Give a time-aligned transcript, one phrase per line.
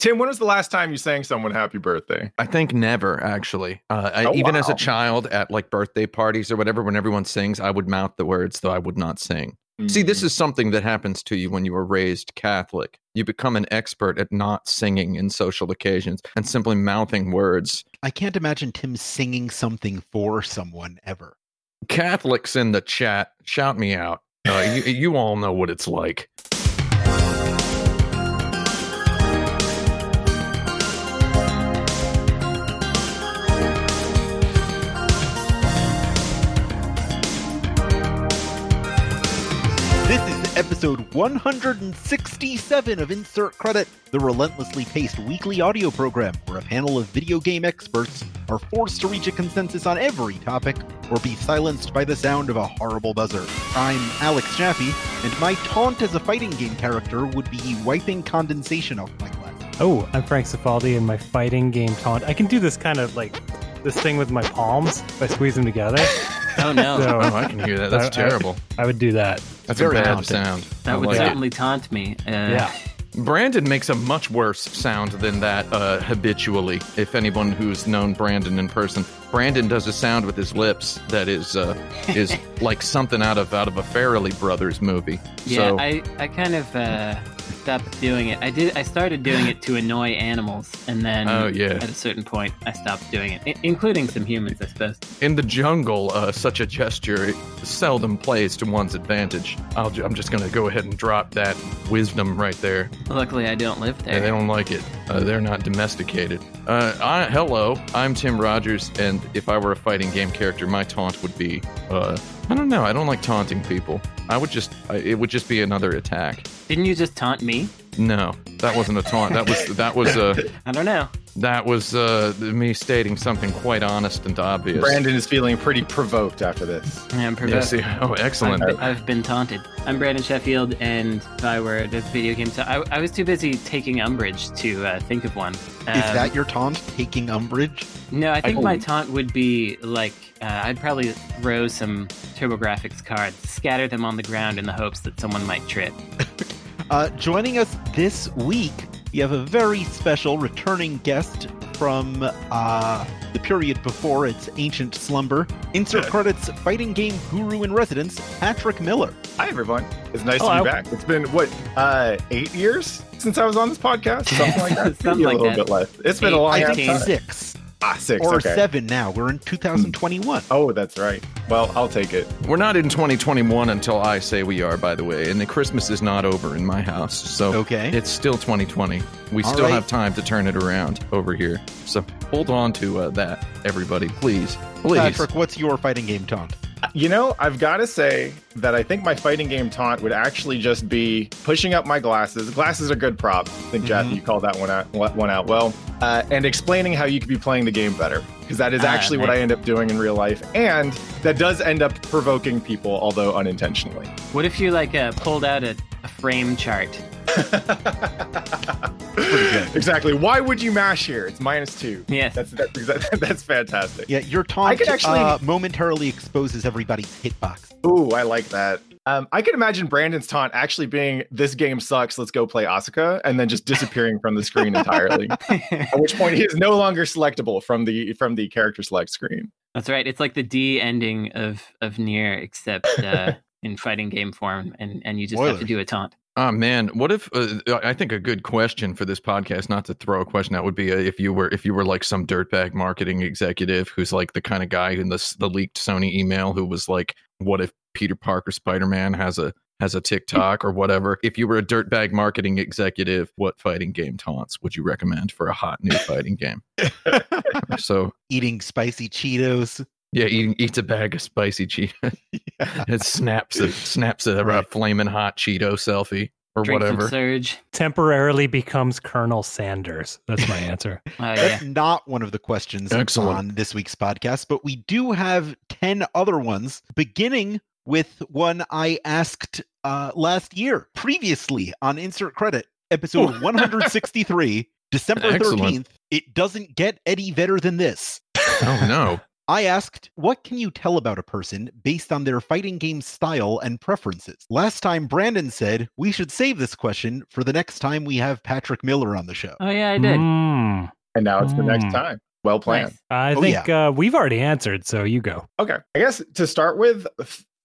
[0.00, 2.32] Tim, when was the last time you sang someone happy birthday?
[2.38, 3.82] I think never actually.
[3.90, 7.26] Uh, I, Oh, even as a child at like birthday parties or whatever, when everyone
[7.26, 9.58] sings, I would mouth the words, though I would not sing.
[9.88, 10.24] See, this Mm.
[10.24, 12.98] is something that happens to you when you were raised Catholic.
[13.14, 17.84] You become an expert at not singing in social occasions and simply mouthing words.
[18.02, 21.36] I can't imagine Tim singing something for someone ever.
[21.88, 24.20] Catholics in the chat, shout me out.
[24.48, 26.28] Uh, you, you all know what it's like.
[40.60, 47.06] Episode 167 of Insert Credit, the relentlessly paced weekly audio program where a panel of
[47.06, 50.76] video game experts are forced to reach a consensus on every topic
[51.10, 53.46] or be silenced by the sound of a horrible buzzer.
[53.74, 54.92] I'm Alex Jaffe,
[55.24, 59.54] and my taunt as a fighting game character would be wiping condensation off my glass.
[59.80, 62.24] Oh, I'm Frank Cifaldi and my fighting game taunt.
[62.24, 63.40] I can do this kind of like
[63.84, 65.98] this thing with my palms if I squeeze them together.
[66.58, 67.90] Oh no, So Oh, I can hear that.
[67.90, 68.56] That's I- I- terrible.
[68.76, 69.40] I would do that.
[69.66, 70.24] That's very a bad taunting.
[70.24, 70.62] sound.
[70.62, 71.18] I that would like it.
[71.20, 72.16] certainly taunt me.
[72.26, 72.72] Uh, Yeah.
[73.14, 76.76] Brandon makes a much worse sound than that uh, habitually.
[76.96, 81.28] If anyone who's known Brandon in person, Brandon does a sound with his lips that
[81.28, 81.74] is uh,
[82.08, 85.20] is like something out of out of a Farrelly Brothers movie.
[85.46, 88.38] Yeah, so I, I kind of uh, stopped doing it.
[88.42, 88.76] I did.
[88.76, 91.74] I started doing it to annoy animals, and then Oh, yeah.
[91.74, 94.98] at a certain point, I stopped doing it, I- including some humans, I suppose.
[95.20, 99.56] in the jungle, uh, such a gesture seldom plays to one's advantage.
[99.76, 101.56] I'll, I'm just going to go ahead and drop that
[101.90, 102.90] wisdom right there.
[103.08, 104.14] Luckily, I don't live there.
[104.14, 104.82] Yeah, they don't like it.
[105.08, 106.40] Uh, they're not domesticated.
[106.66, 110.84] Uh, I, hello, I'm Tim Rogers, and if I were a fighting game character, my
[110.84, 112.18] taunt would be, uh,
[112.48, 112.84] I don't know.
[112.84, 114.00] I don't like taunting people.
[114.28, 116.44] I would just, I, it would just be another attack.
[116.68, 117.68] Didn't you just taunt me?
[117.98, 119.34] No, that wasn't a taunt.
[119.34, 120.34] That was that was uh,
[120.66, 121.08] I don't know.
[121.36, 124.80] that was uh, me stating something quite honest and obvious.
[124.80, 127.04] Brandon is feeling pretty provoked after this.
[127.12, 127.64] I'm Yeah, provoked.
[127.64, 128.62] see, oh, excellent.
[128.62, 129.60] I've, been, I've been taunted.
[129.86, 133.24] I'm Brandon Sheffield, and if I were this video game, so I, I was too
[133.24, 135.54] busy taking umbrage to uh, think of one.
[135.54, 137.84] Is Um, that your taunt, taking umbrage?
[138.12, 141.10] No, I think my taunt would be like uh, I'd probably
[141.42, 145.66] throw some TurboGrafx cards, scatter them on the ground in the hopes that someone might
[145.68, 145.92] trip.
[146.90, 148.72] Uh, joining us this week,
[149.12, 155.46] we have a very special returning guest from uh, the period before its ancient slumber.
[155.72, 159.14] Insert credits fighting game guru in residence, Patrick Miller.
[159.36, 159.84] Hi, everyone.
[160.12, 160.92] It's nice to be back.
[160.92, 164.26] It's been, what, uh, eight years since I was on this podcast?
[164.36, 164.96] Something like that.
[165.00, 165.56] Something Maybe a like little that.
[165.56, 166.00] bit less.
[166.04, 166.74] It's been a long I time.
[166.74, 167.02] think Decade.
[167.06, 168.24] six Ah, six.
[168.24, 168.54] or okay.
[168.54, 169.10] seven now.
[169.10, 170.42] We're in 2021.
[170.50, 171.24] Oh, that's right.
[171.48, 172.26] Well, I'll take it.
[172.46, 175.88] We're not in 2021 until I say we are, by the way, and the Christmas
[175.90, 177.90] is not over in my house, so Okay.
[177.96, 179.02] it's still 2020.
[179.32, 179.72] We All still right.
[179.72, 181.60] have time to turn it around over here.
[181.86, 184.98] So hold on to uh, that, everybody, please, please.
[185.00, 186.54] Patrick, what's your fighting game taunt?
[186.94, 190.58] You know, I've got to say that I think my fighting game taunt would actually
[190.58, 192.50] just be pushing up my glasses.
[192.50, 193.48] Glasses are good prop.
[193.48, 194.14] I think, Jackie, Mhm.
[194.16, 195.72] you called that one out, one out well.
[196.00, 198.22] Uh, and explaining how you could be playing the game better.
[198.40, 200.42] Because that is Ah, actually what I end up doing in real life.
[200.54, 200.92] And
[201.22, 204.06] that does end up provoking people, although unintentionally.
[204.32, 206.88] What if you like uh, pulled out a, a frame chart?
[209.74, 210.12] Exactly.
[210.14, 211.26] Why would you mash here?
[211.26, 212.04] It's minus two.
[212.08, 212.30] Yeah.
[212.30, 214.08] That's that's, that's fantastic.
[214.08, 217.72] Yeah, your taunt I could actually- uh, momentarily exposes everybody's hitbox.
[217.86, 218.80] Ooh, I like that.
[219.06, 222.18] Um, I can imagine Brandon's taunt actually being "This game sucks.
[222.18, 225.28] Let's go play Asuka," and then just disappearing from the screen entirely.
[225.48, 229.50] At which point, he is no longer selectable from the from the character select screen.
[229.74, 230.06] That's right.
[230.06, 235.00] It's like the D ending of of NieR, except uh, in fighting game form, and
[235.06, 236.14] and you just have to do a taunt.
[236.36, 239.94] Oh man, what if uh, I think a good question for this podcast, not to
[239.94, 242.24] throw a question out, would be uh, if you were if you were like some
[242.24, 246.52] dirtbag marketing executive who's like the kind of guy in the the leaked Sony email
[246.52, 250.70] who was like, what if Peter Parker Spider Man has a has a TikTok or
[250.70, 251.18] whatever?
[251.24, 255.48] If you were a dirtbag marketing executive, what fighting game taunts would you recommend for
[255.48, 256.62] a hot new fighting game?
[257.78, 259.84] so Eating spicy Cheetos.
[260.12, 262.16] Yeah, eating eats a bag of spicy Cheetos.
[262.60, 264.58] it snaps a snaps a, Right.
[264.64, 267.08] a flaming hot Cheeto selfie or Drink whatever.
[267.08, 267.58] Surge.
[267.72, 270.18] Temporarily becomes Colonel Sanders.
[270.26, 271.00] That's my answer.
[271.06, 271.34] Oh yeah.
[271.34, 273.38] That's not one of the questions Excellent.
[273.38, 278.98] on this week's podcast, but we do have 10 other ones, beginning with one I
[279.04, 285.86] asked uh, last year, previously on Insert Credit, episode 163, December 13th.
[286.10, 288.20] It doesn't get any better than this.
[288.62, 289.20] Oh no.
[289.50, 293.58] I asked, what can you tell about a person based on their fighting game style
[293.64, 294.36] and preferences?
[294.48, 298.40] Last time, Brandon said we should save this question for the next time we have
[298.44, 299.56] Patrick Miller on the show.
[299.58, 300.20] Oh yeah, I did.
[300.20, 301.90] Mm, And now it's the next Hmm.
[301.90, 302.18] time.
[302.44, 302.92] Well planned.
[302.92, 302.98] Nice.
[303.10, 305.46] I Oh, think uh, we've already answered, so you go.
[305.58, 305.78] Okay.
[305.96, 307.08] I guess to start with,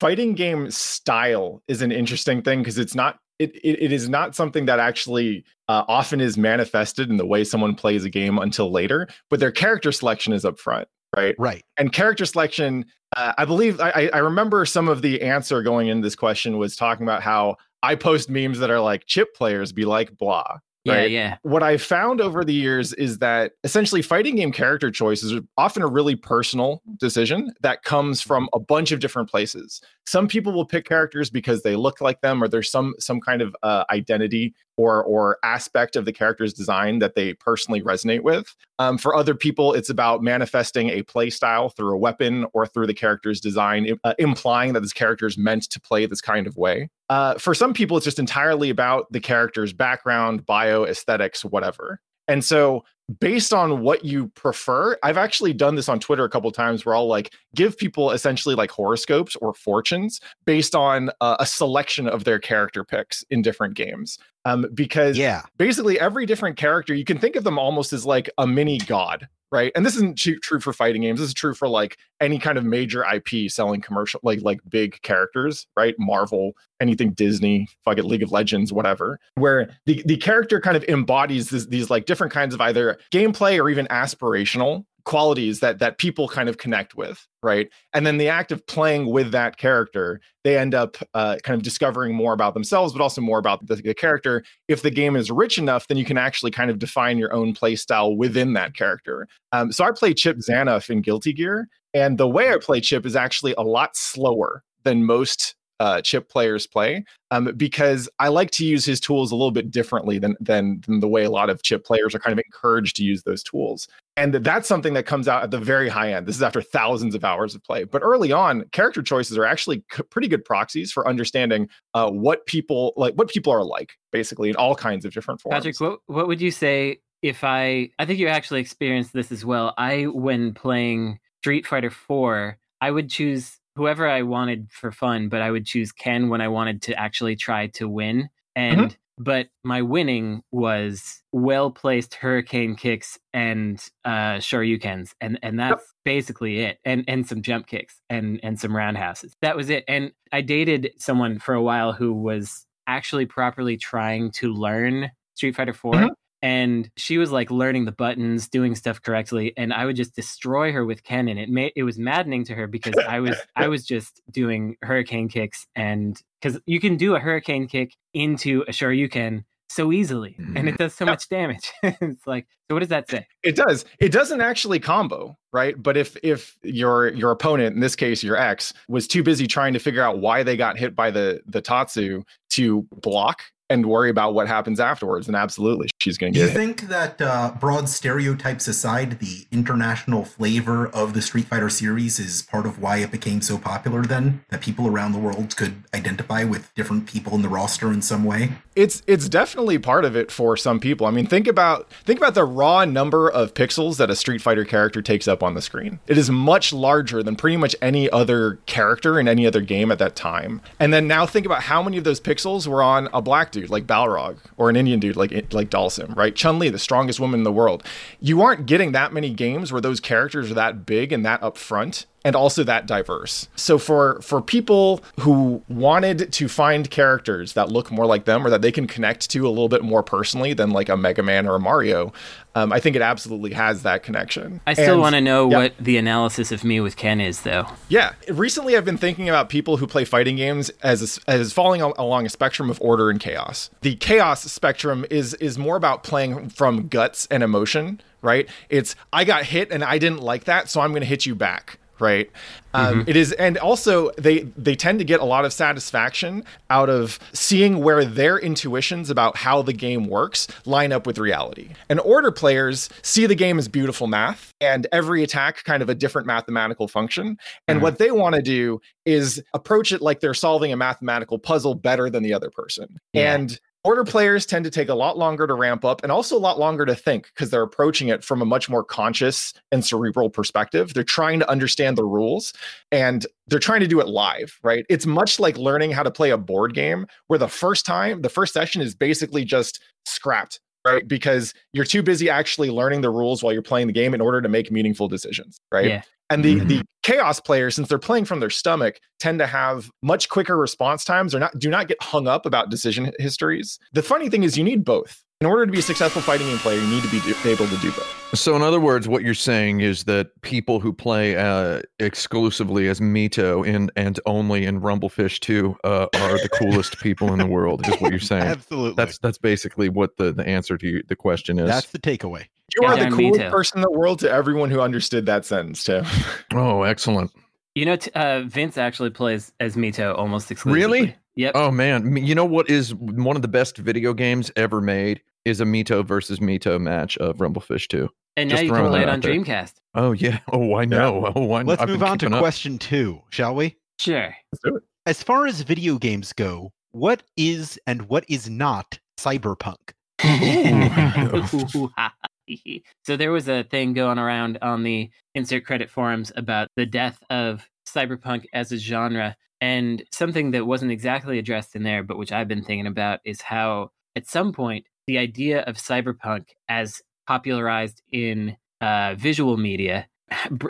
[0.02, 4.34] fighting game style is an interesting thing because it's not it, it, it is not
[4.34, 8.72] something that actually uh, often is manifested in the way someone plays a game until
[8.72, 11.36] later, but their character selection is up front, right?
[11.38, 11.64] Right.
[11.78, 12.86] And character selection,
[13.16, 16.58] uh, I believe I, I- I remember some of the answer going into this question
[16.58, 20.60] was talking about how I post memes that are like chip players be like blah.
[20.84, 21.10] Yeah, right?
[21.10, 21.38] yeah.
[21.42, 25.82] what I've found over the years is that essentially fighting game character choices are often
[25.82, 29.82] a really personal decision that comes from a bunch of different places.
[30.06, 33.42] Some people will pick characters because they look like them, or there's some some kind
[33.42, 38.56] of uh, identity or or aspect of the character's design that they personally resonate with.
[38.80, 42.88] Um, for other people, it's about manifesting a play style through a weapon or through
[42.88, 46.58] the character's design, uh, implying that this character is meant to play this kind of
[46.58, 46.90] way.
[47.10, 52.00] Uh, for some people, it's just entirely about the character's background, bio, aesthetics, whatever.
[52.28, 52.84] And so,
[53.20, 56.96] based on what you prefer, I've actually done this on Twitter a couple times where
[56.96, 62.24] I'll like give people essentially like horoscopes or fortunes based on uh, a selection of
[62.24, 64.18] their character picks in different games.
[64.46, 65.42] Um, because Yeah.
[65.58, 69.28] basically every different character you can think of them almost as like a mini god
[69.52, 69.72] right?
[69.76, 71.20] And this isn't true for fighting games.
[71.20, 75.02] This is true for like any kind of major ip selling commercial like like big
[75.02, 75.96] characters right?
[76.00, 80.84] Marvel anything disney fuck it league of legends whatever where the the character kind of
[80.86, 85.98] embodies this, these like different kinds of either gameplay or even aspirational qualities that that
[85.98, 87.70] people kind of connect with right?
[87.94, 91.64] And then the act of playing with that character they end up uh, kind of
[91.64, 94.44] discovering more about themselves but also more about the, the character.
[94.68, 97.54] If the game is rich enough then you can actually kind of define your own
[97.54, 99.28] play style within that character.
[99.52, 103.06] Um, so i play chip Zanuff in guilty gear and the way i play chip
[103.06, 108.52] is actually a lot slower than most uh, chip players play um, because I like
[108.52, 111.50] to use his tools a little bit differently than, than than the way a lot
[111.50, 113.88] of chip players are kind of encouraged to use those tools.
[114.18, 116.26] And that's something that comes out at the very high end.
[116.26, 117.84] This is after thousands of hours of play.
[117.84, 122.46] But early on, character choices are actually c- pretty good proxies for understanding uh, what
[122.46, 125.56] people like, what people are like, basically in all kinds of different forms.
[125.56, 129.44] Patrick, what what would you say if I I think you actually experienced this as
[129.44, 129.74] well.
[129.78, 135.42] I when playing Street Fighter 4, I would choose whoever I wanted for fun, but
[135.42, 138.30] I would choose Ken when I wanted to actually try to win.
[138.56, 145.94] And but my winning was well placed hurricane kicks and uh shoryukens and and that's
[146.04, 146.80] basically it.
[146.86, 149.34] And and some jump kicks and and some roundhouses.
[149.42, 149.84] That was it.
[149.88, 155.56] And i dated someone for a while who was actually properly trying to learn street
[155.56, 156.10] fighter 4 Mhm.
[156.46, 160.72] And she was like learning the buttons doing stuff correctly and i would just destroy
[160.72, 163.68] her with ken and it made it was maddening to her because i was i
[163.68, 168.72] was just doing hurricane kicks and because you can do a hurricane kick into a
[168.72, 170.76] sure you shoryuken so easily and it mm-hmm.
[170.76, 173.86] does so much damage it's like so what does that say It does.
[174.00, 175.82] It doesn't actually combo, right?
[175.82, 179.74] But if if your your opponent, in this case your ex, was too busy trying
[179.74, 184.10] to figure out why they got hit by the the Tatsu to block and worry
[184.10, 186.54] about what happens afterwards, And absolutely she's going to get it.
[186.54, 186.78] Do you get hit.
[186.78, 192.44] think that uh, broad stereotypes aside, the international flavor of the Street Fighter series is
[192.44, 194.04] part of why it became so popular?
[194.04, 198.02] Then that people around the world could identify with different people in the roster in
[198.02, 198.52] some way.
[198.76, 201.08] It's it's definitely part of it for some people.
[201.08, 204.66] I mean, think about think about the raw number of pixels that a Street Fighter
[204.66, 206.00] character takes up on the screen.
[206.08, 210.00] It is much larger than pretty much any other character in any other game at
[210.00, 210.62] that time.
[210.80, 213.70] And then now think about how many of those pixels were on a black dude
[213.70, 216.36] like Balrog or an Indian dude like like Dhalsim, right?
[216.36, 217.84] Chun Li, the strongest woman in the world.
[218.20, 222.06] You aren't getting that many games where those characters are that big and that upfront
[222.26, 223.48] and also that diverse.
[223.56, 228.50] So for for people who wanted to find characters that look more like them or
[228.50, 231.48] that they can connect to a little bit more personally than like a Mega Man
[231.48, 232.12] or a Mario,
[232.56, 234.60] um, I think it absolutely has that connection.
[234.66, 235.58] i still want to know yeah.
[235.58, 239.50] what the analysis of me with ken is though Yeah, recently I've been thinking about
[239.50, 243.20] people who play fighting games as a, as falling along a spectrum of order and
[243.20, 243.70] chaos.
[243.82, 248.50] The chaos spectrum is is more about playing from guts and emotion, right?
[248.70, 251.36] It's I got hit and I didn't like that, so I'm going to hit you
[251.36, 251.78] back.
[251.98, 252.30] Right.
[252.74, 256.90] Um, it is, and also they they tend to get a lot of satisfaction out
[256.90, 261.70] of seeing where their intuitions about how the game works line up with reality.
[261.88, 265.96] And order players see the game as beautiful math, and every attack kind of a
[265.96, 267.38] different mathematical function.
[267.70, 267.84] And Mhm.
[267.84, 272.10] what they want to do is approach it like they're solving a mathematical puzzle better
[272.10, 272.98] than the other person.
[273.14, 273.36] Yeah.
[273.36, 276.40] And Order players tend to take a lot longer to ramp up and also a
[276.40, 280.28] lot longer to think because they're approaching it from a much more conscious and cerebral
[280.28, 280.96] perspective.
[280.96, 282.52] They're trying to understand the rules
[282.92, 284.88] and they're trying to do it live, right?
[284.90, 288.30] It's much like learning how to play a board game where the first time, the
[288.30, 291.08] first session is basically just scrapped, right?
[291.08, 294.42] Because you're too busy actually learning the rules while you're playing the game in order
[294.42, 295.86] to make meaningful decisions, right?
[295.86, 296.02] Yeah.
[296.30, 296.68] And the Mhm.
[296.68, 301.04] the chaos players, since they're playing from their stomach, tend to have much quicker response
[301.06, 301.32] times.
[301.34, 303.78] They're not do not get hung up about decision histories.
[303.94, 305.22] The funny thing is, you need both.
[305.42, 307.68] In order to be a successful fighting game player, you need to be do- able
[307.68, 308.30] to do both.
[308.34, 313.00] So, in other words, what you're saying is that people who play uh, exclusively as
[313.02, 317.46] Mito and and only in Rumble Fish 2 uh, are the coolest people in the
[317.46, 317.86] world.
[317.88, 318.44] Is what you're saying?
[318.44, 318.96] Absolutely.
[318.96, 321.68] That's that's basically what the the answer to you, the question is.
[321.68, 322.46] That's the takeaway.
[322.80, 326.02] You are the coolest person in the world to everyone who understood that sentence, too.
[326.54, 327.32] oh, excellent.
[327.74, 331.00] You know, t- uh, Vince actually plays as Mito almost exclusively.
[331.00, 331.16] Really?
[331.38, 331.52] Yep.
[331.56, 335.60] Oh man, you know what is one of the best video games ever made is
[335.60, 338.10] a Mito versus Mito match of Rumble Fish 2.
[338.38, 339.34] and now just you can play it out on there.
[339.34, 339.74] Dreamcast.
[339.96, 340.40] Oh yeah.
[340.54, 341.34] Oh, I know.
[341.36, 342.40] Oh, I Let's I've move on to up.
[342.40, 343.76] question two, shall we?
[344.00, 344.34] Sure.
[344.54, 344.84] Let's do it.
[345.06, 349.76] As far as video games go, what is and what is not cyberpunk?
[353.06, 357.22] so there was a thing going around on the insert credit forums about the death
[357.30, 362.32] of cyberpunk as a genre and something that wasn't exactly addressed in there but which
[362.32, 368.02] i've been thinking about is how at some point the idea of cyberpunk as popularized
[368.12, 370.08] in uh, visual media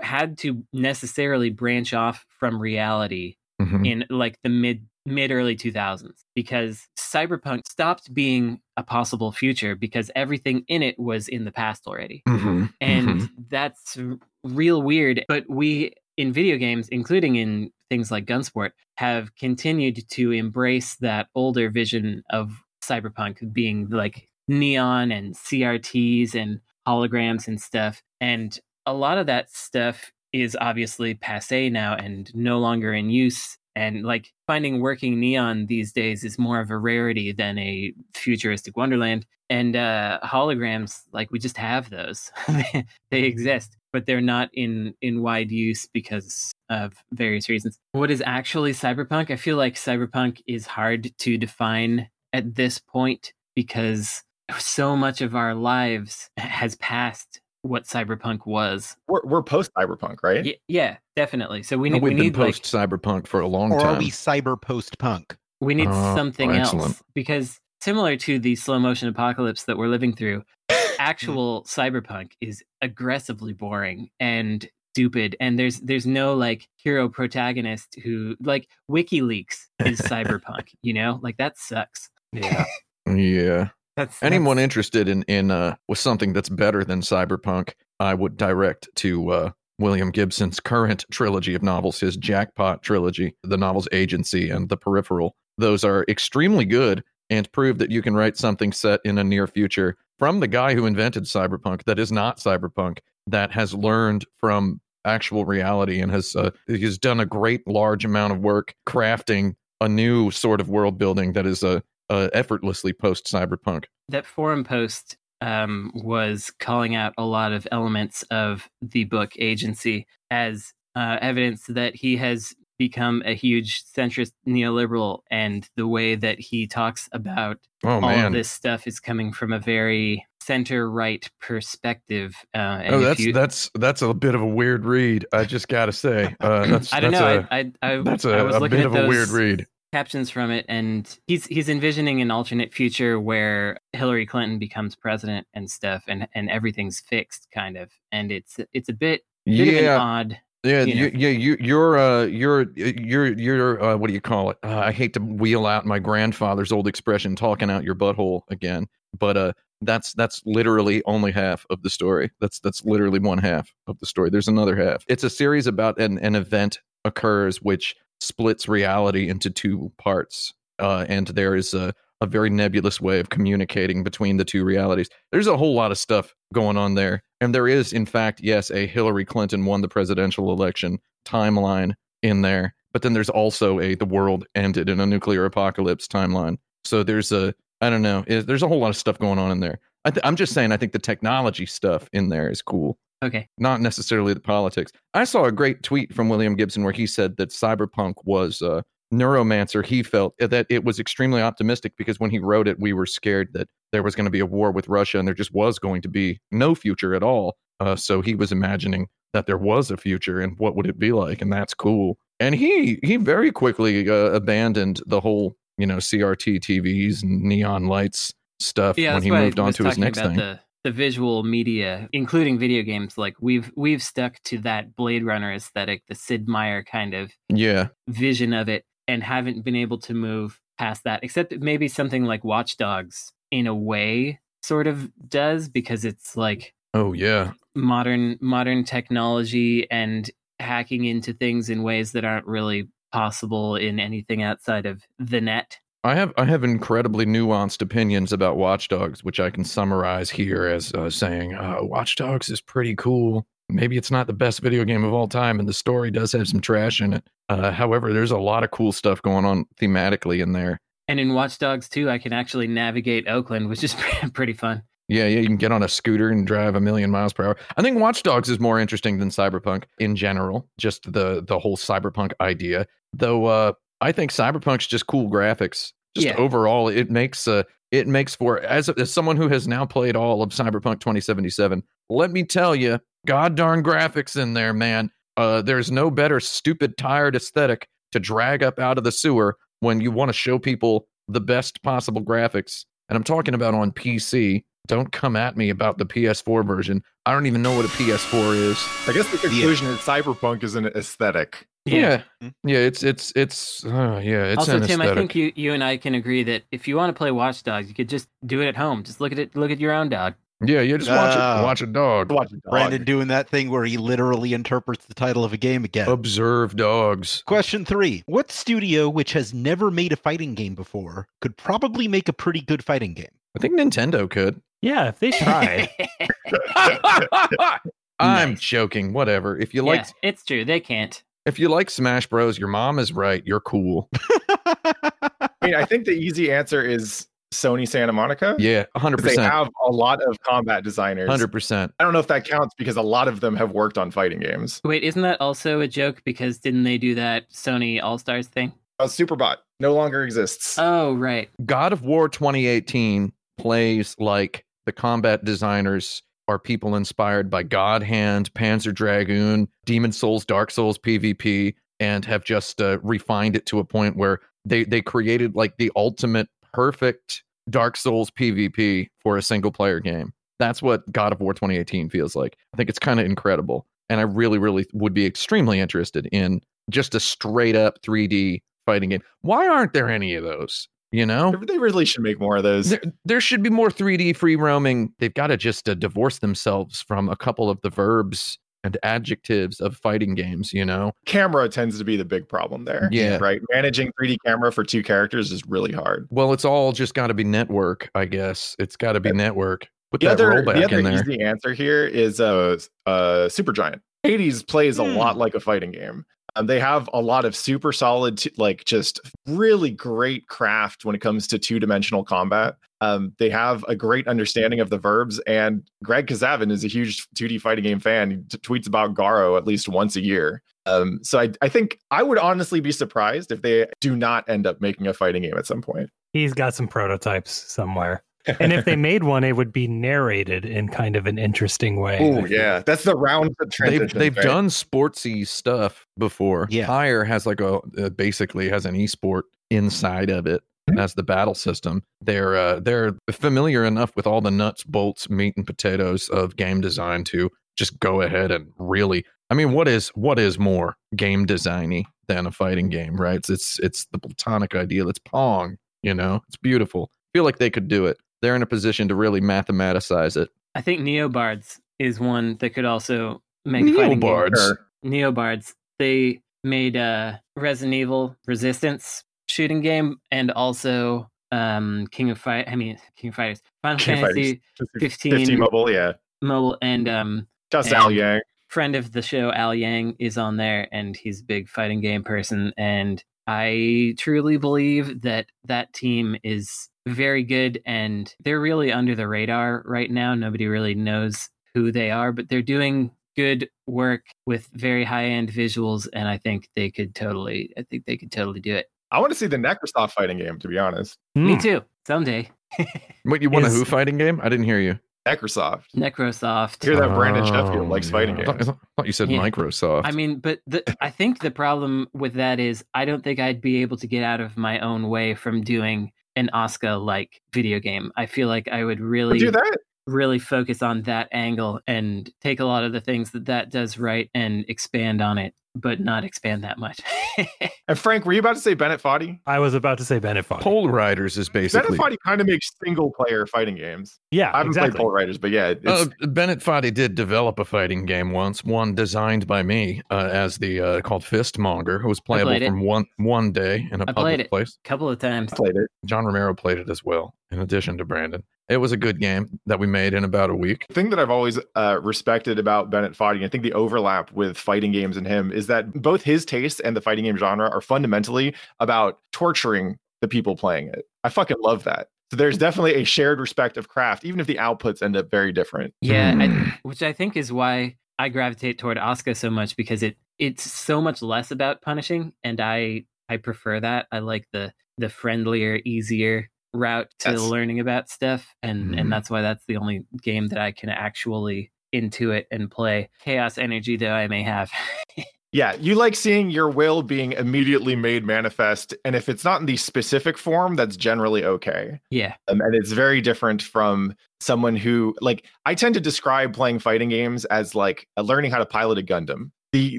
[0.02, 3.86] had to necessarily branch off from reality Mhm.
[3.86, 10.10] in like the mid mid early 2000s because cyberpunk stopped being a possible future because
[10.16, 12.72] everything in it was in the past already Mhm.
[12.80, 13.28] and Mhm.
[13.50, 13.98] that's
[14.42, 20.32] real weird but we in video games including in things like gunsport have continued to
[20.32, 28.02] embrace that older vision of cyberpunk being like neon and crts and holograms and stuff
[28.20, 33.56] and a lot of that stuff is obviously passe now and no longer in use
[33.76, 38.76] and like finding working neon these days is more of a rarity than a futuristic
[38.76, 39.26] wonderland.
[39.50, 42.32] And uh holograms like we just have those.
[43.10, 47.78] They exist but they're not in in wide use because of various reasons.
[47.92, 49.30] What is actually cyberpunk?
[49.30, 54.24] I feel like cyberpunk is hard to define at this point because
[54.58, 60.44] so much of our lives has passed what cyberpunk was We're, we're post cyberpunk, right?
[60.44, 63.46] Y- yeah definitely so we No, need we've we been need post cyberpunk for a
[63.48, 63.96] long Or time.
[63.96, 65.36] are we cyber post punk?
[65.60, 66.86] We need Oh, something excellent.
[66.88, 70.42] else because similar to the slow motion apocalypse that we're living through,
[70.98, 78.36] actual cyberpunk is aggressively boring and stupid and there's there's no like hero protagonist who
[78.40, 81.18] like WikiLeaks is cyberpunk, you know?
[81.22, 82.10] Like that sucks.
[82.32, 82.64] yeah.
[83.06, 83.68] yeah.
[83.96, 88.36] That's Anyone that's- interested in in uh with something that's better than cyberpunk, I would
[88.36, 94.48] direct to uh William Gibson's current trilogy of novels, his Jackpot trilogy, the novels Agency
[94.50, 95.34] and The Peripheral.
[95.58, 99.46] Those are extremely good and prove that you can write something set in a near
[99.46, 104.80] future from the guy who invented cyberpunk that is not cyberpunk that has learned from
[105.04, 109.88] actual reality and has uh, he's done a great large amount of work crafting a
[109.88, 111.80] new sort of world building that is uh,
[112.10, 113.84] uh, effortlessly post cyberpunk.
[114.08, 120.06] that forum post um, was calling out a lot of elements of the book agency
[120.30, 126.40] as uh, evidence that he has become a huge centrist neoliberal and the way that
[126.40, 131.28] he talks about Oh all of this stuff is coming from a very center right
[131.40, 135.24] perspective uh, oh, that's you- that's that's a bit of a weird read.
[135.32, 137.46] I just got to say, uh, that's I don't that's know.
[137.50, 139.28] A, I, I, I, that's I a, was a looking bit at of a weird
[139.28, 139.66] read.
[139.94, 145.46] Captions from it, and he's he's envisioning an alternate future where Hillary Clinton becomes president
[145.54, 147.92] and stuff, and and everything's fixed, kind of.
[148.10, 150.36] And it's it's a bit bit Yeah, odd.
[150.64, 151.28] yeah, you you, yeah.
[151.28, 154.58] You you're uh you're you're you're uh, what do you call it?
[154.64, 158.88] Uh, I hate to wheel out my grandfather's old expression, talking out your butthole again,
[159.16, 159.52] but uh.
[159.80, 162.30] That's that's literally only half of the story.
[162.40, 164.30] That's that's literally one half of the story.
[164.30, 165.04] There's another half.
[165.08, 167.94] It's a series about an, an event occurs which
[168.24, 173.28] splits reality into two parts, uh, and there is a a very nebulous way of
[173.28, 175.08] communicating between the two realities.
[175.30, 177.22] There's a whole lot of stuff going on there.
[177.40, 182.42] And there is, in fact, yes, a Hillary Clinton won the presidential election timeline in
[182.42, 182.74] there.
[182.92, 186.58] But then there's also a the world ended in a nuclear apocalypse timeline.
[186.84, 189.60] So there's a, I don't know, there's a whole lot of stuff going on in
[189.60, 189.80] there.
[190.04, 193.80] I I'm just saying, I think the technology stuff in there is cool Okay, not
[193.80, 194.92] necessarily the politics.
[195.14, 198.82] I saw a great tweet from William Gibson where he said that cyberpunk was uh,
[199.14, 203.06] Neuromancer, he felt that it was extremely optimistic because when he wrote it, we were
[203.06, 205.78] scared that there was going to be a war with Russia and there just was
[205.78, 207.56] going to be no future at all.
[207.80, 211.12] Uh, so he was imagining that there was a future and what would it be
[211.12, 212.18] like, and that's cool.
[212.40, 217.86] And he he very quickly uh, abandoned the whole you know CRT TVs and neon
[217.86, 220.36] lights stuff Yeah, when he I moved on to his next thing.
[220.36, 225.52] The, the visual media, including video games, like we've we've stuck to that Blade Runner
[225.52, 230.14] aesthetic, the Syd Mead kind of Yeah, vision of it, and haven't been able to
[230.14, 231.24] move past that.
[231.24, 236.74] Except maybe something like Watch Dogs, in a way, sort of does because it's like
[236.92, 243.76] oh yeah, modern modern technology and hacking into things in ways that aren't really possible
[243.76, 245.78] in anything outside of the net.
[246.04, 250.66] I have I have incredibly nuanced opinions about Watch Dogs, which I can summarize here
[250.66, 253.46] as uh, saying uh, Watch Dogs is pretty cool.
[253.70, 256.46] Maybe it's not the best video game of all time, and the story does have
[256.46, 257.26] some trash in it.
[257.48, 260.78] Uh, however, there's a lot of cool stuff going on thematically in there.
[261.08, 263.96] And in Watch Dogs 2, I can actually navigate Oakland, which is
[264.34, 264.82] pretty fun.
[265.08, 267.56] Yeah, yeah, you can get on a scooter and drive a million miles per hour.
[267.78, 271.76] I think Watch Dogs is more interesting than Cyberpunk in general, just the the whole
[271.76, 272.86] Cyberpunk idea.
[273.12, 275.92] Though uh I think Cyberpunk's just cool graphics.
[276.16, 276.36] Just Yeah.
[276.36, 280.42] overall it makes uh it makes for as as someone who has now played all
[280.42, 285.10] of Cyberpunk 2077, let me tell you, god darn graphics in there, man.
[285.36, 290.00] Uh there's no better stupid tired aesthetic to drag up out of the sewer when
[290.00, 292.84] you want to show people the best possible graphics.
[293.08, 294.64] And I'm talking about on PC.
[294.86, 297.02] Don't come at me about the PS4 version.
[297.24, 298.86] I don't even know what a PS4 is.
[299.08, 301.66] I guess the conclusion is cyberpunk is an aesthetic.
[301.86, 305.02] Yeah, yeah, it's it's it's uh, yeah, it's also, an Tim.
[305.02, 307.62] I think you, you and I can agree that if you want to play Watch
[307.62, 309.02] Dogs, you could just do it at home.
[309.02, 309.54] Just look at it.
[309.54, 310.32] Look at your own dog.
[310.64, 311.60] yeah, you just watch Ah.
[311.60, 312.70] it, watch a dog, Watch a dog.
[312.70, 316.08] Brandon doing that thing where he literally interprets the title of a game again.
[316.08, 317.42] observe dogs.
[317.46, 322.30] Question three What studio, which has never made a fighting game before, could probably make
[322.30, 323.28] a pretty good fighting game?
[323.56, 324.62] I think Nintendo could.
[324.80, 325.90] Yeah, if they tried.
[328.20, 328.60] I'm Nice.
[328.60, 329.12] joking.
[329.12, 329.58] Whatever.
[329.58, 330.64] If you like, yeah, it's true.
[330.64, 331.22] They can't.
[331.46, 333.42] If you like Smash Bros, your mom is right.
[333.46, 334.08] You're cool.
[334.66, 338.56] I mean, I think the easy answer is Sony Santa Monica.
[338.58, 341.28] Yeah, hundred 'Cause They percent, have a lot of combat designers.
[341.28, 341.92] hundred percent.
[342.00, 344.40] I don't know if that counts because a lot of them have worked on fighting
[344.40, 344.80] games.
[344.84, 346.22] Wait, isn't that also a joke?
[346.24, 348.72] Because didn't they do that Sony All Stars thing?
[348.98, 350.78] Uh, Superbot no longer exists.
[350.78, 351.48] Oh, right.
[351.64, 358.52] God of War 2018 plays like the combat designers are people inspired by God Hand,
[358.54, 363.84] Panzer Dragoon, Demon's Souls, Dark Souls PvP, and have just uh, refined it to a
[363.84, 369.72] point where they they created like the ultimate perfect Dark Souls PvP for a single
[369.72, 370.32] player game.
[370.58, 372.56] That's what God of War 2018 feels like.
[372.72, 376.60] I think it's kind of incredible, and I really, really would be extremely interested in
[376.90, 379.22] just a straight up 3D fighting game.
[379.40, 380.88] Why aren't there any of those?
[381.14, 382.90] You know, They really should make more of those.
[382.90, 385.12] there, there should be more 3D free roaming.
[385.20, 389.80] They've got to just uh, divorce themselves from a couple of the verbs and adjectives
[389.80, 391.12] of fighting games, you know?
[391.24, 393.08] Camera tends to be the big problem there.
[393.12, 393.38] Yeah.
[393.40, 393.60] Right.
[393.72, 396.26] Managing 3D camera for two characters is really hard.
[396.30, 398.74] Well, it's all just got to be network, I guess.
[398.80, 399.86] It's got to be network.
[400.10, 401.14] Put The that other, the rollback other in there.
[401.22, 404.00] easy answer here is uh, uh, Supergiant.
[404.24, 405.16] Hades plays a Hmm.
[405.16, 406.24] lot like a fighting game.
[406.56, 411.14] Um, they have a lot of super solid, t- like just really great craft when
[411.14, 412.76] it comes to two dimensional combat.
[413.00, 417.28] Um, they have a great understanding of the verbs, and Greg Kasavin is a huge
[417.34, 418.30] 2D fighting game fan.
[418.30, 420.62] He t- tweets about Garou at least once a year.
[420.86, 424.66] Um, so I, I think I would honestly be surprised if they do not end
[424.66, 426.10] up making a fighting game at some point.
[426.32, 428.22] He's got some prototypes somewhere.
[428.60, 432.18] And if they made one, it would be narrated in kind of an interesting way.
[432.20, 434.42] Oh yeah, that's the round They've, they've right?
[434.44, 436.66] done sportsy stuff before.
[436.70, 436.86] Yeah.
[436.86, 441.00] Pyre has like a uh, basically has an esport inside of it Mhm.
[441.00, 442.02] as the battle system.
[442.20, 446.82] They're uh, they're familiar enough with all the nuts, bolts, meat, and potatoes of game
[446.82, 449.24] design to just go ahead and really.
[449.50, 453.36] I mean, what is what is more game designy than a fighting game, right?
[453.36, 455.08] It's it's, it's the platonic ideal.
[455.08, 455.78] It's Pong.
[456.02, 457.10] You know, it's beautiful.
[457.32, 458.18] feel like they could do it.
[458.44, 460.50] They're in a position to really mathematicize it.
[460.74, 464.30] I think Neobards is one that could also make fighting game.
[464.30, 464.76] Neobards.
[465.02, 465.72] Neobards.
[465.98, 472.68] They made uh, Resident Evil Resistance shooting game and also um, King of Fight.
[472.68, 474.60] I mean, King of Fighters, Final King of Fantasy
[474.98, 476.12] 15, 15 mobile, yeah.
[476.42, 478.40] Mobile, and um, Just And- Al Yang.
[478.68, 482.24] friend of the show Al Yang is on there, and he's a big fighting game
[482.24, 482.74] person.
[482.76, 489.28] And I truly believe that that team is very good, and they're really under the
[489.28, 490.34] radar right now.
[490.34, 495.50] Nobody really knows who they are, but they're doing good work with very high end
[495.50, 497.72] visuals, and I think they could totally.
[497.76, 498.86] I think they could totally do it.
[499.10, 501.18] I want to see the Necrosoft fighting game, to be honest.
[501.34, 501.58] Me Hmm.
[501.60, 501.82] too.
[502.06, 502.50] Someday.
[503.24, 504.40] What you want Is- a Who fighting game?
[504.42, 504.98] I didn't hear you.
[505.26, 505.84] Necrosoft.
[505.96, 506.84] Necrosoft.
[506.84, 508.12] Hear that Brandon Sheffield Oh, likes yeah.
[508.12, 508.60] fighting I thought.
[508.60, 509.38] I thought you said Yeah.
[509.38, 510.02] Microsoft.
[510.04, 513.62] I mean, but the, I think the problem with that is I don't think I'd
[513.62, 517.80] be able to get out of my own way from doing an Oscar like video
[517.80, 518.12] game.
[518.16, 519.78] I feel like I would oh, really Do that.
[520.06, 523.98] really focus on that angle and take a lot of the things that that does
[523.98, 527.00] right and expand on it, but not expand that much.
[527.86, 529.40] And Frank, were you about to say Bennett Foddy?
[529.46, 530.62] I was about to say Bennett Foddy.
[530.62, 531.98] Pole Riders is basically.
[531.98, 534.18] Bennett Foddy kind of makes single player fighting games.
[534.30, 534.90] yeah, I haven't exactly.
[534.92, 538.64] played Pole Riders, but yeah, it's, Uh, Bennett Foddy did develop a fighting game once,
[538.64, 542.68] one designed by me uh, as the uh, called Fistmonger, who was playable played it.
[542.68, 544.48] from one one day in a I public it.
[544.48, 544.78] place.
[544.84, 545.52] couple of times.
[545.52, 545.90] played it.
[546.06, 548.42] John Romero played it as well, in addition to Brandon.
[548.70, 550.86] It was a good game that we made in about a week.
[550.88, 554.56] The thing that I've always uh, respected about Bennett Foddy, I think the overlap with
[554.56, 557.80] fighting games and him is that both his tastes and the fighting game genre are
[557.80, 561.04] fundamentally about torturing the people playing it.
[561.24, 562.08] I fucking love that.
[562.30, 565.52] So there's definitely a shared respect of craft, even if the outputs end up very
[565.52, 565.92] different.
[566.00, 566.40] Yeah, Hmm.
[566.40, 570.68] I, which I think is why I gravitate toward Oscar so much because it it's
[570.68, 574.06] so much less about punishing, and I I prefer that.
[574.10, 579.00] I like the the friendlier, easier route to That's- learning about stuff, and Mhm.
[579.00, 583.10] and that's why that's the only game that I can actually intuit and play.
[583.20, 584.72] Chaos energy though I may have.
[585.54, 588.92] Yeah, you like seeing your will being immediately made manifest.
[589.04, 592.00] And if it's not in the specific form, that's generally okay.
[592.10, 596.80] yeah, Um, and it's very different from someone who like I tend to describe playing
[596.80, 599.52] fighting games as like uh, learning how to pilot a Gundam.
[599.72, 599.98] The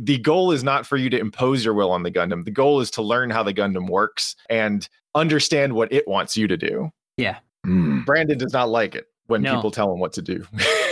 [0.02, 2.44] the goal is not for you to impose your will on the Gundam.
[2.46, 6.48] The goal is to learn how the Gundam works and understand what it wants you
[6.48, 6.92] to do.
[7.18, 7.38] yeah.
[7.66, 8.02] Hmm.
[8.02, 9.56] Brandon does not like it when No.
[9.56, 10.46] people tell him what to do.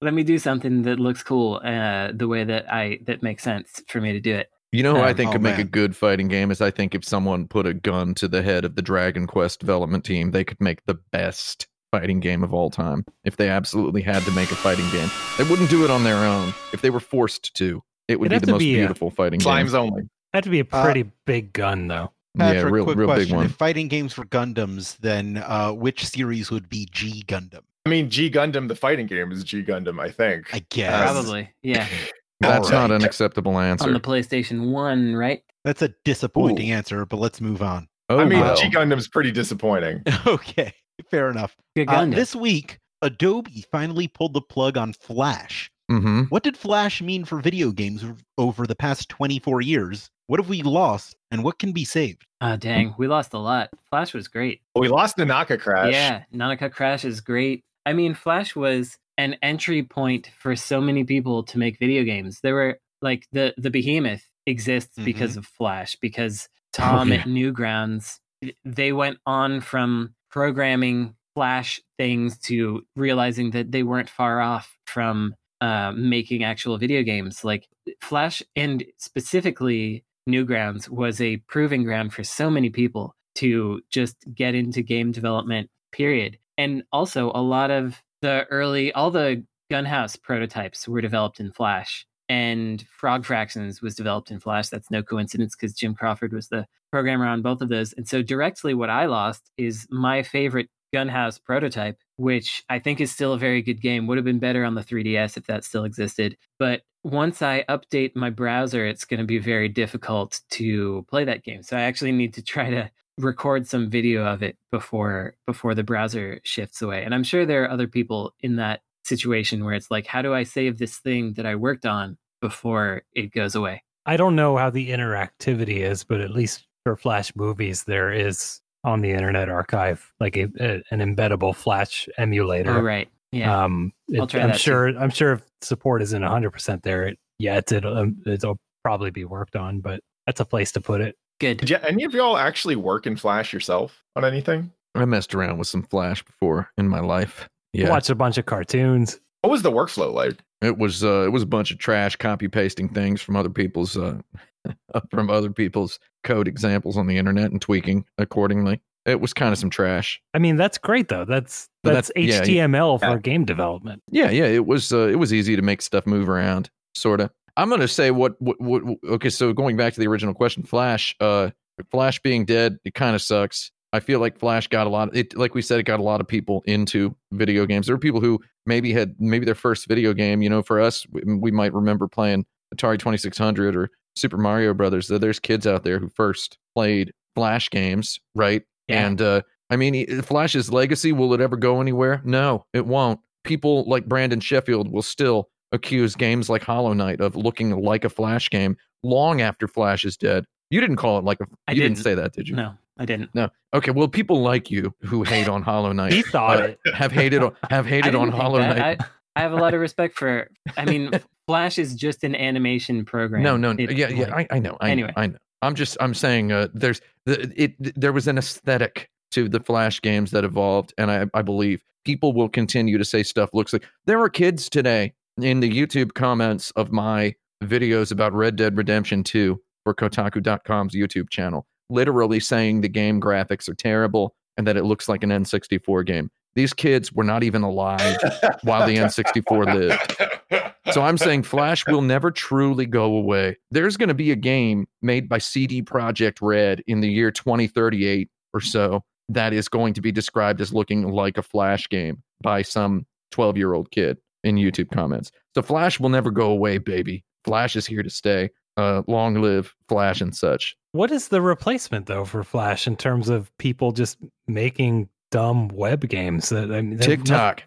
[0.00, 3.82] Let me do something that looks cool, uh, the way that I that makes sense
[3.88, 4.48] for me to do it.
[4.72, 6.70] You know who I Um, think oh, could make a good fighting game is I
[6.70, 10.32] think if someone put a gun to the head of the Dragon Quest development team,
[10.32, 13.04] they could make the best fighting game of all time.
[13.24, 16.16] If they absolutely had to make a fighting game, they wouldn't do it on their
[16.16, 16.52] own.
[16.72, 19.38] If they were forced to, it would It'd be the most be a beautiful fighting
[19.38, 19.66] game.
[19.66, 20.02] Slimes only.
[20.32, 22.10] That'd be a Uh, pretty big gun, though.
[22.36, 23.36] Patrick, yeah, real, quick real big question.
[23.36, 23.46] one.
[23.46, 27.60] If fighting games were Gundams, then uh, which series would be G Gundam?
[27.86, 30.54] I mean, G Gundam, the fighting game is G Gundam, I think.
[30.54, 31.02] I guess.
[31.12, 31.86] Probably, yeah,
[32.40, 33.86] That's not an acceptable answer.
[33.86, 35.42] on the PlayStation One, right?
[35.64, 36.74] That's a disappointing Ooh.
[36.74, 37.86] answer, but let's move on.
[38.08, 38.56] oh, I mean, well.
[38.56, 40.02] G Gundam's pretty disappointing.
[40.26, 40.72] okay,
[41.10, 41.56] fair enough.
[41.76, 45.70] Good Uh, this week, Adobe finally pulled the plug on Flash.
[45.90, 46.30] Mhm.
[46.30, 48.02] What did Flash mean for video games
[48.38, 50.08] over the past 24 years?
[50.26, 52.24] What have we lost, and what can be saved?
[52.40, 53.68] Oh dang, we lost a lot.
[53.90, 54.62] Flash was great.
[54.74, 55.92] We lost Nanaca Crash.
[55.92, 57.62] Yeah, Nanaca Crash is great.
[57.86, 62.40] I mean, Flash was an entry point for so many people to make video games.
[62.42, 67.16] There were like the the behemoth exists because of Flash because Tom yeah.
[67.16, 68.18] at Newgrounds
[68.64, 75.34] they went on from programming Flash things to realizing that they weren't far off from
[75.60, 77.44] uh, making actual video games.
[77.44, 77.68] Like
[78.00, 84.54] Flash and specifically Newgrounds was a proving ground for so many people to just get
[84.54, 86.38] into game development, period.
[86.56, 92.06] And also, a lot of the early, all the Gunhouse prototypes were developed in Flash,
[92.28, 94.68] and Frog Fractions was developed in Flash.
[94.68, 97.92] That's no coincidence because Jim Crawford was the programmer on both of those.
[97.94, 103.10] And so, directly, what I lost is my favorite Gunhouse prototype, which I think is
[103.10, 104.06] still a very good game.
[104.06, 106.36] Would have been better on the 3DS if that still existed.
[106.58, 111.42] But once I update my browser, it's going to be very difficult to play that
[111.42, 111.62] game.
[111.62, 115.84] So I actually need to try to record some video of it before before the
[115.84, 117.04] browser shifts away.
[117.04, 120.34] And I'm sure there are other people in that situation where it's like, how do
[120.34, 123.82] I save this thing that I worked on before it goes away?
[124.06, 128.60] I don't know how the interactivity is, but at least for Flash movies, there is
[128.82, 132.76] on the Internet Archive like a, a an embeddable Flash emulator.
[132.78, 133.08] Oh, right.
[133.32, 133.64] Yeah.
[133.64, 134.58] Um, it- I'm that too.
[134.58, 134.88] sure.
[134.98, 139.56] I'm sure if support isn't 100 percent there it, yet, it'll it'll probably be worked
[139.56, 139.80] on.
[139.80, 141.16] But that's a place to put it.
[141.40, 141.58] Good.
[141.58, 144.70] Did you, any of y'all actually work in Flash yourself on anything?
[144.94, 147.48] I messed around with some Flash before in my life.
[147.74, 149.18] I Yeah, Watched a bunch of cartoons.
[149.42, 150.38] What was the workflow like?
[150.62, 153.96] it was uh, it was a bunch of trash copy pasting things from other people's
[153.96, 154.18] uh,
[155.10, 158.80] from other people's code examples on the internet and tweaking accordingly.
[159.04, 160.22] It was kind of some trash.
[160.32, 161.26] I mean, that's great though.
[161.26, 162.66] That's But that's, that's- yeah, yeah.
[162.66, 163.16] HTML for Yeah.
[163.18, 164.02] game development.
[164.10, 167.30] Yeah, yeah, it was uh, it was easy to make stuff move around, sort of.
[167.56, 169.30] I'm gonna say what, what what okay.
[169.30, 171.50] So going back to the original question, Flash, uh,
[171.90, 173.70] Flash being dead, it kind of sucks.
[173.92, 175.08] I feel like Flash got a lot.
[175.08, 177.86] Of, It like we said, it got a lot of people into video games.
[177.86, 180.42] There were people who maybe had maybe their first video game.
[180.42, 185.08] You know, for us, we, we might remember playing Atari 2600 or Super Mario Brothers.
[185.08, 188.62] There's kids out there who first played Flash games, right?
[188.88, 189.06] Yeah.
[189.06, 192.20] And uh, I mean, Flash's legacy will it ever go anywhere?
[192.24, 193.20] No, it won't.
[193.44, 198.08] People like Brandon Sheffield will still accuse games like Hollow Knight of looking like a
[198.08, 200.44] Flash game long after Flash is dead.
[200.70, 201.46] You didn't call it like a.
[201.68, 202.04] I you didn't didn't.
[202.04, 202.56] say that, did you?
[202.56, 203.30] No, I didn't.
[203.34, 203.50] No.
[203.74, 206.94] Okay, well, people like you who hate on Hollow Knight He thought uh, it.
[206.94, 208.76] have hated on have hated on Hollow that.
[208.78, 209.00] Knight.
[209.00, 209.06] I,
[209.36, 210.48] I have a lot of respect for.
[210.76, 211.10] I mean,
[211.46, 213.42] Flash is just an animation program.
[213.42, 215.12] No, no, yeah, yeah, like- I, I know, I Anyway.
[215.16, 215.38] I know.
[215.60, 220.00] I'm just, I'm saying, uh, there's, the, it, there was an aesthetic to the Flash
[220.02, 223.82] games that evolved, and I, I believe people will continue to say stuff looks like.
[224.04, 229.24] There are kids today in the YouTube comments of my videos about Red Dead Redemption
[229.24, 234.84] 2 for Kotaku.com's YouTube channel, literally saying the game graphics are terrible and that it
[234.84, 236.30] looks like an N64 game.
[236.54, 238.16] These kids were not even alive
[238.62, 239.74] while the N64
[240.52, 240.72] lived.
[240.92, 243.56] So I'm saying Flash will never truly go away.
[243.72, 248.28] There's going to be a game made by CD Projekt Red in the year 2038
[248.52, 252.62] or so that is going to be described as looking like a Flash game by
[252.62, 255.30] some 12 year old kid in YouTube comments.
[255.54, 257.24] So Flash will never go away, baby.
[257.44, 258.50] Flash is here to stay.
[258.76, 260.76] Uh, long live Flash and such.
[260.92, 266.08] What is the replacement though for Flash in terms of people just making dumb web
[266.08, 266.48] games?
[266.48, 267.64] That I mean, they've TikTok.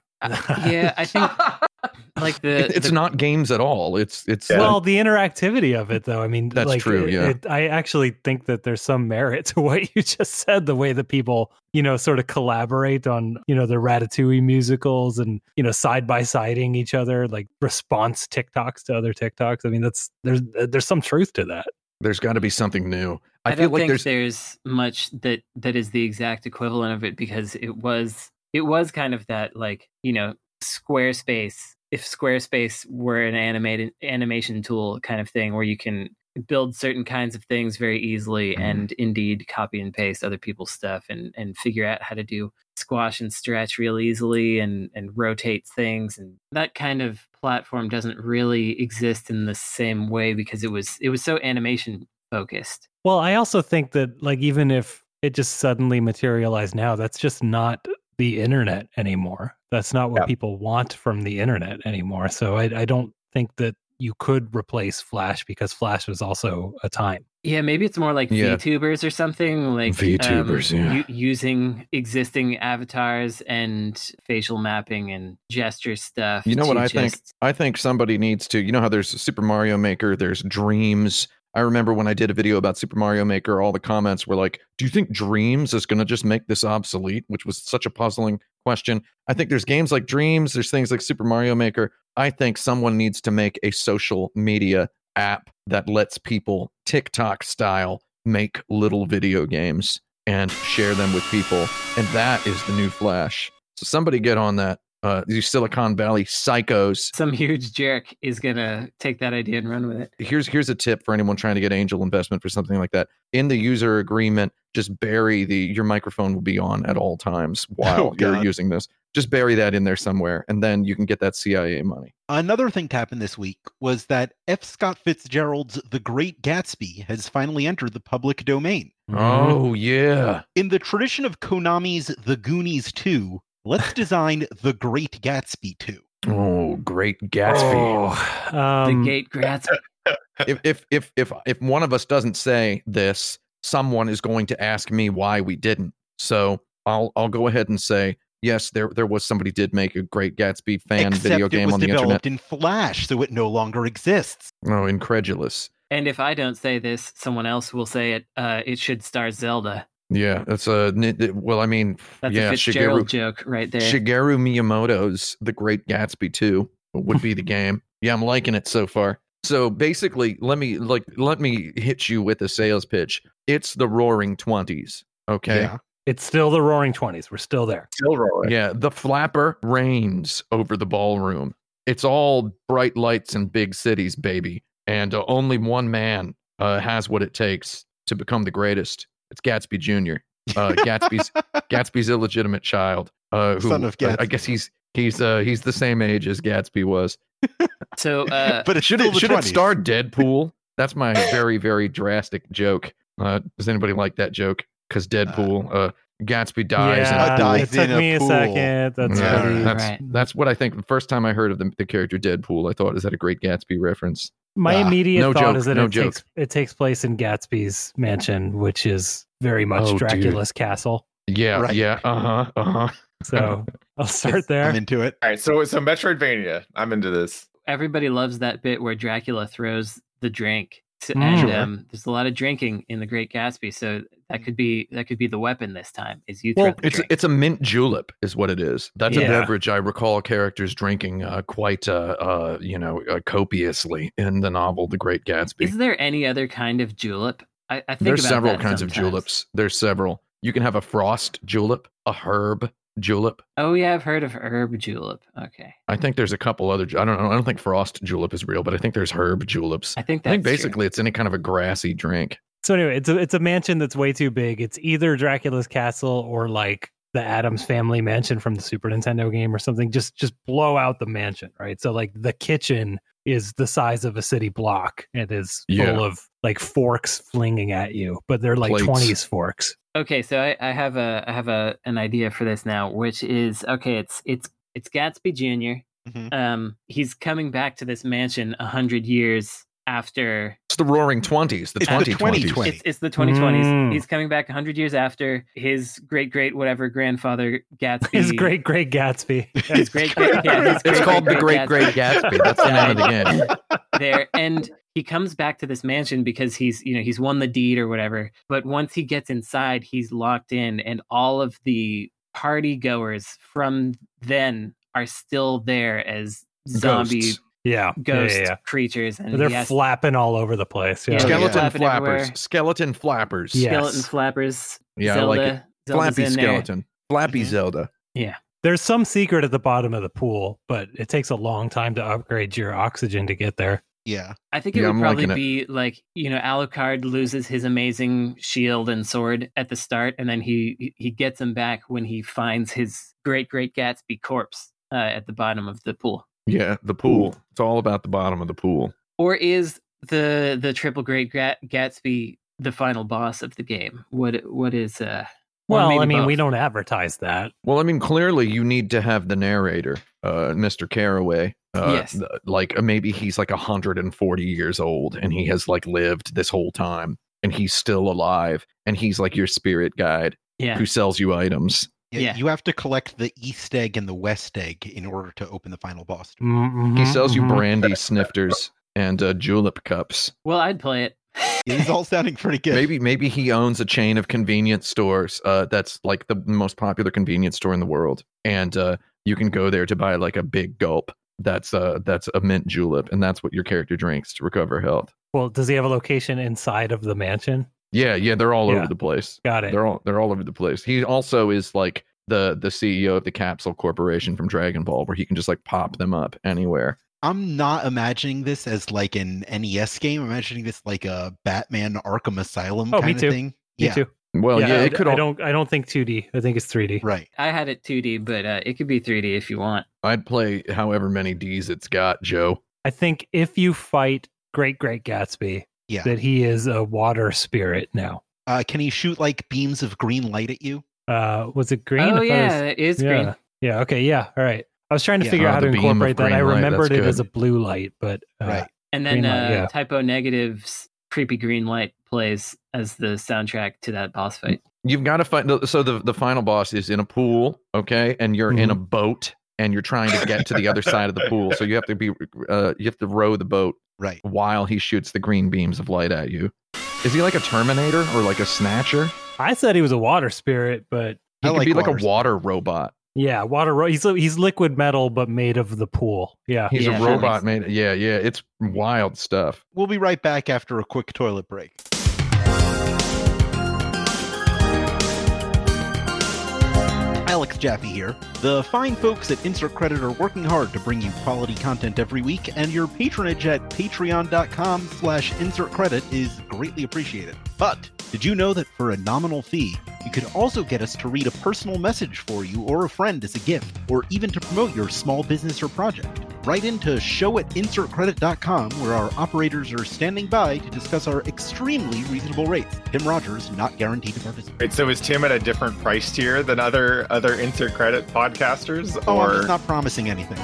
[0.66, 1.32] yeah, I think
[2.22, 3.98] like the it's the- not games at all.
[3.98, 4.60] It's it's Yeah.
[4.60, 7.30] Well, the interactivity of it, though, I mean, That's like, true, it- yeah.
[7.30, 10.66] it- I actually think that there's some merit to what you just said.
[10.66, 15.20] The way that people, you know, sort of collaborate on, you know, the Ratatouille musicals
[15.20, 19.66] and you know, side by siding each other, like response TikToks to other TikToks.
[19.66, 21.68] I mean, that's there's there's some truth to that.
[22.02, 23.20] there's got to be something new.
[23.46, 24.60] I, I, feel don't like think there's there's...
[24.66, 29.14] much that that is the exact equivalent of it because it was it was kind
[29.14, 35.30] of that like you know Squarespace if Squarespace were an animated animation tool kind of
[35.30, 36.10] thing where you can
[36.48, 38.62] build certain kinds of things very easily Mhm.
[38.62, 42.52] and indeed copy and paste other people's stuff and and figure out how to do
[42.76, 48.20] squash and stretch real easily and and rotate things and that kind of platform doesn't
[48.20, 53.18] really exist in the same way because it was it was so animation focused Well,
[53.20, 57.88] I also think that like even if it just suddenly materialized now, that's just not
[58.18, 59.56] the internet anymore.
[59.72, 60.26] That's not what Yeah.
[60.28, 62.30] people want from the internet anymore.
[62.30, 66.90] So I, I don't think that you could replace Flash because Flash was also a
[66.90, 67.26] time.
[67.44, 68.56] Yeah, maybe it's more like Yeah.
[68.56, 70.94] VTubers or something like VTubers, um, yeah.
[70.94, 76.46] u- using existing avatars and facial mapping and gesture stuff.
[76.46, 77.16] You know what to I think?
[77.42, 78.60] I think somebody needs to.
[78.60, 81.28] You know how there's Super Mario Maker, there's Dreams.
[81.58, 84.36] I remember when I did a video about Super Mario Maker, all the comments were
[84.36, 87.88] like, "Do you think Dreams is going to just make this obsolete?" Which was such
[87.88, 89.02] a puzzling question.
[89.28, 91.92] I think there's games like Dreams, there's things like Super Mario Maker.
[92.16, 98.04] I think someone needs to make a social media app that lets people TikTok style
[98.24, 101.68] make little video games and share them with people,
[101.98, 103.52] and that is the new Flash.
[103.78, 104.78] So somebody get on that.
[105.08, 107.16] Uh, you Silicon Valley psychos.
[107.16, 110.14] some huge jerk is gonna take that idea and run with it.
[110.20, 113.08] Here's here's a tip for anyone trying to get angel investment for something like that.
[113.32, 117.64] In the user agreement, just bury the your microphone will be on at all times
[117.76, 118.88] while Oh, you're using this.
[119.14, 122.14] Just bury that in there somewhere, and then you can get that CIA money.
[122.30, 124.64] Another thing to happen this week was that F.
[124.64, 128.92] Scott Fitzgerald's The Great Gatsby has finally entered the public domain.
[129.12, 135.78] Oh yeah, In the tradition of Konami's The Goonies 2, let's design The Great Gatsby
[135.80, 136.00] 2.
[136.28, 138.14] oh great Gatsby.
[138.54, 139.78] Oh, um, the gate Gatsby.
[140.48, 144.64] if if if if if one of us doesn't say this, someone is going to
[144.64, 145.94] ask me why we didn't.
[146.18, 148.72] So I'll I'll go ahead and say yes.
[148.72, 151.74] There there was somebody did make a great Gatsby fan Except video it game was
[151.76, 152.00] on the internet.
[152.00, 154.52] it developed in Flash, so it no longer exists.
[154.66, 155.70] Oh, incredulous.
[155.92, 158.26] and if I don't say this, someone else will say it.
[158.38, 159.88] Uh, it should star Zelda.
[160.10, 160.94] Yeah, that's a
[161.34, 161.60] well.
[161.60, 163.82] I mean, That's yeah, a Fitzgerald Shigeru joke right there.
[163.82, 167.82] Shigeru Miyamoto's The Great Gatsby 2 would be the game.
[168.02, 169.20] Yeah, I'm liking it so far.
[169.44, 173.22] So basically, let me like let me hit you with a sales pitch.
[173.48, 175.04] It's the Roaring Twenties.
[175.30, 175.62] Okay.
[175.62, 175.78] Yeah.
[176.06, 177.30] it's still the Roaring Twenties.
[177.30, 177.90] We're still there.
[177.94, 178.50] Still rolling.
[178.50, 181.54] Yeah, the flapper reigns over the ballroom.
[181.86, 184.64] It's all bright lights and big cities, baby.
[184.88, 189.08] And uh, only one man uh, has what it takes to become the greatest.
[189.32, 190.18] It's Gatsby Jr.
[190.58, 191.32] Uh, Gatsby's
[191.70, 193.12] Gatsby's illegitimate child.
[193.32, 194.30] Uh, who Son of uh, I Gatsby.
[194.30, 197.18] guess he's he's uh, he's the same age as Gatsby was.
[197.98, 199.44] So uh, but it's Should still it the should it 20s.
[199.44, 200.52] star Deadpool?
[200.78, 202.94] That's my very very drastic joke.
[203.20, 204.64] Uh, does anybody like that joke?
[204.88, 205.92] Because Deadpool, uh,
[206.24, 206.98] Gatsby dies.
[207.10, 208.96] yeah, in a dies it took in a me a second.
[208.96, 209.64] That's Yeah, pretty.
[209.64, 210.00] that's Right.
[210.12, 210.76] that's what I think.
[210.76, 213.18] The first time I heard of the, the character Deadpool, I thought, "Is that a
[213.18, 216.06] Great Gatsby reference?" My Ah, immediate no thought joke, is that no it joke.
[216.06, 220.00] takes it takes place in Gatsby's mansion, which is very much Oh, dude.
[220.00, 221.06] Dracula's castle.
[221.28, 221.76] Yeah, Right.
[221.76, 222.88] yeah, uh huh, uh huh.
[223.24, 223.66] So
[223.98, 224.64] I'll start there.
[224.64, 225.16] I'm into it.
[225.22, 226.66] All right, so so Metroidvania.
[226.76, 227.48] I'm into this.
[227.68, 231.22] Everybody loves that bit where Dracula throws the drink, to, Mm.
[231.22, 234.88] and um, there's a lot of drinking in The Great Gatsby, so that could be
[234.92, 236.22] that could be the weapon this time.
[236.28, 237.12] Is you Well, it's drink.
[237.12, 238.92] it's a mint julep, is what it is.
[238.96, 244.12] That's a beverage I recall characters drinking uh, quite, uh, uh, you know, uh, copiously
[244.18, 245.62] in the novel *The Great Gatsby*.
[245.66, 247.44] Is there any other kind of julep?
[247.70, 249.46] I, I think There's several kinds of juleps.
[249.54, 250.24] There's several.
[250.42, 253.42] You can have a frost julep, a herb julep.
[253.58, 255.22] Oh yeah, I've heard of herb julep.
[255.42, 256.84] Okay, I think there's a couple other.
[256.86, 257.30] I don't know.
[257.30, 259.96] I don't think frost julep is real, but I think there's herb juleps.
[259.98, 260.52] I think I that's think true.
[260.52, 262.38] basically it's any kind of a grassy drink.
[262.64, 264.60] So anyway, it's a it's a mansion that's way too big.
[264.62, 269.56] It's either Dracula's castle or like the Addams family mansion from the Super Nintendo game
[269.56, 269.92] or something.
[269.92, 271.80] Just just blow out the mansion, right?
[271.80, 275.06] So like the kitchen is the size of a city block.
[275.14, 276.00] It is full Yeah.
[276.00, 278.86] of like forks flinging at you, but they're like Plates.
[278.86, 279.76] twenties forks.
[279.98, 283.24] Okay, so I, I have a I have a an idea for this now, which
[283.24, 283.98] is okay.
[283.98, 285.84] It's it's it's Gatsby Junior.
[286.08, 286.32] Mhm.
[286.34, 290.56] Um, he's coming back to this mansion a hundred years after.
[290.68, 292.44] It's the Roaring Twenties, the It's the twenty twenties.
[292.44, 292.70] 2020.
[292.70, 293.64] It's it's the 2020s.
[293.66, 293.94] Mm.
[293.94, 298.12] He's coming back a hundred years after his great great whatever grandfather Gatsby.
[298.12, 299.48] His great great Gatsby.
[299.66, 302.38] his great great yeah, his It's called the Great Great Gatsby.
[302.44, 303.80] That's the name of the game.
[304.00, 307.46] there and he comes back to this mansion because he's you know he's won the
[307.48, 312.12] deed or whatever but once he gets inside he's locked in and all of the
[312.34, 317.40] party goers from then are still there as zombie Ghosts.
[317.64, 317.92] Yeah.
[318.02, 318.56] ghost Yeah, yeah, yeah.
[318.66, 321.08] creatures and They're has flapping all over the place.
[321.08, 321.16] Yeah.
[321.16, 322.08] Yeah, Skeleton flapping flappers.
[322.08, 322.36] everywhere.
[322.36, 323.56] Skeleton flappers.
[323.56, 323.70] Yeah.
[323.74, 325.62] skeleton flappers Yeah, I like it.
[325.88, 326.46] Zelda's Flappy in there.
[326.46, 326.86] skeleton.
[327.10, 327.46] Flappy Mhm.
[327.46, 327.90] Zelda.
[328.16, 331.70] Yeah, there's some secret at the bottom of the pool, but it takes a long
[331.70, 333.84] time to upgrade your oxygen to get there.
[334.08, 334.34] Yeah.
[334.54, 335.36] I think it Yeah, would I'm probably liking it.
[335.36, 340.30] be like you know Alucard loses his amazing shield and sword at the start, and
[340.30, 344.96] then he he gets him back when he finds his great great Gatsby corpse uh,
[344.96, 346.26] at the bottom of the pool.
[346.46, 347.36] Yeah, the pool.
[347.52, 348.94] It's all about the bottom of the pool.
[349.18, 354.06] Or is the the triple great Gatsby the final boss of the game?
[354.10, 355.26] What what is uh?
[355.70, 357.52] or Well, I mean, we don't advertise that.
[357.66, 360.90] Well, I mean, clearly you need to have the narrator, uh, Mr.
[360.90, 361.56] Caraway.
[361.78, 362.20] Uh, Yes.
[362.46, 366.72] Like uh, maybe he's like 140 years old and he has like lived this whole
[366.72, 371.34] time and he's still alive and he's like your spirit guide Yeah, who sells you
[371.34, 371.88] items.
[372.12, 372.20] yeah.
[372.22, 372.36] Yeah.
[372.38, 375.72] You have to collect the East egg and the West egg in order to open
[375.72, 376.34] the final boss.
[376.42, 377.50] Mhm, He sells you mhm.
[377.50, 380.32] brandy snifters and uh, julep cups.
[380.46, 381.16] well, I'd play it.
[381.68, 382.74] It is all sounding pretty good.
[382.74, 387.12] Maybe maybe he owns a chain of convenience stores uh, that's like the most popular
[387.12, 390.42] convenience store in the world, and uh, you can go there to buy like a
[390.42, 391.12] big gulp.
[391.40, 395.14] That's uh that's a mint julep, and that's what your character drinks to recover health.
[395.34, 397.68] Well, does he have a location inside of the mansion?
[397.92, 398.80] Yeah, yeah, they're all Yeah.
[398.80, 399.40] over the place.
[399.46, 399.72] Got it.
[399.72, 400.84] They're all they're all over the place.
[400.84, 405.16] He also is like the the CEO of the Capsule Corporation from Dragon Ball, where
[405.16, 406.98] he can just like pop them up anywhere.
[407.24, 410.22] I'm not imagining this as like an NES game.
[410.22, 413.32] I'm imagining this like a Batman Arkham Asylum Oh, kind me of too.
[413.32, 413.46] thing.
[413.80, 414.08] Me yeah, too.
[414.42, 415.08] Well, yeah, I, it could.
[415.08, 415.42] I All, don't.
[415.42, 416.30] I don't think 2D.
[416.34, 417.04] I think it's 3D.
[417.04, 417.30] right.
[417.38, 419.86] I had it 2D, but uh, it could be 3D if you want.
[420.04, 422.62] I'd play however many D's it's got, Joe.
[422.86, 426.04] I think if you fight Great Great Gatsby, Yeah.
[426.04, 428.24] that he is a water spirit now.
[428.46, 430.84] Uh, can he shoot like beams of green light at you?
[431.08, 432.04] Uh, was it green?
[432.10, 433.10] Oh thought it yeah, was- it is yeah.
[433.10, 433.36] green.
[433.62, 433.80] Yeah.
[433.82, 434.04] Okay.
[434.04, 434.28] Yeah.
[434.38, 434.66] All right.
[434.90, 435.32] I was trying to Yeah.
[435.32, 436.24] figure Oh, out how to incorporate that.
[436.32, 438.68] I green light, remembered that's it as a blue light, but uh, Right.
[438.94, 439.66] And then Green light, uh, yeah.
[439.68, 444.62] Type O Negative's Creepy Green Light plays as the soundtrack to that boss fight.
[444.84, 445.68] You've got to find.
[445.68, 448.84] So the the final boss is in a pool, okay, and you're in a Mm-hmm.
[448.84, 451.54] boat, and you're trying to get to the other side of the pool.
[451.54, 452.12] So you have to be,
[452.48, 454.20] uh, you have to row the boat Right.
[454.22, 456.52] while he shoots the green beams of light at you.
[457.04, 459.10] Is he like a Terminator or like a Snatcher?
[459.40, 462.06] I said he was a water spirit, but He I could like be like a
[462.06, 462.94] water robot.
[463.18, 463.74] Yeah, water.
[463.74, 466.38] Ro- he's he's liquid metal, but made of the pool.
[466.48, 466.70] Yeah.
[466.72, 467.72] He's Yeah, a robot makes- made.
[467.74, 469.66] Yeah, yeah, it's wild stuff.
[469.74, 471.72] We'll be right back after a quick toilet break.
[477.38, 478.16] Alex Jaffe here.
[478.42, 482.24] The fine folks at Insert Credit are working hard to bring you quality content every
[482.24, 487.36] week, and your patronage at patreon.com slash insert credit is greatly appreciated.
[487.60, 491.10] But did you know that for a nominal fee, you could also get us to
[491.10, 494.40] read a personal message for you or a friend as a gift, or even to
[494.40, 496.20] promote your small business or project?
[496.48, 502.06] Write into show at insertcredit.com where our operators are standing by to discuss our extremely
[502.06, 502.80] reasonable rates.
[502.90, 504.58] Tim Rogers not guaranteed to participate.
[504.58, 508.98] Wait, so is Tim at a different price tier than other other insert credit podcasters?
[509.08, 510.38] Oh, I'm just not promising anything.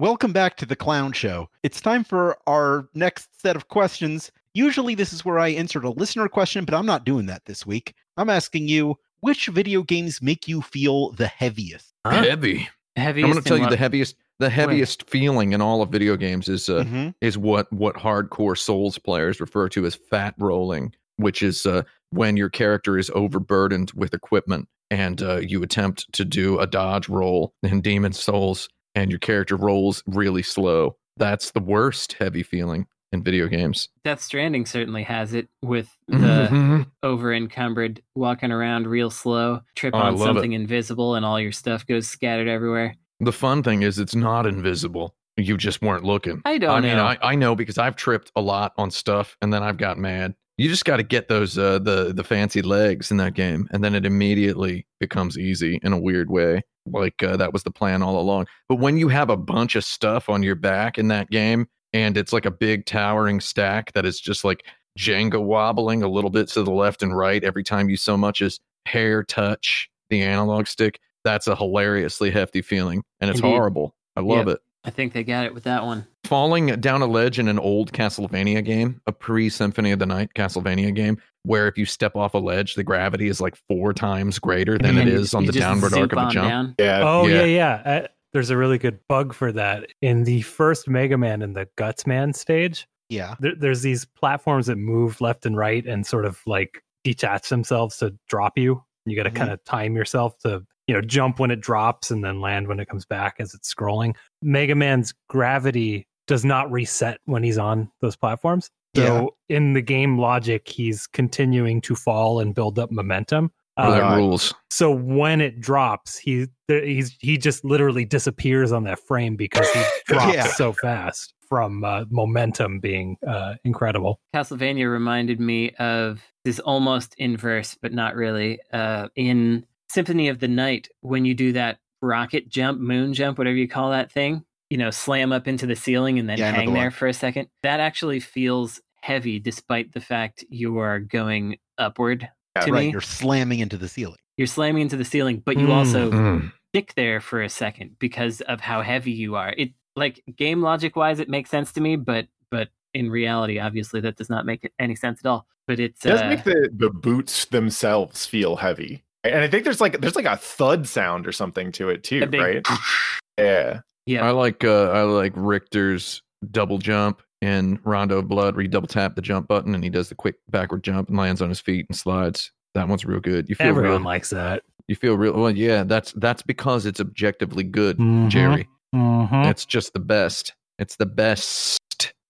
[0.00, 1.48] welcome back to the Clown Show.
[1.62, 4.32] It's time for our next set of questions.
[4.54, 7.64] Usually, this is where I insert a listener question, but I'm not doing that this
[7.64, 7.94] week.
[8.16, 11.92] I'm asking you, which video games make you feel the heaviest?
[12.04, 12.68] Heavy.
[12.96, 14.16] Heaviest I'm going to tell you what- the heaviest.
[14.40, 17.14] The heaviest feeling in all of video games is uh, Mhm.
[17.20, 22.38] is what what hardcore Souls players refer to as fat rolling, which is uh, when
[22.38, 27.52] your character is overburdened with equipment and uh, you attempt to do a dodge roll
[27.62, 30.96] in Demon's Souls, and your character rolls really slow.
[31.18, 33.88] That's the worst heavy feeling in video games.
[34.04, 39.98] Death Stranding certainly has it with the over encumbered, walking around real slow, trip Oh,
[39.98, 40.34] on love it.
[40.34, 42.96] something invisible, and all your stuff goes scattered everywhere.
[43.20, 45.14] The fun thing is it's not invisible.
[45.36, 46.42] You just weren't looking.
[46.44, 47.04] I don't I mean, know.
[47.04, 50.34] I, I know because I've tripped a lot on stuff and then I've got mad.
[50.58, 53.82] You just got to get those uh, the the fancy legs in that game, and
[53.82, 56.62] then it immediately becomes easy in a weird way.
[56.86, 58.46] Like uh, that was the plan all along.
[58.68, 62.16] But when you have a bunch of stuff on your back in that game, and
[62.16, 64.64] it's like a big towering stack that is just like
[64.98, 68.42] Jenga wobbling a little bit to the left and right every time you so much
[68.42, 73.52] as hair touch the analog stick, that's a hilariously hefty feeling, and it's Indeed.
[73.54, 73.94] horrible.
[74.16, 74.56] I love Yep.
[74.56, 76.06] it I think they got it with that one.
[76.24, 80.30] falling down a ledge in an old Castlevania game, a pre Symphony of the Night
[80.34, 84.38] Castlevania game, where if you step off a ledge, the gravity is like four times
[84.38, 86.48] greater than it And you- is on the downward arc zoop of a on jump.
[86.48, 86.74] down.
[86.78, 87.02] Yeah.
[87.04, 87.44] Oh Yeah.
[87.44, 87.44] yeah,
[87.84, 87.92] yeah.
[88.04, 91.68] Uh, There's a really good bug for that in the first Mega Man in the
[91.76, 92.86] Guts Man stage.
[93.08, 93.34] Yeah.
[93.40, 97.96] There, there's these platforms that move left and right and sort of like detach themselves
[97.98, 98.82] to drop you.
[99.06, 99.34] You got to Mhm.
[99.36, 102.78] kind of time yourself to you know jump when it drops and then land when
[102.80, 104.14] it comes back as it's scrolling.
[104.42, 108.70] Mega Man's gravity does not reset when he's on those platforms.
[108.96, 113.52] So in the game logic, he's continuing to fall and build up momentum.
[113.88, 114.54] What are Uh, the rules?
[114.70, 119.68] so when it drops, he there- he's he just literally disappears on that frame because
[119.72, 120.46] he drops Yeah.
[120.46, 124.20] so fast from uh, momentum being uh, incredible.
[124.34, 128.60] Castlevania reminded me of this almost inverse, but not really.
[128.72, 133.56] Uh, in Symphony of the Night, when you do that rocket jump, moon jump, whatever
[133.56, 136.72] you call that thing, you know, slam up into the ceiling and then Yeah, hang
[136.72, 136.90] there one.
[136.92, 142.62] for a second, that actually feels heavy despite the fact you are going upward Yeah,
[142.66, 142.86] to right.
[142.86, 142.90] me.
[142.92, 144.18] You're slamming into the ceiling.
[144.36, 145.72] You're slamming into the ceiling, but you Mm.
[145.74, 146.52] also Mm.
[146.72, 149.54] stick there for a second because of how heavy you are.
[149.56, 154.00] It like game logic wise, it makes sense to me, but but in reality, obviously,
[154.00, 155.46] that does not make any sense at all.
[155.68, 159.04] But it's It does uh, make the, the boots themselves feel heavy.
[159.22, 162.26] And I think there's like there's like a thud sound or something to it too,
[162.26, 162.66] big- right?
[163.38, 163.80] Yeah.
[164.06, 164.26] yeah.
[164.26, 168.88] I like uh, I like Richter's double jump in Rondo of Blood, where you double
[168.88, 171.60] tap the jump button and he does the quick backward jump and lands on his
[171.60, 172.52] feet and slides.
[172.74, 173.48] That one's real good.
[173.48, 174.62] You feel Everyone real, likes that.
[174.88, 175.32] you feel real.
[175.32, 178.28] Well, yeah, that's that's because it's objectively good, Mhm.
[178.28, 178.68] Jerry.
[178.94, 179.46] Mhm.
[179.50, 180.54] It's just the best.
[180.78, 181.78] It's the best.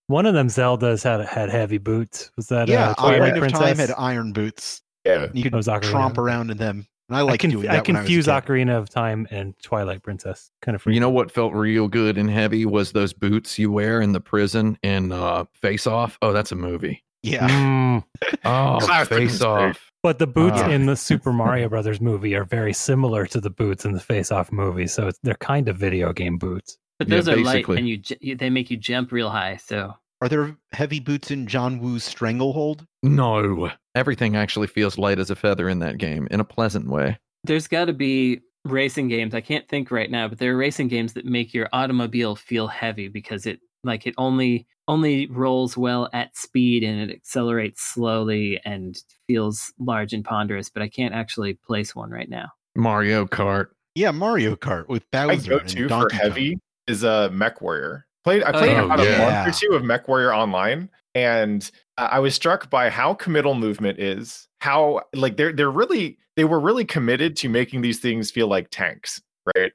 [0.07, 2.31] One of them Zeldas had had heavy boots.
[2.35, 2.89] Was that yeah.
[2.89, 3.59] uh, Twilight Ocarina of Princess?
[3.59, 4.81] Time had iron boots.
[5.05, 5.27] Yeah.
[5.33, 5.81] You could That was Ocarina.
[5.91, 6.85] tromp around in them.
[7.11, 7.87] And I I, like conf- doing I that.
[7.87, 8.31] when I was a confuse kid.
[8.31, 10.49] Ocarina of Time and Twilight Princess.
[10.61, 10.85] Kind of.
[10.85, 14.21] You know what felt real good and heavy was those boots you wear in the
[14.21, 16.17] prison in uh, Face Off.
[16.21, 17.03] Oh, that's a movie.
[17.21, 17.49] Yeah.
[17.49, 18.03] Mm,
[18.45, 19.41] Oh, Face.
[19.41, 19.91] Off.
[20.01, 20.69] but the boots Ah.
[20.69, 24.31] in the Super Mario Brothers movie are very similar to the boots in the Face
[24.31, 26.77] Off movie, so it's, they're kind of video game boots.
[26.97, 29.57] but yeah, those are light and you they make you jump real high.
[29.57, 32.85] So Are there heavy boots in John Woo's Stranglehold?
[33.01, 37.17] No, everything actually feels light as a feather in that game in a pleasant way.
[37.43, 39.33] there's got to be racing games.
[39.33, 42.67] I can't think right now, but there are racing games that make your automobile feel
[42.67, 48.59] heavy because it like it only only rolls well at speed and it accelerates slowly
[48.63, 50.69] and feels large and ponderous.
[50.69, 52.49] But I can't actually place one right now.
[52.75, 53.67] Mario Kart.
[53.95, 56.29] Yeah, Mario Kart with My Bowser go and to for Donkey Kong.
[56.29, 58.05] heavy is a uh, Mech Warrior.
[58.23, 58.85] Played I Oh, played yeah.
[58.85, 59.17] about Oh, a yeah.
[59.43, 63.55] month or two of Mech Warrior online, and I I was struck by how committal
[63.55, 64.47] movement is.
[64.59, 68.67] How like they're they're really they were really committed to making these things feel like
[68.71, 69.21] tanks,
[69.55, 69.71] right?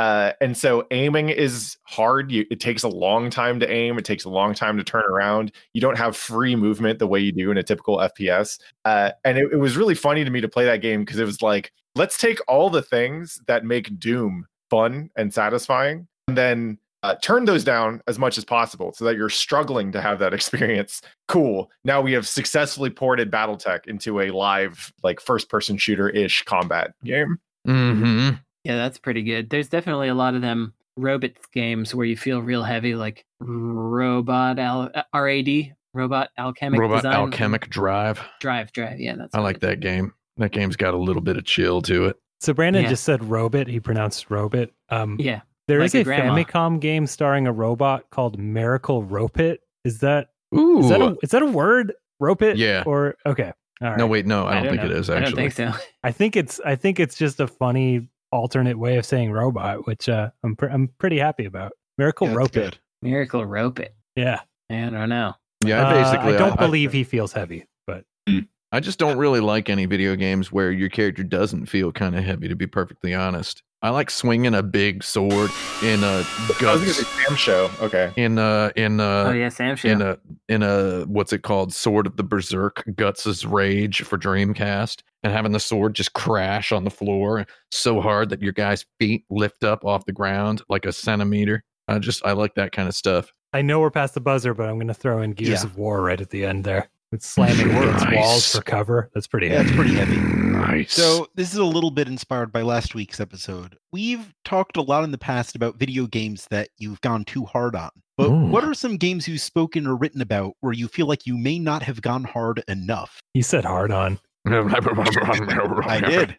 [0.00, 2.32] Uh, and so aiming is hard.
[2.32, 3.96] You, it takes a long time to aim.
[3.96, 5.52] It takes a long time to turn around.
[5.72, 8.58] You don't have free movement the way you do in a typical FPS.
[8.84, 11.24] Uh, and it, it was really funny to me to play that game because it
[11.24, 16.78] was like, let's take all the things that make Doom fun and satisfying, and then
[17.04, 20.32] uh, turn those down as much as possible so that you're struggling to have that
[20.38, 21.02] experience.
[21.28, 21.70] Cool.
[21.84, 26.92] Now we have successfully ported BattleTech into a live, like first person shooter ish combat
[27.04, 27.38] game.
[27.68, 28.36] Mm-hmm.
[28.64, 29.50] Yeah, that's pretty good.
[29.50, 34.58] There's definitely a lot of them robots games where you feel real heavy, like Robot
[34.58, 37.12] Al- uh, RAD, Robot Alchemic Robot Design.
[37.14, 38.20] Alchemic Drive.
[38.40, 39.00] Drive, Drive.
[39.00, 40.12] Yeah, that's I like it that game.
[40.38, 42.16] That game's got a little bit of chill to it.
[42.40, 42.88] So Brandon Yeah.
[42.88, 43.66] just said robot.
[43.68, 44.70] He pronounced robot.
[44.88, 45.16] Um.
[45.20, 46.34] Yeah, There Like is a a, grandma.
[46.34, 49.60] Famicom game starring a robot called Miracle Rope It.
[49.84, 50.80] Is that Ooh.
[50.80, 51.92] is that a is that a word?
[52.20, 52.56] Rope it?
[52.56, 52.82] Yeah.
[52.86, 53.52] Or okay.
[53.82, 53.98] All right.
[53.98, 54.84] no, wait, no, I don't, think know.
[54.86, 55.42] it is I actually.
[55.42, 55.84] don't think so.
[56.04, 60.08] I think it's I think it's just a funny alternate way of saying robot, which
[60.08, 61.72] uh, I'm pr- I'm pretty happy about.
[61.98, 62.74] Miracle Yeah, Rope good.
[62.74, 62.78] It.
[63.02, 63.94] Miracle rope it.
[64.16, 64.40] Yeah.
[64.70, 65.34] I don't know.
[65.64, 66.34] Yeah, I Uh, basically.
[66.34, 68.04] I don't believe he feels heavy, but
[68.72, 72.24] I just don't really like any video games where your character doesn't feel kind of
[72.24, 72.48] heavy.
[72.48, 75.50] To be perfectly honest, I like swinging a big sword
[75.82, 76.18] in a I
[76.48, 77.82] was gonna guts say SamSho.
[77.82, 78.12] Okay.
[78.16, 79.84] in a in a oh yeah, SamSho.
[79.84, 80.18] in a
[80.48, 85.52] in a what's it called sword of the berserk guts' rage for dreamcast and having
[85.52, 89.84] the sword just crash on the floor so hard that your guy's feet lift up
[89.84, 93.62] off the ground like a centimeter i just i like that kind of stuff I
[93.62, 95.66] know we're past the buzzer, but I'm going to throw in Gears Yeah.
[95.66, 96.88] of War right at the end there.
[97.14, 98.16] It's slamming against Nice.
[98.16, 99.10] walls for cover.
[99.14, 99.68] That's pretty Yeah, heavy.
[99.68, 100.16] it's pretty heavy.
[100.16, 103.76] nice So this is a little bit inspired by last week's episode.
[103.92, 107.76] We've talked a lot in the past about video games that you've gone too hard
[107.76, 107.90] on.
[108.16, 108.46] But Ooh.
[108.46, 111.58] what are some games you've spoken or written about where you feel like you may
[111.58, 113.20] not have gone hard enough?
[113.32, 114.18] You said hard on.
[114.46, 116.36] I did.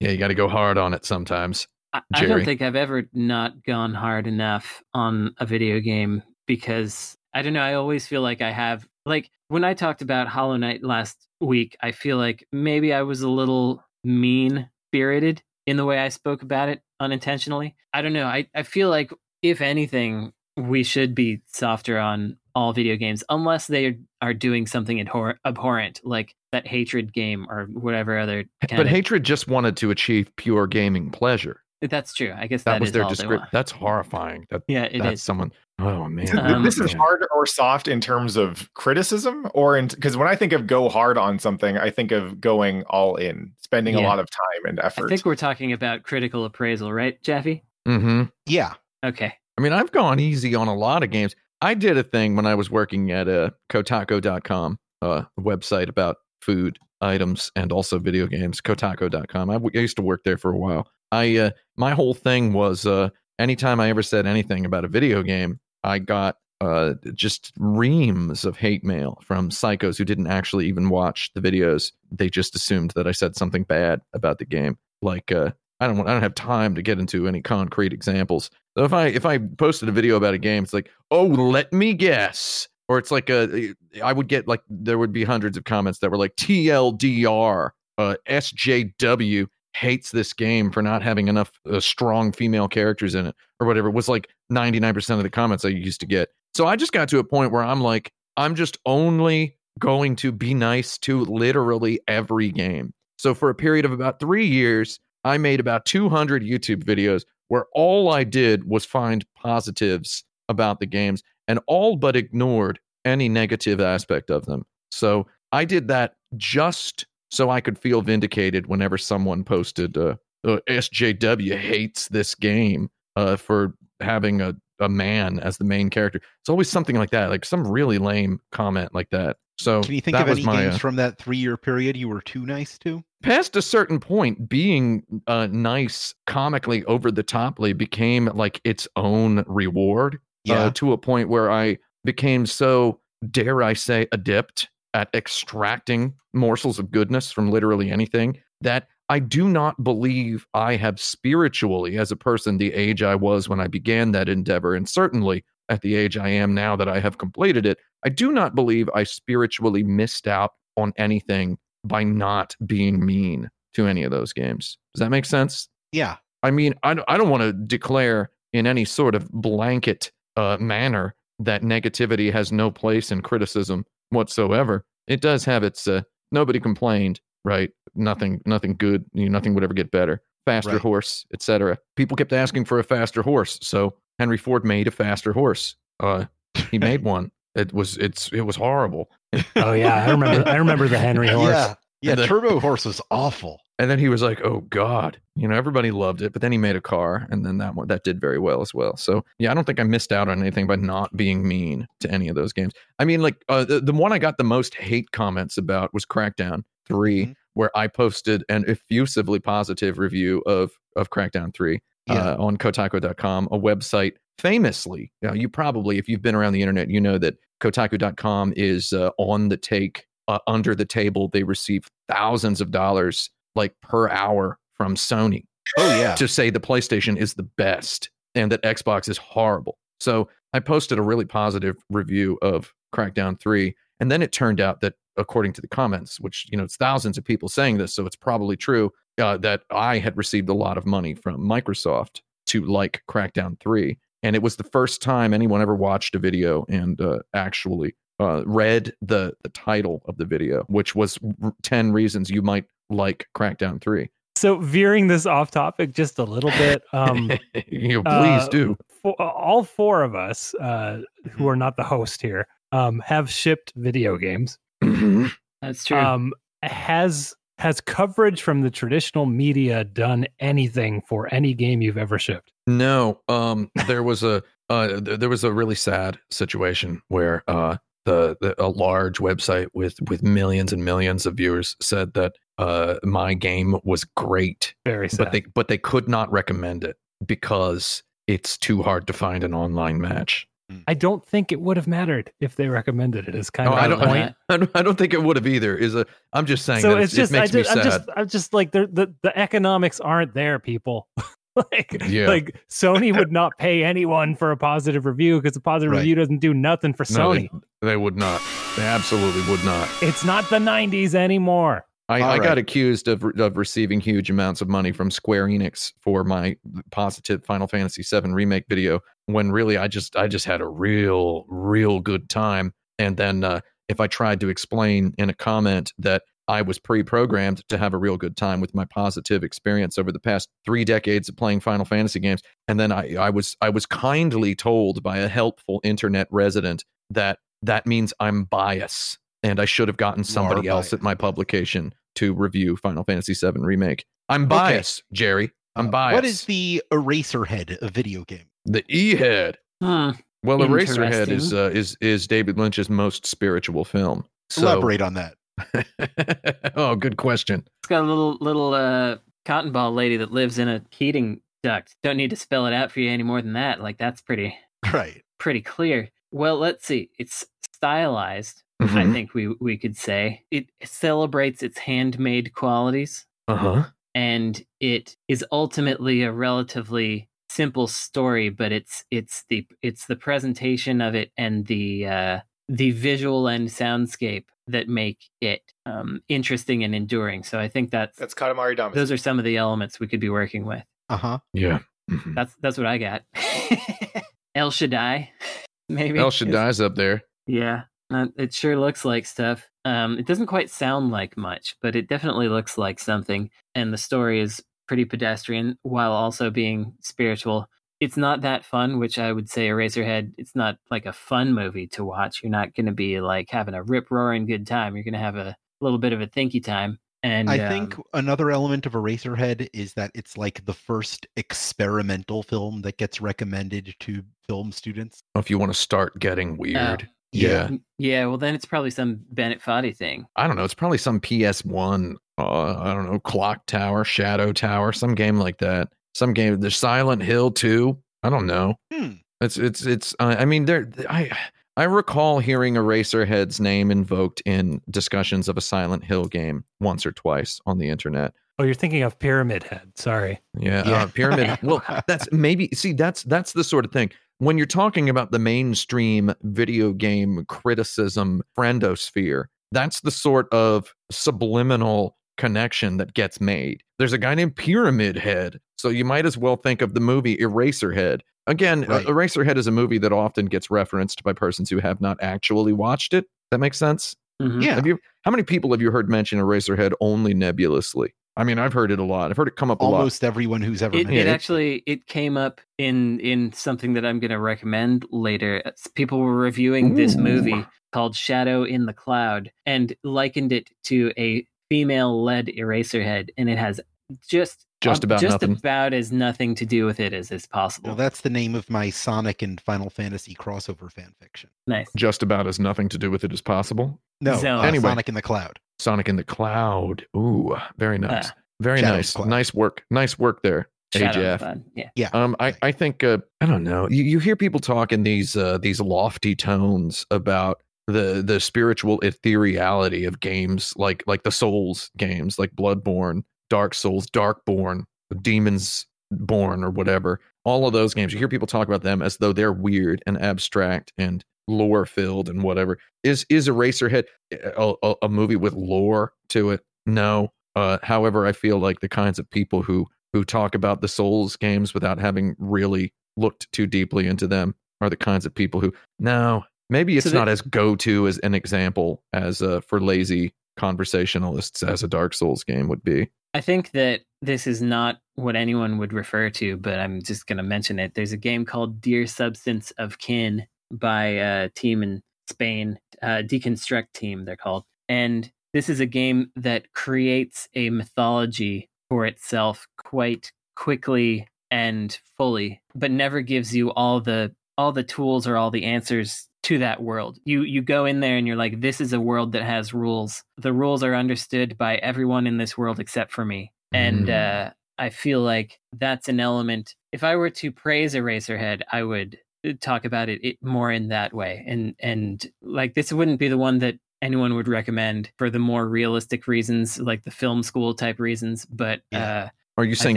[0.00, 3.08] yeah you got to go hard on it sometimes I, I don't think I've ever
[3.14, 7.62] not gone hard enough on a video game because I don't know.
[7.62, 11.76] I always feel like I have like when I talked about Hollow Knight last week.
[11.80, 16.42] I feel like maybe I was a little mean spirited in the way I spoke
[16.42, 17.74] about it unintentionally.
[17.92, 18.26] I don't know.
[18.26, 23.66] I I feel like if anything, we should be softer on all video games unless
[23.66, 28.86] they are doing something abhor- abhorrent like that hatred game or whatever other kind but
[28.86, 32.80] of hatred just wanted to achieve pure gaming pleasure that's true i guess that, that
[32.80, 35.02] was is their description that's horrifying that yeah it is.
[35.02, 39.76] that's someone oh man Um, this is hard or soft in terms of criticism, or
[39.76, 43.16] in because when I think of go hard on something, I think of going all
[43.16, 45.06] in, spending a lot of time and effort.
[45.06, 47.64] I think we're talking about critical appraisal, right, Jeffy?
[47.86, 48.74] mm-hmm Yeah.
[49.04, 49.32] Okay.
[49.58, 51.34] I mean, I've gone easy on a lot of games.
[51.62, 56.16] I did a thing when I was working at uh, Kotaku.com, uh, a website about
[56.42, 58.60] food items and also video games.
[58.60, 59.50] Kotaku.com.
[59.50, 60.88] I, w- I used to work there for a while.
[61.12, 65.22] I uh, my whole thing was uh, anytime I ever said anything about a video
[65.22, 70.90] game, I got uh, just reams of hate mail from psychos who didn't actually even
[70.90, 71.92] watch the videos.
[72.10, 74.78] They just assumed that I said something bad about the game.
[75.00, 78.50] Like uh, I don't want, I don't have time to get into any concrete examples.
[78.76, 81.72] So if I if I posted a video about a game, it's like, oh, let
[81.72, 85.64] me guess, or it's like a I would get like there would be hundreds of
[85.64, 91.80] comments that were like TLDR, uh, SJW hates this game for not having enough uh,
[91.80, 93.90] strong female characters in it, or whatever.
[93.90, 96.30] Was like ninety nine percent of the comments I used to get.
[96.54, 100.32] So I just got to a point where I'm like, I'm just only going to
[100.32, 102.92] be nice to literally every game.
[103.18, 107.66] So for a period of about three years, I made about 200 YouTube videos where
[107.72, 113.80] all I did was find positives about the games and all but ignored any negative
[113.80, 114.64] aspect of them.
[114.90, 120.58] So I did that just so I could feel vindicated whenever someone posted, uh, uh,
[120.68, 126.20] SJW hates this game uh, for having a, a man as the main character.
[126.40, 129.36] It's always something like that, like some really lame comment like that.
[129.58, 131.96] So Can you think that of any my, games uh, from that three year period
[131.96, 133.02] you were too nice to?
[133.22, 139.44] past a certain point, being uh, nice, comically over the toply became like its own
[139.46, 140.18] reward.
[140.44, 140.66] Yeah.
[140.66, 146.78] Uh, to a point where I became so, dare I say, adept at extracting morsels
[146.78, 152.16] of goodness from literally anything that I do not believe I have spiritually, as a
[152.16, 156.16] person, the age I was when I began that endeavor, and certainly at the age
[156.16, 160.26] I am now that I have completed it, I do not believe I spiritually missed
[160.26, 164.78] out on anything by not being mean to any of those games.
[164.94, 165.68] Does that make sense?
[165.92, 166.16] yeah.
[166.42, 170.56] I mean, I, don't- I don't want to declare in any sort of blanket uh,
[170.60, 174.84] manner that negativity has no place in criticism whatsoever.
[175.06, 175.86] It does have its.
[175.86, 176.02] Uh,
[176.32, 177.70] nobody complained, right?
[177.94, 179.04] Nothing, nothing good.
[179.12, 180.22] You know, nothing would ever get better.
[180.46, 180.80] Faster Right.
[180.80, 181.76] horse, etc.
[181.96, 185.74] People kept asking for a faster horse, so Henry Ford made a faster horse.
[186.00, 186.26] Uh,
[186.70, 187.30] he made one.
[187.56, 189.10] It was it's it was horrible.
[189.56, 190.48] Oh yeah, I remember.
[190.48, 191.50] I remember the Henry horse.
[191.52, 191.74] Yeah.
[192.02, 192.14] Yeah.
[192.14, 193.60] The- Turbo Horse was awful.
[193.78, 196.32] And then he was like, "Oh God," you know, everybody loved it.
[196.32, 198.72] But then he made a car, and then that one that did very well as
[198.72, 198.96] well.
[198.96, 202.10] So yeah, I don't think I missed out on anything by not being mean to
[202.10, 202.72] any of those games.
[202.98, 206.06] I mean, like uh, the the one I got the most hate comments about was
[206.06, 207.34] Crackdown 3 Mhm.
[207.52, 212.30] where I posted an effusively positive review of of Crackdown Three Yeah.
[212.30, 215.12] uh, on Kotaku.com, a website famously.
[215.20, 218.94] You, know, you probably, if you've been around the internet, you know that Kotaku.com is
[218.94, 221.28] uh, on the take, uh, under the table.
[221.28, 225.44] They receive thousands of dollars like per hour from Sony
[225.78, 226.14] Oh yeah.
[226.14, 229.78] to say the PlayStation is the best and that Xbox is horrible.
[230.00, 233.74] So I posted a really positive review of Crackdown 3.
[234.00, 237.16] And then it turned out that, according to the comments, which, you know, it's thousands
[237.16, 240.76] of people saying this, so it's probably true, uh, that I had received a lot
[240.76, 243.98] of money from Microsoft to like Crackdown 3.
[244.22, 248.42] And it was the first time anyone ever watched a video and uh, actually uh,
[248.46, 253.26] read the, the title of the video, which was r- 10 reasons you might like
[253.34, 254.08] Crackdown 3.
[254.36, 257.30] So veering this off topic just a little bit, um,
[257.68, 258.76] you know, uh, please do.
[259.02, 263.72] for, all four of us uh, who are not the host here um, have shipped
[263.76, 264.58] video games.
[264.82, 265.32] Mhm.
[265.62, 265.98] That's true.
[265.98, 272.18] Um, has has coverage from the traditional media done anything for any game you've ever
[272.18, 272.52] shipped?
[272.66, 277.78] No, um, there was a uh, th- there was a really sad situation where uh,
[278.06, 282.94] the, the a large website with with millions and millions of viewers said that uh,
[283.02, 285.18] my game was great, Very sad.
[285.18, 286.96] but they but they could not recommend it
[287.26, 290.48] because it's too hard to find an online match.
[290.88, 293.38] I don't think it would have mattered if they recommended it it.
[293.38, 294.34] Is kind Oh, of I don't, point.
[294.48, 294.70] I don't.
[294.74, 295.76] I don't think it would have either.
[295.76, 296.06] Is a.
[296.32, 296.80] I'm just saying.
[296.80, 298.88] so that it's just, it I makes just, me I'm just, I'm just like the
[298.92, 301.06] the the economics aren't there, people.
[301.72, 302.28] like, Yeah.
[302.28, 305.98] like Sony would not pay anyone for a positive review because a positive Right.
[305.98, 307.48] review doesn't do nothing for No, Sony.
[307.80, 308.40] they, they would not.
[308.76, 309.88] They absolutely would not.
[310.02, 311.86] It's not the '90s anymore.
[312.08, 315.92] I, All I got accused of of receiving huge amounts of money from Square Enix
[316.00, 316.56] for my
[316.92, 319.00] positive Final Fantasy VII remake video.
[319.26, 322.72] When really, I just I just had a real real good time.
[322.98, 327.66] And then uh, if I tried to explain in a comment that I was pre-programmed
[327.68, 331.28] to have a real good time with my positive experience over the past three decades
[331.28, 335.18] of playing Final Fantasy games, and then I, I was I was kindly told by
[335.18, 340.68] a helpful internet resident that that means I'm biased and I should have gotten somebody
[340.68, 344.04] else at my publication to review Final Fantasy VII Remake.
[344.28, 345.50] I'm biased, Jerry.
[345.76, 346.14] I'm Uh, biased.
[346.14, 348.46] What is the Eraserhead of video game?
[348.64, 349.58] the E head?
[349.80, 350.10] Hmm.
[350.42, 351.58] Well, Eraserhead is Interesting.
[351.58, 354.24] uh, is is David Lynch's most spiritual film.
[354.50, 355.34] So, Elaborate on that.
[356.76, 357.66] oh, good question.
[357.82, 361.96] It's got a little little uh, cotton ball lady that lives in a heating duct.
[362.02, 363.80] Don't need to spell it out for you any more than that.
[363.82, 364.56] Like that's pretty
[364.92, 365.22] Right.
[365.38, 366.10] pretty clear.
[366.30, 367.10] Well, let's see.
[367.18, 367.44] It's
[367.74, 368.62] stylized.
[368.80, 369.12] I Mhm.
[369.12, 373.84] think we we could say it celebrates its handmade qualities, Uh-huh.
[374.14, 378.50] and it is ultimately a relatively simple story.
[378.50, 383.68] But it's it's the it's the presentation of it and the uh, the visual and
[383.68, 387.42] soundscape that make it um, interesting and enduring.
[387.44, 388.94] So I think that's That's Katamari Damacy.
[388.94, 390.82] those are some of the elements we could be working with.
[391.08, 391.38] Uh huh.
[391.52, 391.78] Yeah.
[392.10, 392.34] Mhm.
[392.34, 393.22] That's that's what I got.
[394.54, 395.30] El Shaddai,
[395.88, 396.18] maybe.
[396.18, 397.22] El is- Shaddai's up there.
[397.46, 399.68] Yeah, uh, it sure looks like stuff.
[399.84, 403.50] Um, it doesn't quite sound like much, but it definitely looks like something.
[403.74, 407.68] And the story is pretty pedestrian while also being spiritual.
[408.00, 410.32] It's not that fun, which I would say Eraserhead.
[410.36, 412.42] It's not like a fun movie to watch.
[412.42, 414.94] You're not going to be like having a rip roaring good time.
[414.94, 416.98] You're going to have a little bit of a thinky time.
[417.22, 422.42] And I think um, another element of Eraserhead is that it's like the first experimental
[422.42, 425.22] film that gets recommended to film students.
[425.34, 427.08] If you want to start getting weird.
[427.32, 427.68] yeah.
[427.98, 430.26] yeah, well, then it's probably some Bennett Foddy thing.
[430.36, 430.64] I don't know.
[430.64, 432.14] It's probably some PS1.
[432.38, 433.18] Uh, I don't know.
[433.18, 435.88] Clock Tower, Shadow Tower, some game like that.
[436.16, 436.58] Some game.
[436.60, 437.98] There's Silent Hill too.
[438.22, 438.76] I don't know.
[438.92, 439.12] Hmm.
[439.42, 440.14] It's it's it's.
[440.18, 440.90] Uh, I mean, there.
[441.10, 441.30] I
[441.76, 447.12] I recall hearing Eraserhead's name invoked in discussions of a Silent Hill game once or
[447.12, 448.32] twice on the internet.
[448.58, 449.92] Oh, you're thinking of Pyramid Head.
[449.96, 450.40] Sorry.
[450.58, 451.02] Yeah, Yeah.
[451.02, 451.58] Uh, Pyramid.
[451.62, 452.70] well, that's maybe.
[452.72, 457.44] See, that's that's the sort of thing when you're talking about the mainstream video game
[457.46, 459.44] criticism friendosphere.
[459.70, 463.82] That's the sort of subliminal connection that gets made.
[463.98, 467.36] There's a guy named Pyramid Head, so you might as well think of the movie
[467.38, 468.20] Eraserhead.
[468.46, 469.06] Again, uh, Right.
[469.06, 473.12] Eraserhead is a movie that often gets referenced by persons who have not actually watched
[473.14, 473.26] it.
[473.50, 474.14] That makes sense.
[474.40, 474.62] Mhm.
[474.62, 474.74] Yeah.
[474.74, 474.98] Have you?
[475.24, 478.14] How many people have you heard mention Eraserhead only nebulously?
[478.36, 479.30] I mean, I've heard it a lot.
[479.30, 479.96] I've heard it come up a lot.
[479.96, 483.94] Almost everyone who's ever It, met it it- actually it came up in in something
[483.94, 485.62] that I'm going to recommend later.
[485.94, 491.46] People were reviewing this movie called Shadow in the Cloud and likened it to a
[491.70, 493.80] female-led Eraserhead, and it has
[494.28, 495.52] just Just about just nothing.
[495.56, 497.88] about as nothing to do with it as is possible.
[497.90, 501.50] Well, that's the name of my Sonic and Final Fantasy crossover fan fiction.
[501.66, 501.88] nice.
[501.96, 503.98] Just about as nothing to do with it as possible.
[504.20, 504.60] No, Zone.
[504.60, 504.82] uh, Anyway.
[504.88, 505.58] Sonic in the Cloud.
[505.78, 507.04] Sonic in the Cloud.
[507.16, 508.28] Ooh, very nice.
[508.30, 509.12] Ah, very Shadow nice.
[509.12, 509.28] Cloud.
[509.28, 509.84] Nice work.
[509.90, 510.68] Nice work there.
[510.94, 511.62] Shadow AJF.
[511.74, 511.90] Yeah.
[511.96, 512.08] Yeah.
[512.14, 513.88] Um, I, I think uh, I don't know.
[513.90, 518.98] You, you hear people talk in these uh, these lofty tones about the the spiritual
[519.00, 524.84] ethereality of games like like the Souls games, like Bloodborne, Dark Souls, Darkborn,
[525.22, 527.20] Demons Born or whatever.
[527.44, 530.20] All of those games, you hear people talk about them as though they're weird and
[530.20, 532.78] abstract and lore filled and whatever.
[533.02, 536.60] Is is Eraserhead a, a, a movie with lore to it?
[536.86, 537.32] No.
[537.54, 541.36] Uh, however, I feel like the kinds of people who who talk about the Souls
[541.36, 545.72] games without having really looked too deeply into them are the kinds of people who
[545.98, 550.34] no maybe it's So not as go to as an example as uh, for lazy
[550.56, 553.10] conversationalists as a Dark Souls game would be.
[553.34, 557.36] I think that this is not what anyone would refer to, but I'm just going
[557.36, 557.94] to mention it.
[557.94, 564.24] There's a game called Dear Substance of Kin by a team in Spain, uh, Deconstructeam,
[564.24, 564.64] they're called.
[564.88, 572.62] And this is a game that creates a mythology for itself quite quickly and fully,
[572.74, 576.82] but never gives you all the all the tools or all the answers to that
[576.82, 577.18] world.
[577.24, 580.22] You you go in there and you're like, this is a world that has rules.
[580.36, 583.52] The rules are understood by everyone in this world except for me.
[583.72, 584.46] And Mm.
[584.48, 586.74] uh, I feel like that's an element.
[586.92, 590.88] If I were to praise Eraserhead, I would uh, talk about it, it more in
[590.88, 591.44] that way.
[591.46, 595.66] And and like this wouldn't be the one that anyone would recommend for the more
[595.68, 598.44] realistic reasons, like the film school type reasons.
[598.46, 599.24] But Yeah.
[599.24, 599.96] uh, Are you saying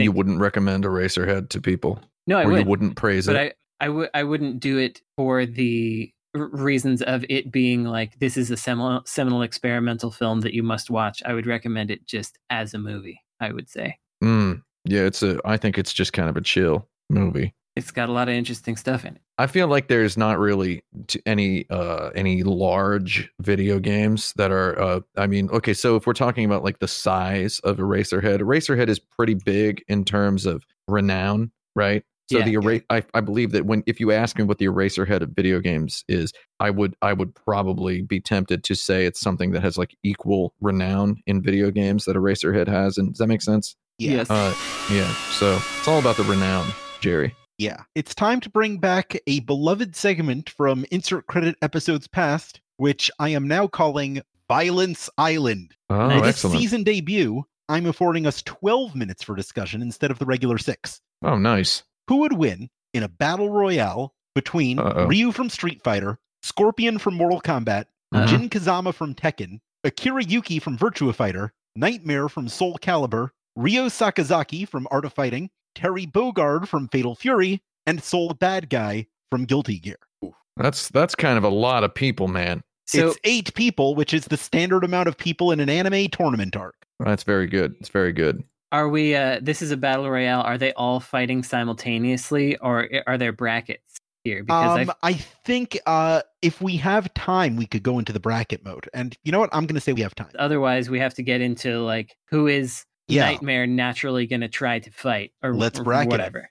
[0.00, 2.00] you wouldn't recommend Eraserhead to people?
[2.26, 2.60] no, I or would.
[2.60, 3.56] you wouldn't praise but it?
[3.80, 8.36] I I would I wouldn't do it for the reasons of it being like this
[8.36, 11.22] is a seminal, seminal experimental film that you must watch.
[11.24, 13.20] I would recommend it just as a movie.
[13.40, 15.40] I would say Mm, yeah, it's a.
[15.46, 17.54] I think it's just kind of a chill movie.
[17.74, 19.22] it's got a lot of interesting stuff in it.
[19.38, 20.82] I feel like there's not really
[21.24, 26.12] any uh any large video games that are uh I mean okay so if we're
[26.12, 31.50] talking about like the size of Eraserhead Eraserhead is pretty big in terms of renown
[31.74, 32.44] right so Yeah.
[32.44, 35.30] the era- I, I believe that when if you ask me what the Eraserhead of
[35.30, 39.62] video games is I would I would probably be tempted to say it's something that
[39.62, 43.74] has like equal renown in video games that Eraserhead has and does that make sense
[43.98, 44.12] Yeah.
[44.12, 44.30] Yes.
[44.30, 44.54] uh
[44.90, 46.66] yeah so it's all about the renown
[47.00, 47.82] Jerry Yeah.
[47.94, 53.30] It's time to bring back a beloved segment from insert credit episodes past, which I
[53.30, 55.74] am now calling Violence Island.
[55.90, 56.20] oh Nice.
[56.20, 60.58] For excellent season debut, I'm affording us 12 minutes for discussion instead of the regular
[60.58, 61.00] six.
[61.22, 65.06] oh nice Who would win in a battle royale between Uh-oh.
[65.06, 68.26] Ryu from Street Fighter, Scorpion from Mortal Kombat, Uh-huh.
[68.26, 74.66] Jin Kazama from Tekken, Akira Yuki from Virtua Fighter, Nightmare from Soul Calibur, Ryo Sakazaki
[74.68, 79.98] from Art of Fighting, Terry Bogard from Fatal Fury, and Sol Badguy from Guilty Gear.
[80.56, 82.62] That's that's kind of a lot of people, man.
[82.86, 86.56] so it's eight people, which is the standard amount of people in an anime tournament
[86.56, 86.74] arc.
[86.98, 87.76] That's very good.
[87.78, 88.42] It's very good.
[88.72, 89.14] Are we?
[89.14, 90.40] Uh, this is a battle royale.
[90.42, 94.42] Are they all fighting simultaneously, or are there brackets here?
[94.44, 98.64] Because Um, I think uh, if we have time, we could go into the bracket
[98.64, 98.88] mode.
[98.94, 99.50] And you know what?
[99.52, 100.30] I'm going to say we have time.
[100.38, 103.24] Otherwise we have to get into like who is Yeah.
[103.26, 106.14] Nightmare naturally going to try to fight, or Let's or bracket it.
[106.14, 106.50] whatever.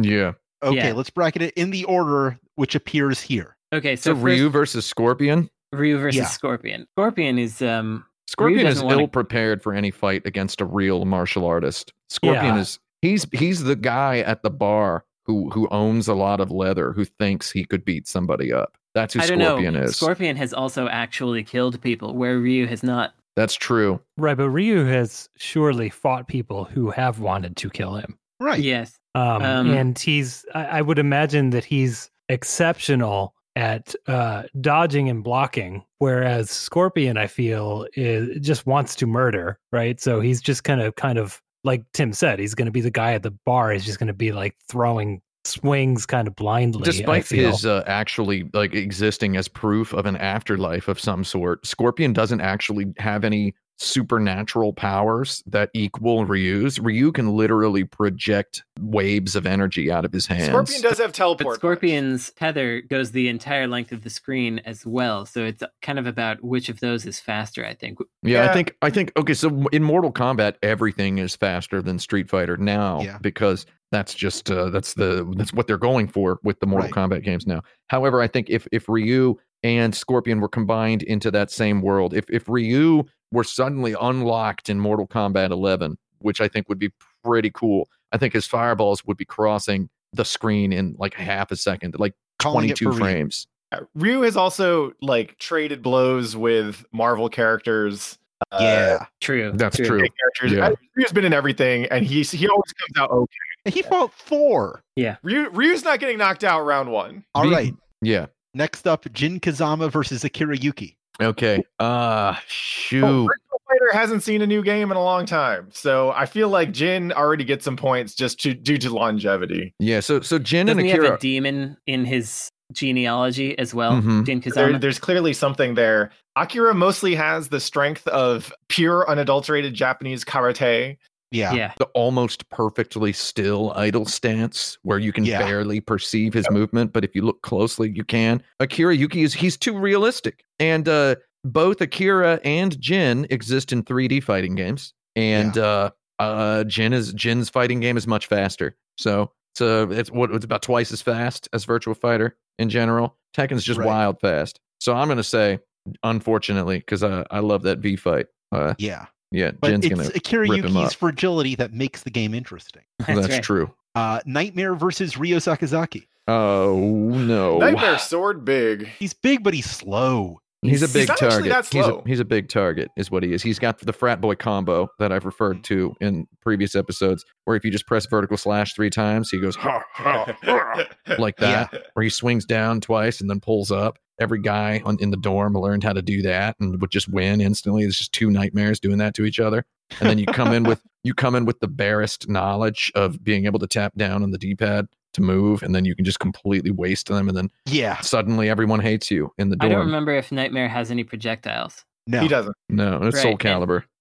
[0.00, 0.32] Yeah.
[0.62, 0.92] Okay, Yeah.
[0.92, 3.56] let's bracket it in the order which appears here.
[3.72, 5.48] Okay, So, so, first, Ryu versus Scorpion.
[5.72, 6.26] Ryu versus Yeah.
[6.26, 6.86] Scorpion.
[6.94, 11.04] Scorpion is um Scorpion is doesn't wanna- ill prepared for any fight against a real
[11.04, 11.92] martial artist.
[12.08, 12.60] Scorpion Yeah.
[12.60, 16.92] is he's he's the guy at the bar who who owns a lot of leather
[16.92, 18.76] who thinks he could beat somebody up.
[18.94, 19.82] That's who I don't Scorpion know.
[19.82, 19.96] is.
[19.96, 23.14] Scorpion has also actually killed people, where Ryu has not.
[23.36, 24.00] That's true.
[24.16, 28.18] Right, but Ryu has surely fought people who have wanted to kill him.
[28.40, 28.60] Right.
[28.60, 35.08] Yes, Um, Um, and he's, I, I would imagine that he's exceptional at uh, dodging
[35.08, 39.58] and blocking, whereas Scorpion, I feel, is just wants to murder.
[39.72, 42.80] Right, so he's just kind of, kind of like Tim said, he's going to be
[42.80, 43.70] the guy at the bar.
[43.72, 46.82] He's just going to be like throwing swings kind of blindly.
[46.82, 51.66] I Despite his uh, actually like existing as proof of an afterlife of some sort,
[51.66, 56.78] Scorpion doesn't actually have any supernatural powers that equal Ryu's.
[56.78, 60.48] Ryu can literally project waves of energy out of his hands.
[60.48, 61.38] Scorpion does have teleport.
[61.38, 61.56] but punch.
[61.58, 65.24] Scorpion's tether goes the entire length of the screen as well.
[65.26, 67.64] So it's kind of about which of those is faster.
[67.64, 67.98] I think.
[68.22, 68.50] Yeah, Yeah.
[68.50, 72.56] I think I think okay, so in Mortal Kombat everything is faster than Street Fighter
[72.56, 73.18] now Yeah.
[73.20, 76.94] because that's just uh, that's the that's what they're going for with the Mortal Right.
[77.10, 77.62] Kombat games now.
[77.88, 82.24] However, I think if if Ryu and Scorpion were combined into that same world, if
[82.30, 86.90] if Ryu were suddenly unlocked in Mortal Kombat 11, which I think would be
[87.24, 91.56] pretty cool, I think his fireballs would be crossing the screen in like half a
[91.56, 92.98] second, like Calling 22 for Ryu.
[92.98, 93.46] frames.
[93.72, 98.18] Uh, Ryu has also like traded blows with Marvel characters.
[98.50, 99.06] uh, yeah.
[99.20, 99.52] True.
[99.54, 99.86] That's true.
[99.86, 100.52] characters.
[100.52, 100.66] Yeah.
[100.68, 103.36] Uh, Ryu's been in everything, and he's he always comes out okay.
[103.66, 104.82] He fought Thor.
[104.96, 107.24] Yeah ryu, Ryu's not getting knocked out round one.
[107.34, 107.74] All Be- right.
[108.00, 108.26] Yeah.
[108.54, 110.96] Next up, Jin Kazama versus Akira Yuki.
[111.20, 111.62] Okay.
[111.78, 113.00] Uh Oh, shoot.
[113.00, 116.72] Virtual Fighter hasn't seen a new game in a long time, so I feel like
[116.72, 119.74] Jin already gets some points just to, due to longevity.
[119.78, 123.74] Yeah, so so Jin Doesn't and he have Akira a demon in his genealogy as
[123.74, 124.00] well?
[124.00, 124.26] Mhm.
[124.26, 126.10] Jin There, there's clearly something there.
[126.36, 130.96] Akira mostly has the strength of pure, unadulterated Japanese karate.
[131.32, 131.52] Yeah.
[131.54, 131.72] yeah.
[131.78, 135.38] the almost perfectly still idle stance where you can Yeah.
[135.38, 138.42] barely perceive his movement, but if you look closely, you can.
[138.58, 140.44] Akira Yuki is he's too realistic.
[140.58, 144.92] And uh both Akira and Jin exist in 3D fighting games.
[145.16, 148.76] And uh uh Jin is Jin's fighting game is much faster.
[148.98, 153.16] So it's uh it's what it's about twice as fast as Virtual Fighter in general.
[153.36, 153.86] Tekken's just Right.
[153.86, 154.58] wild fast.
[154.80, 155.60] So I'm gonna say,
[156.02, 158.26] unfortunately, because I, I love that V fight.
[158.52, 159.06] Uh Yeah.
[159.30, 160.94] Yeah, But Jin's it's gonna Akira rip him Yuki's up.
[160.94, 162.82] fragility that makes the game interesting.
[163.06, 163.42] that's, right.
[163.42, 163.72] true.
[163.94, 166.06] Uh, Nightmare versus Ryo Sakazaki.
[166.28, 167.58] Oh no.
[167.58, 168.86] Nightmare sword big.
[168.98, 170.40] He's big, but he's slow.
[170.62, 171.66] He's a big actually target.
[171.72, 173.42] He's a, he's a big target, is what he is.
[173.42, 175.74] He's got the frat boy combo that I've referred mm-hmm.
[175.74, 179.56] to in previous episodes, where if you just press vertical slash three times, he goes
[179.56, 180.84] ha, ha, ha,
[181.18, 181.72] like that.
[181.94, 183.98] Where he swings down twice and then pulls up.
[184.20, 187.40] Every guy on, in the dorm learned how to do that and would just win
[187.40, 187.84] instantly.
[187.84, 189.64] It's just two nightmares doing that to each other.
[189.98, 193.46] And then you come in with you come in with the barest knowledge of being
[193.46, 196.20] able to tap down on the D pad to move, and then you can just
[196.20, 198.00] completely waste them, and then Yeah.
[198.00, 201.84] suddenly everyone hates you in the I don't remember if Nightmare has any projectiles.
[202.06, 202.20] No.
[202.20, 202.54] He doesn't.
[202.68, 203.40] No, it's Right, Soul and-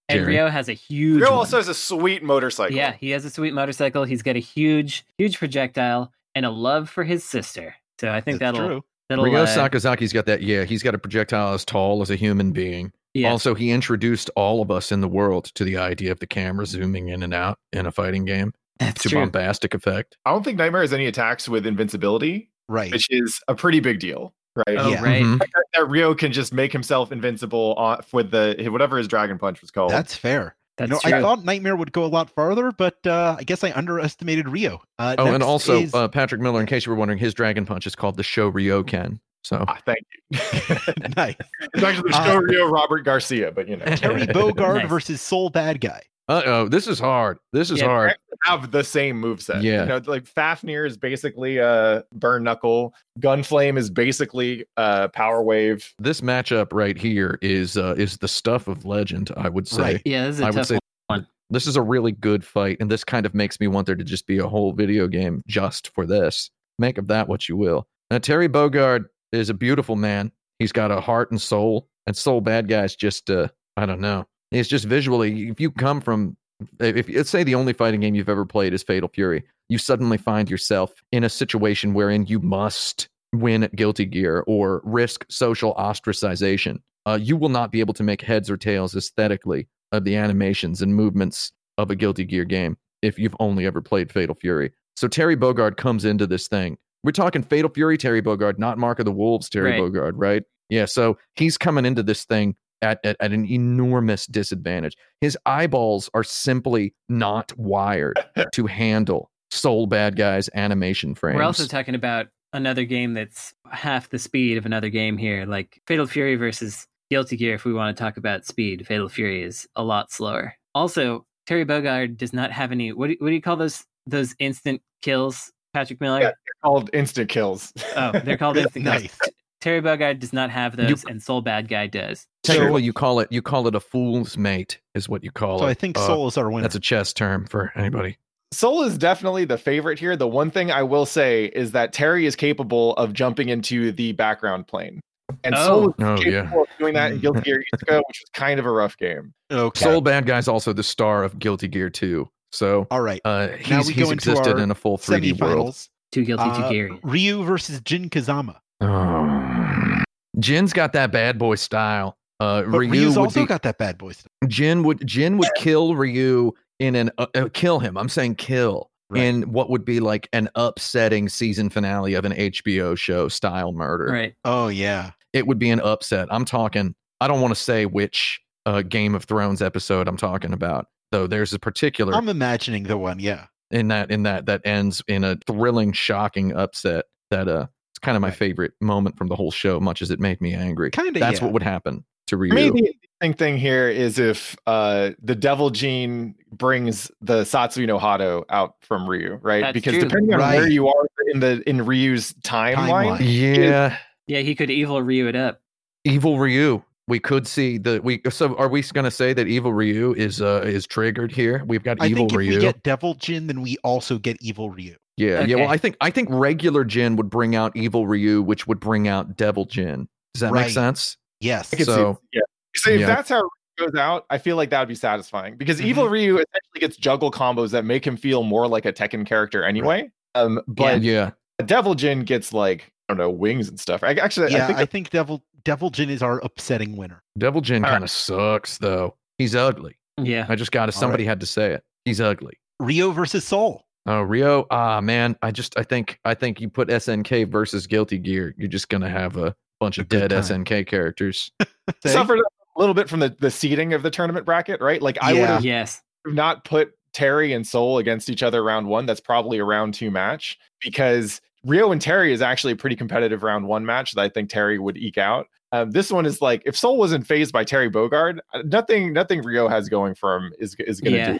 [0.09, 1.21] And Ryo has a huge.
[1.21, 1.39] Ryo one.
[1.39, 2.75] also has a sweet motorcycle.
[2.75, 4.05] Yeah, he has a sweet motorcycle.
[4.05, 7.75] He's got a huge, huge projectile and a love for his sister.
[7.99, 8.83] So I think That's that'll true.
[9.09, 10.41] that'll Ryo uh, Sakazaki's got that.
[10.41, 12.91] Yeah, he's got a projectile as tall as a human being.
[13.13, 13.29] yeah.
[13.29, 16.65] Also, he introduced all of us in the world to the idea of the camera
[16.65, 19.19] zooming in and out in a fighting game That's to true.
[19.19, 20.17] bombastic effect.
[20.25, 22.91] I don't think Nightmare has any attacks with invincibility, Right.
[22.91, 24.77] which is a pretty big deal, right?
[24.77, 25.03] Oh, Yeah.
[25.03, 25.21] right.
[25.23, 25.39] Mhm.
[25.39, 29.61] That, that Ryo can just make himself invincible on, with the whatever his Dragon Punch
[29.61, 29.91] was called.
[29.91, 30.55] That's fair.
[30.77, 31.13] That's you know, true.
[31.17, 34.81] I thought Nightmare would go a lot farther, but uh, I guess I underestimated Ryo.
[34.97, 36.61] Uh, Oh, and also is- uh, Patrick Miller.
[36.61, 39.19] In case you were wondering, his Dragon Punch is called the Show Ryoken.
[39.43, 39.99] So Ah, thank
[40.29, 40.39] you.
[41.17, 41.35] nice.
[41.73, 44.89] it's actually the Uh, show Rio Robert Garcia, but you know, Terry Bogard Nice.
[44.89, 46.01] versus Soul Bad Guy.
[46.29, 47.39] Uh oh, this is hard.
[47.53, 48.15] This is Yeah, hard.
[48.43, 49.63] have the same moveset.
[49.63, 49.81] Yeah.
[49.81, 52.93] You know, like Fafnir is basically uh burn knuckle.
[53.19, 55.91] Gunflame is basically uh power wave.
[55.97, 59.31] This matchup right here is uh, is the stuff of legend.
[59.35, 59.81] I would say.
[59.81, 60.01] Right.
[60.05, 61.27] yeah, this is a I would tough say one.
[61.49, 64.03] this is a really good fight, and this kind of makes me want there to
[64.03, 66.51] just be a whole video game just for this.
[66.77, 67.87] Make of that what you will.
[68.11, 70.31] Now, Terry Bogard is a beautiful man.
[70.59, 74.25] He's got a heart and soul, and Sol Badguy's just, uh, I don't know.
[74.51, 76.35] It's just visually, if you come from,
[76.79, 80.17] if let's say the only fighting game you've ever played is Fatal Fury, you suddenly
[80.17, 85.75] find yourself in a situation wherein you must win at Guilty Gear or risk social
[85.75, 86.79] ostracization.
[87.05, 90.81] Uh, you will not be able to make heads or tails aesthetically of the animations
[90.81, 94.71] and movements of a Guilty Gear game if you've only ever played Fatal Fury.
[94.95, 96.77] So Terry Bogard comes into this thing.
[97.03, 99.81] We're talking Fatal Fury Terry Bogard, not Mark of the Wolves Terry Right.
[99.81, 100.43] Bogard, right?
[100.69, 104.95] Yeah, so he's coming into this thing at, at, at an enormous disadvantage.
[105.21, 108.19] His eyeballs are simply not wired
[108.53, 111.37] to handle Sol Badguy's animation frames.
[111.37, 115.81] We're also talking about another game that's half the speed of another game here, like
[115.87, 117.55] Fatal Fury versus Guilty Gear.
[117.55, 120.55] If we want to talk about speed, Fatal Fury is a lot slower.
[120.75, 122.91] Also, Terry Bogard does not have any.
[122.93, 126.21] What do, what do you call those those instant kills, Patrick Miller?
[126.21, 126.31] Yeah.
[126.63, 127.73] Called instant kills.
[127.95, 129.03] Oh, they're called instant kills.
[129.03, 129.19] Nice.
[129.61, 132.25] Terry Bogard does not have those, and Sol Badguy does.
[132.43, 135.65] Technically, you call it you call it a fool's mate, is what you call So
[135.65, 135.67] it.
[135.67, 136.61] So I think Uh, Sol is our winner.
[136.63, 138.17] That's a chess term for anybody.
[138.51, 140.15] Sol is definitely the favorite here.
[140.15, 144.13] The one thing I will say is that Terry is capable of jumping into the
[144.13, 144.99] background plane.
[145.43, 146.61] And Sol is Oh, capable yeah.
[146.61, 149.33] of doing that in Guilty Gear Isuka, which was kind of a rough game.
[149.51, 149.83] okay.
[149.83, 152.27] Sol Badguy's also the star of Guilty Gear 2.
[152.51, 153.21] So All right.
[153.25, 155.67] uh, Now we he's go into existed our in a full 3D world.
[155.75, 155.89] Semifinals.
[156.11, 156.97] Too guilty Uh, to Gear.
[157.03, 158.55] Ryu versus Jin Kazama.
[158.81, 160.01] Oh.
[160.39, 162.17] Jin's got that bad boy style.
[162.39, 164.29] Uh, But Ryu Ryu's would also be, got that bad boy Style.
[164.47, 167.97] Jin would Jin would kill Ryu in an uh, uh, kill him.
[167.97, 169.23] I'm saying kill Right.
[169.23, 174.05] in what would be like an upsetting season finale of an HBO show style murder.
[174.05, 174.35] Right.
[174.45, 175.11] Oh yeah.
[175.33, 176.27] It would be an upset.
[176.31, 176.93] I'm talking.
[177.19, 181.25] I don't want to say which uh, Game of Thrones episode I'm talking about, though.
[181.27, 183.19] There's a particular I'm imagining the one.
[183.19, 183.47] Yeah.
[183.71, 187.05] in that in that that ends in a thrilling, shocking upset.
[187.31, 187.65] That uh,
[187.99, 188.37] it's kind of my Right.
[188.37, 190.91] favorite moment from the whole show, much as it made me angry.
[190.91, 191.13] Kind of.
[191.19, 191.45] That's yeah.
[191.45, 192.51] what would happen to Ryu.
[192.51, 192.79] I mean, the
[193.21, 198.75] interesting thing here is if uh, the Devil Gene brings the Satsui no Hado out
[198.81, 199.61] from Ryu, right?
[199.61, 200.03] That's because true.
[200.03, 203.19] depending on where you are in the in Ryu's timeline, Timeline.
[203.21, 203.97] yeah,
[204.27, 205.61] Yeah, he could evil Ryu it up.
[206.05, 206.81] evil Ryu.
[207.07, 208.21] we could see the we.
[208.29, 211.63] So are we going to say that Evil Ryu is uh is triggered here?
[211.65, 212.55] We've got I Evil think if Ryu.
[212.55, 214.95] we get Devil Jin, then we also get Evil Ryu.
[215.19, 215.55] Yeah, yeah.
[215.57, 219.07] Well, I think I think regular Jin would bring out Evil Ryu, which would bring
[219.07, 220.07] out Devil Jin.
[220.33, 220.65] Does that Right.
[220.65, 221.17] make sense?
[221.39, 221.73] Yes.
[221.73, 222.41] I could So- see, yeah.
[222.75, 223.05] So if Yeah.
[223.07, 223.45] that's how it
[223.79, 227.31] goes out, I feel like that would be satisfying because Evil Ryu essentially gets juggle
[227.31, 230.09] combos that make him feel more like a Tekken character anyway.
[230.35, 231.31] Um, but yeah.
[231.65, 234.03] Devil Jin gets like I don't know wings and stuff.
[234.03, 237.21] I actually yeah, I think I think Devil Devil Jin is our upsetting winner.
[237.37, 239.15] Devil Jin kind of sucks though.
[239.37, 239.97] He's ugly.
[240.17, 240.45] Yeah.
[240.47, 240.95] I just got to.
[240.95, 241.83] All Somebody had to say it.
[242.05, 242.59] He's ugly.
[242.79, 243.85] Rio versus Soul.
[244.05, 244.65] Oh, Ryo.
[244.71, 245.35] Ah, man.
[245.41, 245.77] I just.
[245.77, 246.19] I think.
[246.25, 248.55] I think you put SNK versus Guilty Gear.
[248.57, 250.41] You're just gonna have a bunch A of dead time.
[250.41, 251.51] SNK characters.
[251.61, 251.65] Say?
[252.13, 255.01] suffered a little bit from the the seeding of the tournament bracket, right?
[255.01, 255.47] Like I would Yeah.
[255.53, 256.01] have Yes.
[256.25, 259.05] not put Terry and Sol against each other round one.
[259.05, 263.43] That's probably a round two match because Ryo and Terry is actually a pretty competitive
[263.43, 265.47] round one match that I think Terry would eke out.
[265.71, 269.41] Um, this one is like if Sol wasn't phased by Terry Bogard, uh, nothing nothing
[269.43, 271.33] Ryo has going for him is is going to Yeah.
[271.33, 271.39] do.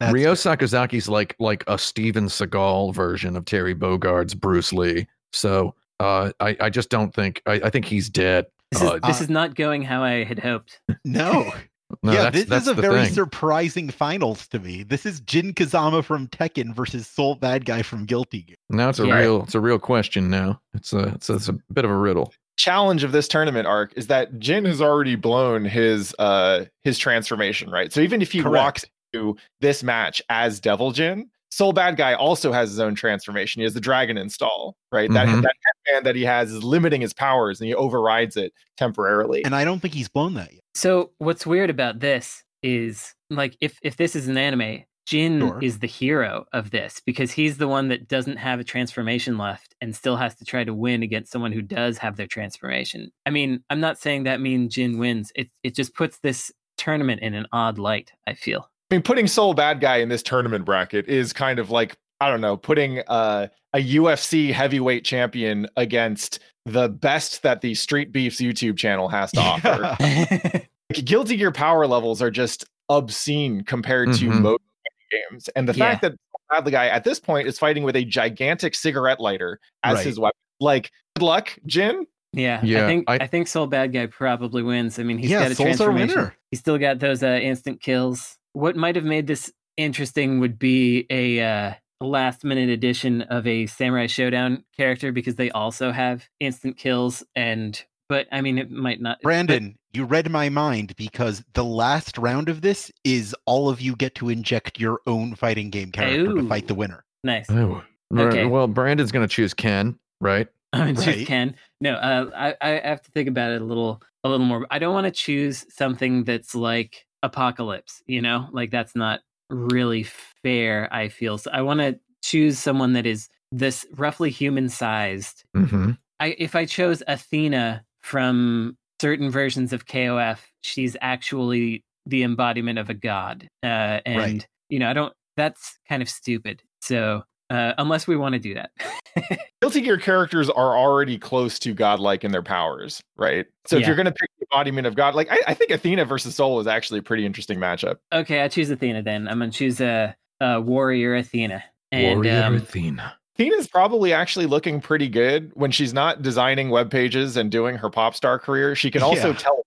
[0.00, 5.06] That's Ryo Sakazaki's like like a Steven Seagal version of Terry Bogard's Bruce Lee.
[5.32, 8.46] So uh, I I just don't think I, I think he's dead.
[8.72, 10.80] This is Uh, this uh, is not going how I had hoped.
[11.04, 11.52] No.
[12.02, 13.12] No, yeah, that's, this that's is a very thing.
[13.14, 14.82] surprising finals to me.
[14.82, 18.56] This is Jin Kazama from Tekken versus Sol Badguy from Guilty Gear.
[18.70, 19.18] now it's a Yeah.
[19.20, 20.28] real it's a real question.
[20.28, 22.32] Now it's a it's a, it's a bit of a riddle.
[22.56, 27.70] challenge of this tournament arc is that Jin has already blown his uh his transformation,
[27.70, 27.92] right?
[27.92, 28.54] So even if he Correct.
[28.64, 28.84] walks
[29.14, 33.60] into this match as Devil Jin, Sol Badguy also has his own transformation.
[33.60, 35.10] He has the dragon install, right?
[35.12, 35.42] That Mhm.
[35.42, 35.54] that
[35.86, 39.44] headband that he has is limiting his powers and he overrides it temporarily.
[39.44, 40.62] And I don't think he's blown that yet.
[40.74, 45.58] So what's weird about this is like if if this is an anime, Jin Sure.
[45.62, 49.76] is the hero of this because he's the one that doesn't have a transformation left
[49.80, 53.12] and still has to try to win against someone who does have their transformation.
[53.26, 55.30] I mean, I'm not saying that means Jin wins.
[55.36, 58.68] It it just puts this tournament in an odd light, I feel.
[58.90, 62.40] I mean, putting Sol Badguy in this tournament bracket is kind of like I don't
[62.40, 68.76] know, putting uh, a UFC heavyweight champion against the best that the Street Beefs YouTube
[68.78, 69.96] channel has to offer.
[70.94, 74.42] Like, Guilty Gear power levels are just obscene compared to Mhm.
[74.42, 74.62] most
[75.10, 76.12] games, and the fact that
[76.52, 80.06] Badguy at this point is fighting with a gigantic cigarette lighter as Right.
[80.06, 82.06] his weapon, like good luck, Jin.
[82.34, 84.98] Yeah, Yeah, I think I- I, think Soul Bad Guy probably wins.
[84.98, 86.16] I mean, he's yeah, got a Sol's transformation.
[86.18, 86.36] winner.
[86.50, 88.36] He's still got those uh, instant kills.
[88.54, 93.66] What might have made this interesting would be a uh, last minute addition of a
[93.66, 97.22] Samurai Shodown character because they also have instant kills.
[97.36, 99.18] And but I mean, it might not.
[99.22, 103.80] but- Brandon, you read my mind because the last round of this is all of
[103.80, 107.04] you get to inject your own fighting game character to fight the winner.
[107.22, 107.50] nice.
[107.50, 107.82] Oh.
[108.16, 108.44] Okay.
[108.44, 110.46] Well, Brandon's gonna choose Ken, right?
[110.72, 111.26] i'm going to choose Right.
[111.26, 111.56] Ken.
[111.80, 114.66] No, uh, I I have to think about it a little a little more.
[114.70, 118.02] I don't want to choose something that's like Apocalypse.
[118.06, 119.20] You know, like that's not
[119.50, 120.04] really
[120.42, 120.88] fair.
[120.92, 121.50] I feel so.
[121.52, 125.44] I want to choose someone that is this roughly human sized.
[125.56, 125.92] Mm-hmm.
[126.20, 132.90] I if I chose Athena from certain versions of KOF, she's actually the embodiment of
[132.90, 133.48] a god.
[133.62, 134.48] Uh, and Right.
[134.68, 135.12] you know, I don't.
[135.36, 136.62] That's kind of stupid.
[136.80, 138.70] So uh, unless we want to do that.
[139.62, 143.46] Guilty Gear characters are already close to godlike in their powers, right?
[143.66, 146.04] So if you're going to pick the embodiment of God, like I, I think Athena
[146.04, 147.96] versus Sol is actually a pretty interesting matchup.
[148.12, 149.28] Okay, I choose Athena then.
[149.28, 151.64] I'm gonna choose a, a warrior Athena.
[151.92, 153.14] And Warrior um, Athena.
[153.38, 157.90] Athena's probably actually looking pretty good when she's not designing web pages and doing her
[157.90, 158.74] pop star career.
[158.74, 159.34] She can also Yeah.
[159.38, 159.66] teleport.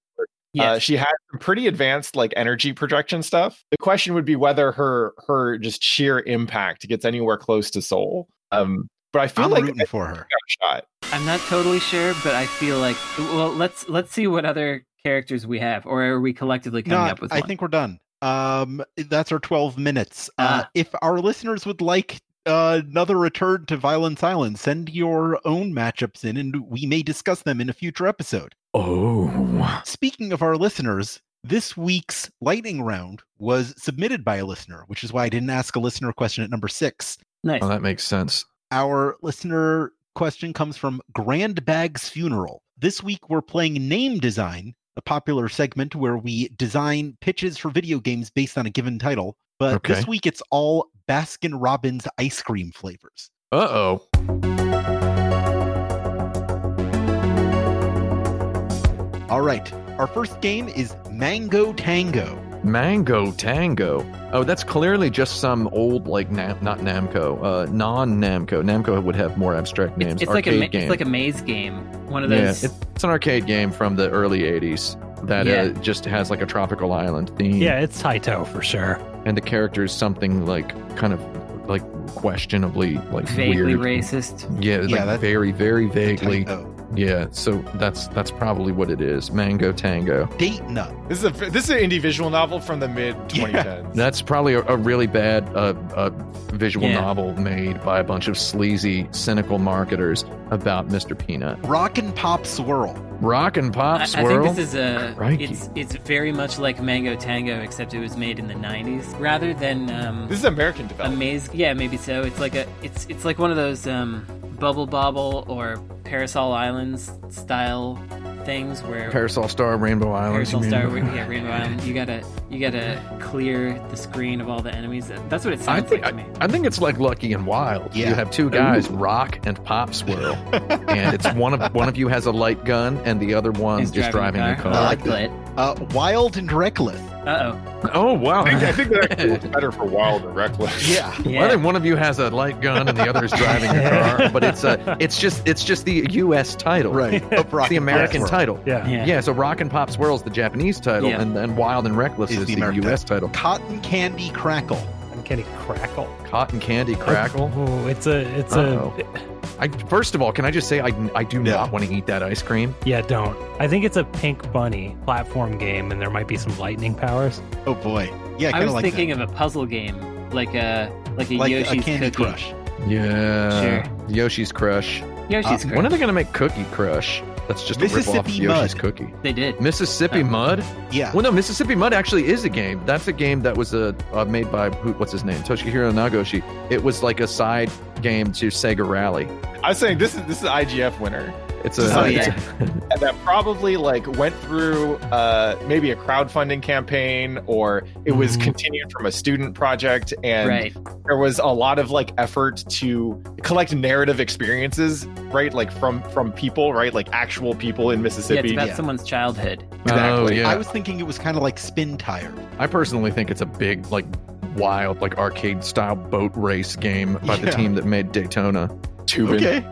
[0.57, 0.75] Yes.
[0.75, 3.63] Uh, she has some pretty advanced like energy projection stuff.
[3.71, 8.27] The question would be whether her her just sheer impact gets anywhere close to Sol.
[8.51, 10.27] Um, but I feel I'm like rooting for her.
[10.61, 10.85] shot.
[11.13, 15.47] I'm not totally sure, but I feel like well, let's let's see what other characters
[15.47, 17.47] we have, or are we collectively No, coming up with I one?
[17.47, 17.99] think we're done.
[18.21, 20.29] Um, that's our 12 minutes.
[20.37, 20.69] Uh, Ah.
[20.73, 26.23] if our listeners would like uh, another return to Violence Island, send your own matchups
[26.25, 28.55] in, and we may discuss them in a future episode.
[28.79, 35.03] Oh, Speaking of our listeners, this week's lightning round was submitted by a listener, which
[35.03, 37.17] is why I didn't ask a listener question at number six.
[37.43, 37.61] nice.
[37.63, 38.45] oh, that makes sense.
[38.71, 42.61] Our listener question comes from Grandbag's Funeral.
[42.77, 47.99] This week we're playing Name Design, a popular segment where we design pitches for video
[47.99, 49.37] games based on a given title.
[49.57, 49.95] But Okay.
[49.95, 53.31] this week it's all Baskin Robbins ice cream flavors.
[53.51, 54.96] Uh oh.
[59.29, 62.41] All right, our first game is Mango Tango.
[62.63, 64.05] Mango Tango.
[64.33, 68.63] Oh, that's clearly just some old like Nam- not Namco, uh, non Namco.
[68.63, 70.13] Namco would have more abstract names.
[70.13, 70.81] It's, it's like a ma- game.
[70.83, 71.75] it's like a maze game.
[72.09, 72.63] One of those.
[72.63, 74.95] it- it's an arcade game from the early '80s.
[75.23, 75.63] that Yeah.
[75.63, 77.55] uh, just has like a tropical island theme.
[77.55, 78.99] Yeah, it's Taito for sure.
[79.25, 81.19] and the character is something like kind of
[81.67, 81.81] like
[82.15, 83.79] questionably like Vaguely weird.
[84.01, 84.47] racist.
[84.63, 86.45] Yeah, Yeah, like that's- very, very vaguely.
[86.45, 86.73] Taito.
[86.95, 89.31] Yeah, so that's that's probably what it is.
[89.31, 90.25] Mango Tango.
[90.37, 90.93] Date nut.
[91.09, 93.93] This is a this is an indie visual novel from the mid 2010s.
[93.93, 96.09] That's probably a, a really bad uh, uh,
[96.53, 97.01] visual Yeah.
[97.01, 101.17] novel made by a bunch of sleazy, cynical marketers about Mr.
[101.17, 101.59] Peanut.
[101.65, 102.93] Rock and pop swirl.
[103.19, 105.13] Rock and pop I, I think this is a.
[105.17, 105.43] Crikey.
[105.45, 109.53] It's it's very much like Mango Tango, except it was made in the '90s rather
[109.53, 111.15] than um, This is American development.
[111.21, 111.49] Amaze.
[111.53, 112.21] Yeah, maybe so.
[112.21, 112.65] It's like a.
[112.81, 114.25] It's it's like one of those um,
[114.59, 118.01] Bubble Bobble or Parasol Islands style
[118.45, 120.51] things where Parasol Star, Rainbow Islands.
[120.51, 121.05] Parasol Star, mean?
[121.15, 121.83] yeah, Rainbow Island.
[121.83, 125.11] You gotta you gotta clear the screen of all the enemies.
[125.27, 126.25] That's what it I sounds think like to me.
[126.39, 127.93] I think it's like Lucky and Wild.
[127.93, 128.09] Yeah.
[128.09, 132.07] You have two guys, Rock and Pop Swirl, and it's one of one of you
[132.07, 134.71] has a light gun, and the other one He's is driving a a car.
[134.71, 134.73] car.
[134.73, 135.29] I like that.
[135.57, 137.01] Uh, wild and reckless.
[137.27, 137.55] Uh
[137.93, 138.43] Oh wow!
[138.43, 140.89] I think, I think that actually works better for Wild and Reckless.
[140.89, 141.13] Yeah.
[141.15, 141.23] oh.
[141.29, 143.69] Well, I think one of you has a light gun and the other is driving
[143.69, 146.55] a car, but it's a it's just it's just the U.S.
[146.55, 147.21] title, Right.
[147.33, 148.29] Of rock It's the American swirl.
[148.31, 148.63] title.
[148.65, 148.87] Yeah.
[148.87, 149.05] Yeah.
[149.05, 151.21] Yeah, so Rock and Pop Swirl is the Japanese title, Yeah.
[151.21, 153.03] and then Wild and Reckless Is is, the the, U.S.
[153.03, 153.29] title.
[153.29, 154.81] Cotton candy crackle.
[155.11, 156.07] I'm getting crackle.
[156.25, 157.51] Cotton Candy Crackle.
[157.55, 158.93] Oh, it's a it's Uh-oh.
[158.97, 161.53] a I first of all, can I just say I, I do Yeah.
[161.53, 162.75] not want to eat that ice cream.
[162.85, 163.01] yeah.
[163.01, 163.35] Don't.
[163.59, 167.41] I think it's a pink bunny platform game, and there might be some lightning powers.
[167.65, 168.11] Oh boy.
[168.37, 169.21] Yeah, I kind was like thinking that.
[169.21, 172.23] of a puzzle game, like a like a like Yoshi's a Candy Cookie.
[172.31, 172.53] Crush.
[172.87, 173.83] Yeah, Sure.
[174.07, 175.01] Yoshi's Crush.
[175.29, 175.75] Yoshi's Uh, Crush.
[175.75, 177.21] When are they going to make Cookie Crush?
[177.47, 178.81] That's just a rip off Mississippi Yoshi's Mud.
[178.81, 179.13] Cookie.
[179.23, 179.59] They did.
[179.61, 180.25] Mississippi Oh.
[180.25, 180.63] Mud.
[180.91, 181.13] Yeah.
[181.13, 182.81] Well, no, Mississippi Mud actually is a game.
[182.85, 186.43] That's a game that was uh, uh, made by who, what's his name, Toshihiro Nagoshi.
[186.71, 187.71] It was like a side
[188.01, 189.27] game to Sega Rally.
[189.63, 191.33] I was saying this is this is IGF winner.
[191.63, 192.39] It's a, Oh, it's yeah.
[192.91, 198.43] And that probably like went through uh, maybe a crowdfunding campaign or it was Mhm.
[198.43, 200.73] continued from a student project and right.
[201.05, 206.31] there was a lot of like effort to collect narrative experiences right like from from
[206.31, 208.75] people right like actual people in Yeah, mississippi it's about yeah.
[208.75, 209.65] someone's childhood.
[209.71, 210.39] Oh Exactly.
[210.39, 210.49] yeah.
[210.49, 212.33] I was thinking it was kind of like Spin Tire.
[212.59, 214.05] I personally think it's a big, like,
[214.55, 218.69] wild, like arcade style boat race game by the team that made Daytona.
[219.07, 219.35] Tubin.
[219.35, 219.65] Okay.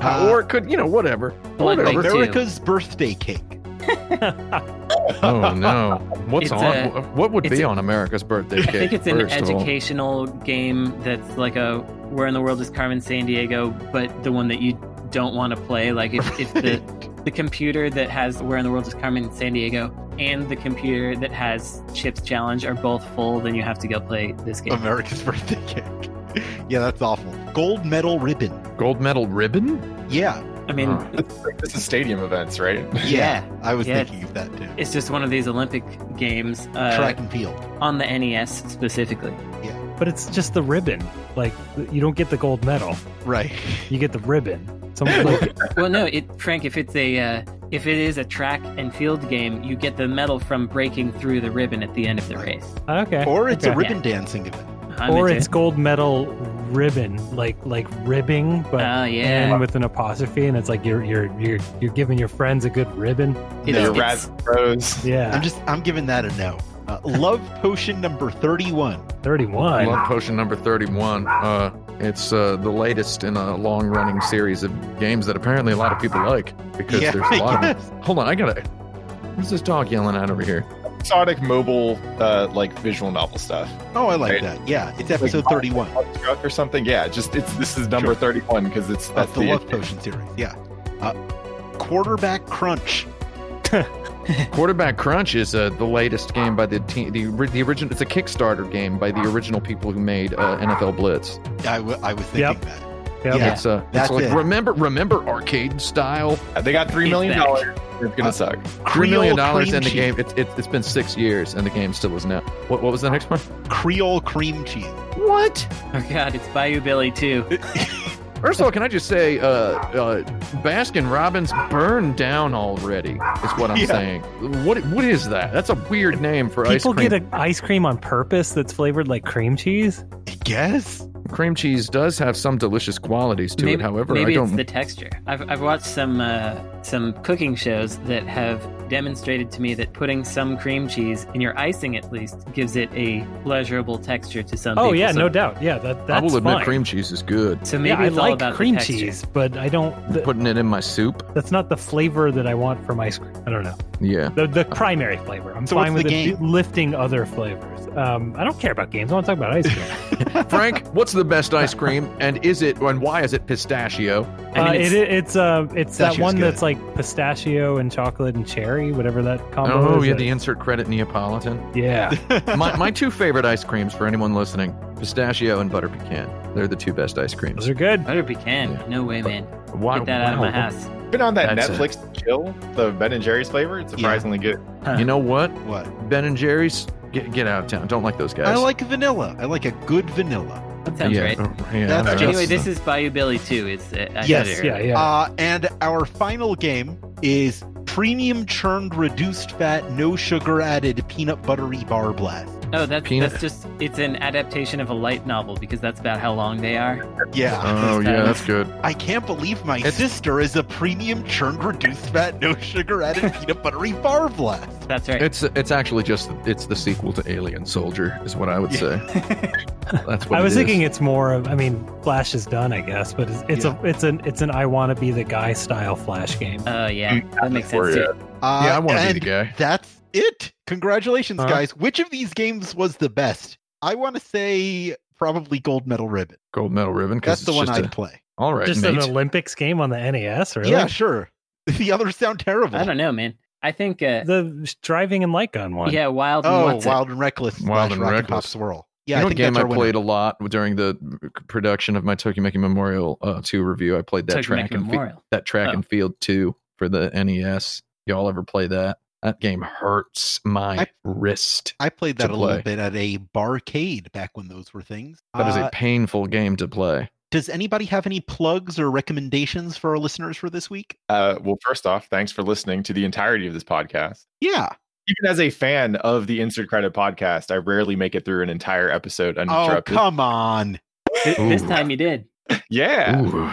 [0.00, 1.30] Uh, or it could, you know, whatever.
[1.56, 2.02] Blood Whatever.
[2.02, 2.14] Bank.
[2.14, 3.42] America's birthday cake.
[5.22, 5.96] Oh no!
[6.28, 6.62] What's It's on?
[6.64, 8.68] a- what would be a- on America's birthday cake?
[8.68, 9.56] I think it's an first of all?
[9.56, 11.78] educational game that's like a
[12.10, 14.78] Where in the World is Carmen Sandiego, but the one that you
[15.10, 15.92] don't want to play.
[15.92, 16.82] Like if, if the
[17.24, 21.32] the computer that has Where in the World is Carmen Sandiego and the computer that
[21.32, 24.74] has Chips Challenge are both full, then you have to go play this game.
[24.74, 26.44] America's birthday cake.
[26.68, 27.32] yeah, that's awful.
[27.54, 28.52] Gold medal ribbon.
[28.78, 30.06] Gold medal ribbon.
[30.08, 30.42] Yeah.
[30.68, 31.22] I mean, Huh.
[31.58, 33.42] this is stadium events right Yeah.
[33.62, 34.04] I was Yeah.
[34.04, 34.68] thinking of that too.
[34.76, 35.82] it's just one of these Olympic
[36.16, 37.58] games uh, Track and field.
[37.80, 39.32] on the NES specifically.
[39.64, 39.76] Yeah.
[39.98, 41.02] But it's just the ribbon.
[41.36, 41.52] Like
[41.90, 42.96] you don't get the gold medal.
[43.24, 43.50] Right.
[43.90, 44.60] You get the ribbon.
[44.94, 46.64] Some like Well, no, it Frank.
[46.64, 50.06] If it's a uh, if it is a track and field game, you get the
[50.08, 52.64] medal from breaking through the ribbon at the end of the race.
[52.88, 53.24] okay.
[53.24, 53.76] Or it's a okay.
[53.78, 54.66] ribbon dancing event.
[55.00, 55.50] I'm or it's it.
[55.52, 56.26] gold medal
[56.70, 59.50] ribbon, like like ribbing, but Ah, yeah.
[59.50, 62.70] and with an apostrophe, and it's like you're you're you're you're giving your friends a
[62.70, 63.36] good ribbon.
[63.66, 63.92] It No.
[63.92, 66.58] is- it's- Rose Yeah, I'm just I'm giving that a no.
[66.88, 68.98] Uh, love potion number 31.
[69.22, 69.84] thirty-one.
[69.86, 71.26] Love Potion number thirty-one.
[71.26, 71.70] Uh,
[72.00, 76.00] it's uh, the latest in a long-running series of games that apparently a lot of
[76.00, 77.90] people like because Yeah, there's a lot I of.
[78.04, 78.62] Hold on, I gotta.
[79.34, 80.64] What's this dog yelling at over here?
[81.04, 84.42] Sonic mobile uh, like visual novel stuff Oh, I like Right.
[84.42, 84.68] that.
[84.68, 85.88] Yeah, it's episode 31
[86.42, 88.32] or something yeah just it's this is number Sure.
[88.32, 90.20] 31 because it's that's of the Love Potion series.
[90.36, 90.54] Yeah.
[91.00, 91.12] Uh,
[91.78, 93.06] quarterback crunch.
[94.50, 97.12] Quarterback Crunch is uh, the latest game by the team.
[97.12, 97.90] The, the original.
[97.90, 101.38] It's a Kickstarter game by the original people who made uh, NFL Blitz.
[101.66, 102.60] I, w- I was thinking Yep.
[102.62, 102.82] that.
[103.24, 103.34] Yep.
[103.36, 103.52] Yeah.
[103.52, 104.34] It's uh, that's it's like it.
[104.34, 106.38] remember remember arcade style.
[106.62, 107.46] they got three It's million back.
[107.46, 109.94] dollars it's gonna Uh, suck Three million dollars in the cheese.
[109.94, 110.14] game.
[110.18, 112.40] It's it's it's been six years and the game still is now.
[112.68, 113.40] What what was the next one?
[113.68, 114.84] Creole cream cheese.
[115.16, 115.66] What?
[115.94, 117.42] Oh god, it's Bayou Billy too.
[118.40, 120.22] First of all, can I just say, uh, uh,
[120.62, 123.14] Baskin Robbins burned down already?
[123.14, 123.86] Is what I'm Yeah.
[123.86, 124.22] saying.
[124.64, 125.52] What what is that?
[125.52, 126.94] That's a weird name for ice cream.
[126.94, 130.04] People get a, ice cream on purpose that's flavored like cream cheese.
[130.28, 131.04] I guess.
[131.28, 133.84] Cream cheese does have some delicious qualities to maybe it.
[133.84, 134.48] However, maybe I don't.
[134.48, 135.10] it's the texture.
[135.26, 140.24] I've I've watched some uh, some cooking shows that have demonstrated to me that putting
[140.24, 144.78] some cream cheese in your icing at least gives it a pleasurable texture to some
[144.78, 144.96] Oh people.
[144.96, 145.62] yeah, So- no doubt.
[145.62, 146.64] Yeah, that that's I will admit fine.
[146.64, 147.66] cream cheese is good.
[147.66, 149.94] So maybe yeah, I like about cream cheese, but I don't.
[150.12, 151.22] th- Putting it in my soup.
[151.34, 153.32] that's not the flavor that I want from ice cream.
[153.46, 154.28] I don't know Yeah.
[154.30, 155.52] the the primary flavor.
[155.56, 156.50] I'm So fine with the it game?
[156.50, 157.86] lifting other flavors.
[157.96, 159.10] Um, I don't care about games.
[159.10, 160.44] I want to talk about ice cream.
[160.48, 164.24] Frank, what's the best ice cream, and is it, and why is it pistachio?
[164.54, 166.44] I mean, uh, it's, it, it's uh, it's that one good.
[166.44, 170.08] that's like pistachio and chocolate and cherry, whatever that combo Oh, is.
[170.08, 171.62] yeah, the insert credit Neapolitan.
[171.74, 172.14] yeah.
[172.56, 176.28] my, my two favorite ice creams for anyone listening pistachio and butter pecan.
[176.54, 177.56] They're the two best ice creams.
[177.60, 178.04] Those are good.
[178.04, 178.72] butter pecan.
[178.72, 178.86] Yeah.
[178.88, 179.44] No way, man.
[179.72, 180.70] Why, Get that out of my wow.
[180.70, 180.86] house.
[181.10, 183.80] Been on that That's Netflix chill, the Ben and Jerry's flavor.
[183.80, 184.60] It's surprisingly good.
[184.98, 185.50] You know what?
[185.62, 186.08] what?
[186.08, 187.86] Ben and Jerry's, get, get out of town.
[187.86, 188.48] Don't like those guys.
[188.48, 189.36] I like vanilla.
[189.38, 190.62] I like a good vanilla.
[190.90, 191.38] That sounds yeah, right.
[191.38, 191.42] oh,
[191.72, 193.66] yeah, That's that's- Anyway, this is Bayou Billy too.
[193.66, 195.00] It's uh, Yes, it Yeah, yeah.
[195.00, 201.84] Uh, and our final game is premium churned reduced fat no sugar added peanut buttery
[201.84, 202.57] bar blast.
[202.72, 206.20] Oh, that's Peanut- that's just it's an adaptation of a light novel because that's about
[206.20, 207.06] how long they are.
[207.32, 207.58] Yeah.
[207.64, 208.66] Oh, yeah, that's good.
[208.82, 213.32] I can't believe my It's- sister is a premium churned reduced fat no sugar added
[213.40, 214.86] peanut buttery bar blast.
[214.88, 215.22] That's right.
[215.22, 218.96] It's it's actually just it's the sequel to Alien Soldier, is what I would say.
[220.06, 220.66] That's what I was it is.
[220.66, 221.48] thinking it's more of.
[221.48, 224.50] I mean, Flash is done, I guess, but it's, it's a it's an it's an
[224.50, 226.60] I want to be the guy style Flash game.
[226.66, 228.14] Oh yeah, that makes sense too.
[228.42, 229.54] Uh, yeah, I want to be the guy.
[229.56, 230.52] That's it.
[230.68, 231.48] Congratulations, Huh?
[231.48, 231.74] guys.
[231.76, 233.58] Which of these games was the best?
[233.82, 236.36] I want to say probably Gold Medal Ribbon.
[236.52, 237.20] Gold medal Ribbon?
[237.24, 238.22] That's the one I'd a- play.
[238.38, 238.94] All right, Just mate.
[238.94, 240.70] an Olympics game on the NES, really?
[240.70, 241.30] Yeah, sure.
[241.66, 242.76] The others sound terrible.
[242.78, 243.34] I don't know, man.
[243.62, 245.92] I think uh, The driving and light gun one.
[245.92, 246.46] yeah, wild.
[246.46, 246.88] and Oh, what's it?
[246.88, 247.60] Wild and Reckless.
[247.60, 248.48] Wild slash and Pop Reckless.
[248.48, 248.88] Swirl.
[249.06, 249.78] Yeah, you know I a think game I our winner.
[249.80, 250.96] played a lot during the
[251.48, 253.98] production of my Tokimeki Memorial uh, 2 review.
[253.98, 255.24] I played that Tokimeki track and fi- Memorial.
[255.30, 255.72] that track Oh.
[255.72, 257.82] and field 2 for the NES.
[258.06, 258.98] Y'all ever play that?
[259.22, 261.74] That game hurts my I- wrist.
[261.80, 265.20] I played that to a little bit at a barcade back when those were things.
[265.34, 267.08] That is Uh, a painful game to play.
[267.30, 270.96] does anybody have any plugs or recommendations for our listeners for this week?
[271.08, 274.24] Uh, well, first off, thanks for listening to the entirety of this podcast.
[274.40, 274.68] Yeah.
[275.08, 278.50] Even as a fan of the Insert Credit podcast, I rarely make it through an
[278.50, 280.78] entire episode Oh, come on.
[281.24, 282.26] Th- this time you did.
[282.70, 283.20] yeah.
[283.20, 283.50] Ooh.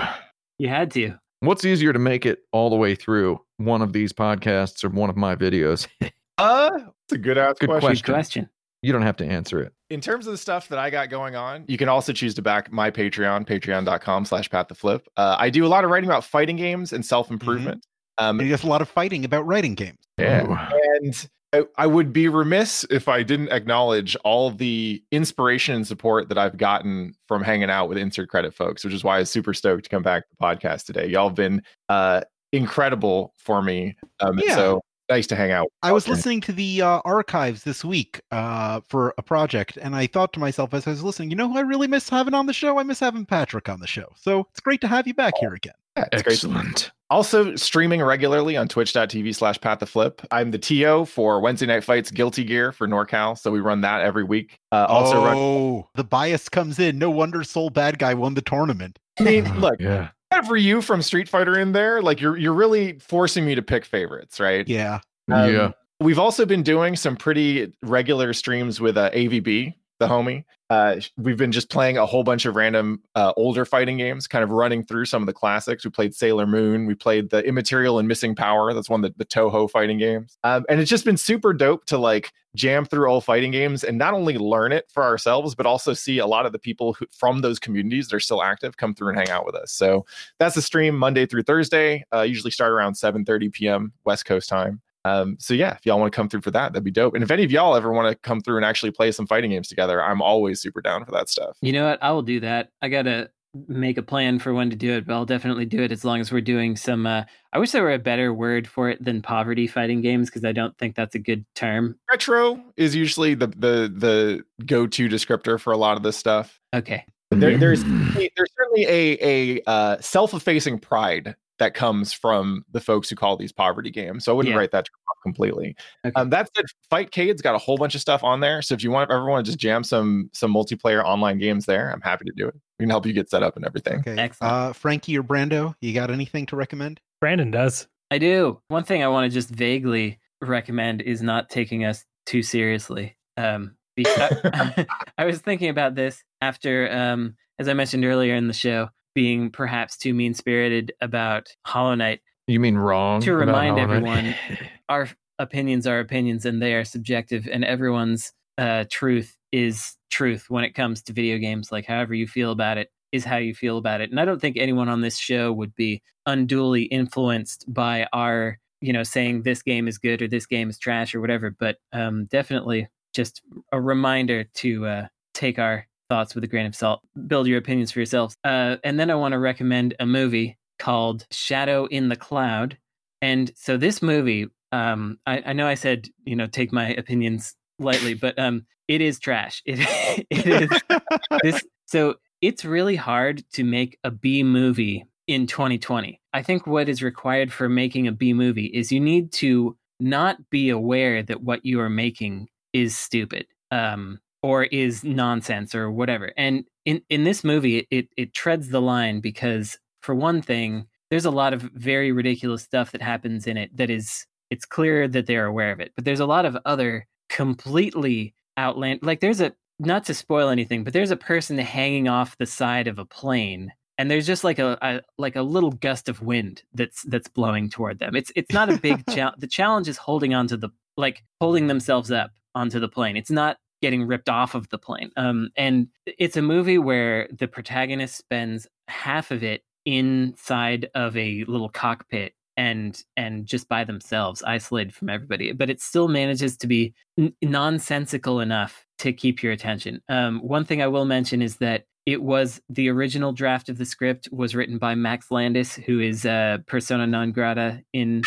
[0.60, 1.16] You had to.
[1.46, 3.40] What's easier to make it all the way through?
[3.58, 5.88] One of these podcasts or one of my videos?
[6.38, 6.70] Uh,
[7.06, 7.80] it's a good ass Good question.
[7.94, 8.14] Good Question.
[8.14, 8.50] question.
[8.82, 9.72] you don't have to answer it.
[9.90, 12.42] In terms of the stuff that I got going on, you can also choose to
[12.42, 15.08] back my Patreon, patreon.com slash pat the flip.
[15.16, 17.86] Uh, I do a lot of writing about fighting games and self improvement.
[18.18, 20.00] Um, And there's a lot of fighting about writing games.
[20.18, 20.70] Yeah.
[21.02, 26.30] And I, I would be remiss if I didn't acknowledge all the inspiration and support
[26.30, 29.30] that I've gotten from hanging out with insert credit folks, which is why I was
[29.30, 31.08] super stoked to come back to the podcast today.
[31.08, 32.22] Y'all have been uh,
[32.52, 33.96] incredible for me.
[34.20, 34.56] Um, Yeah.
[34.56, 35.72] So nice to hang out.
[35.84, 40.08] I was listening to the uh, archives this week uh, for a project, and I
[40.08, 42.46] thought to myself as I was listening, you know who I really miss having on
[42.46, 42.78] the show?
[42.78, 44.08] I miss having Patrick on the show.
[44.16, 45.74] So it's great to have you back here again.
[45.98, 46.34] Yeah, it's great.
[46.34, 46.92] Excellent.
[47.10, 50.22] Also streaming regularly on twitch.tv slash pat the flip.
[50.32, 53.38] I'm the TO for Wednesday Night Fights Guilty Gear for NorCal.
[53.38, 54.58] So we run that every week.
[54.72, 56.98] Uh, also run oh, the bias comes in.
[56.98, 58.98] No wonder Sol Badguy won the tournament.
[59.20, 60.10] I mean, look, Yeah.
[60.30, 63.86] Whatever you from Street Fighter in there, like you're you're really forcing me to pick
[63.86, 64.68] favorites, right?
[64.68, 65.00] Yeah.
[65.32, 65.72] Um, yeah.
[66.00, 70.44] We've also been doing some pretty regular streams with uh, AVB, the homie.
[70.70, 74.44] Uh, we've been just playing a whole bunch of random uh, older fighting games, kind
[74.44, 75.86] of running through some of the classics.
[75.86, 76.88] We played Sailor Moon.
[76.88, 78.74] We played the Immaterial and Missing Power.
[78.74, 80.38] That's one of the, the Touhou fighting games.
[80.44, 83.98] Um, and it's just been super dope to like jam through old fighting games and
[83.98, 87.06] not only learn it for ourselves, but also see a lot of the people who,
[87.12, 89.72] from those communities that are still active come through and hang out with us.
[89.72, 90.06] So
[90.40, 92.04] that's the stream Monday through Thursday.
[92.14, 93.94] Uh, usually start around 7:30 p.m.
[94.04, 94.82] West Coast time.
[95.06, 97.14] Um, so yeah, if y'all want to come through for that, that'd be dope.
[97.14, 99.52] And if any of y'all ever want to come through and actually play some fighting
[99.52, 101.58] games together, I'm always super down for that stuff.
[101.62, 102.02] You know what?
[102.02, 102.70] I will do that.
[102.82, 103.30] I gotta
[103.68, 106.20] make a plan for when to do it, but I'll definitely do it as long
[106.20, 107.06] as we're doing some.
[107.06, 107.24] Uh,
[107.54, 110.52] I wish there were a better word for it than poverty fighting games because I
[110.52, 111.98] don't think that's a good term.
[112.10, 116.60] Retro is usually the the the go-to descriptor for a lot of this stuff.
[116.74, 117.06] Okay.
[117.32, 123.16] There, there's there's certainly a a uh, self-effacing pride that comes from the folks who
[123.16, 124.26] call these poverty games.
[124.26, 124.60] So I wouldn't Yeah.
[124.60, 125.76] write that off completely.
[126.06, 126.12] Okay.
[126.16, 128.62] Um, that said, Fightcade's got a whole bunch of stuff on there.
[128.62, 131.92] So if you want ever want to just jam some some multiplayer online games there,
[131.92, 132.56] I'm happy to do it.
[132.80, 134.00] We can help you get set up and everything.
[134.00, 134.18] Okay.
[134.18, 134.54] Excellent.
[134.54, 137.00] Uh, Frankie or Brando, you got anything to recommend?
[137.22, 137.88] Brandon does.
[138.12, 138.62] I do.
[138.68, 143.16] One thing I want to just vaguely recommend is not taking us too seriously.
[143.38, 144.34] Um, because
[145.18, 149.50] I was thinking about this after, um, as I mentioned earlier in the show, being
[149.50, 152.22] perhaps too mean spirited about Hollow Knight.
[152.48, 153.22] You mean wrong?
[153.22, 154.36] To remind everyone,
[154.90, 155.10] Our
[155.40, 160.76] opinions are opinions and they are subjective, and everyone's uh, truth is truth when it
[160.76, 161.72] comes to video games.
[161.72, 164.12] Like, however you feel about it is how you feel about it.
[164.12, 168.94] And I don't think anyone on this show would be unduly influenced by our, you
[168.94, 171.50] know, saying this game is good or this game is trash or whatever.
[171.50, 176.76] But um, definitely just a reminder to uh, take our thoughts with a grain of
[176.76, 177.02] salt.
[177.28, 178.36] Build your opinions for yourselves.
[178.44, 182.78] Uh, and then I want to recommend a movie called Shadow in the Cloud.
[183.22, 187.56] And so this movie, um, I, I know I said, you know, take my opinions
[187.80, 189.64] lightly, but um, it is trash.
[189.68, 190.82] It, it is
[191.44, 191.64] this.
[191.86, 196.22] So it's really hard to make a B movie in 2020.
[196.34, 200.50] I think what is required for making a B movie is you need to not
[200.50, 206.32] be aware that what you are making is stupid um, or is nonsense or whatever.
[206.38, 211.26] And in, in this movie, it, it treads the line because, for one thing, there's
[211.26, 215.26] a lot of very ridiculous stuff that happens in it that is, it's clear that
[215.26, 215.94] they're aware of it.
[215.96, 220.84] But there's a lot of other completely outland, like there's a, not to spoil anything,
[220.84, 224.60] but there's a person hanging off the side of a plane and there's just like
[224.60, 228.16] a, a, like a little gust of wind that's that's blowing toward them.
[228.16, 229.40] It's it's not a big challenge.
[229.40, 233.16] The challenge is holding onto the like holding themselves up onto the plane.
[233.16, 235.12] It's not getting ripped off of the plane.
[235.18, 241.44] Um, and it's a movie where the protagonist spends half of it inside of a
[241.48, 246.68] little cockpit and and just by themselves isolated from everybody but it still manages to
[246.68, 251.58] be n- nonsensical enough to keep your attention um, one thing i will mention is
[251.58, 256.00] that it was the original draft of the script was written by max landis who
[256.00, 258.22] is uh, persona non grata in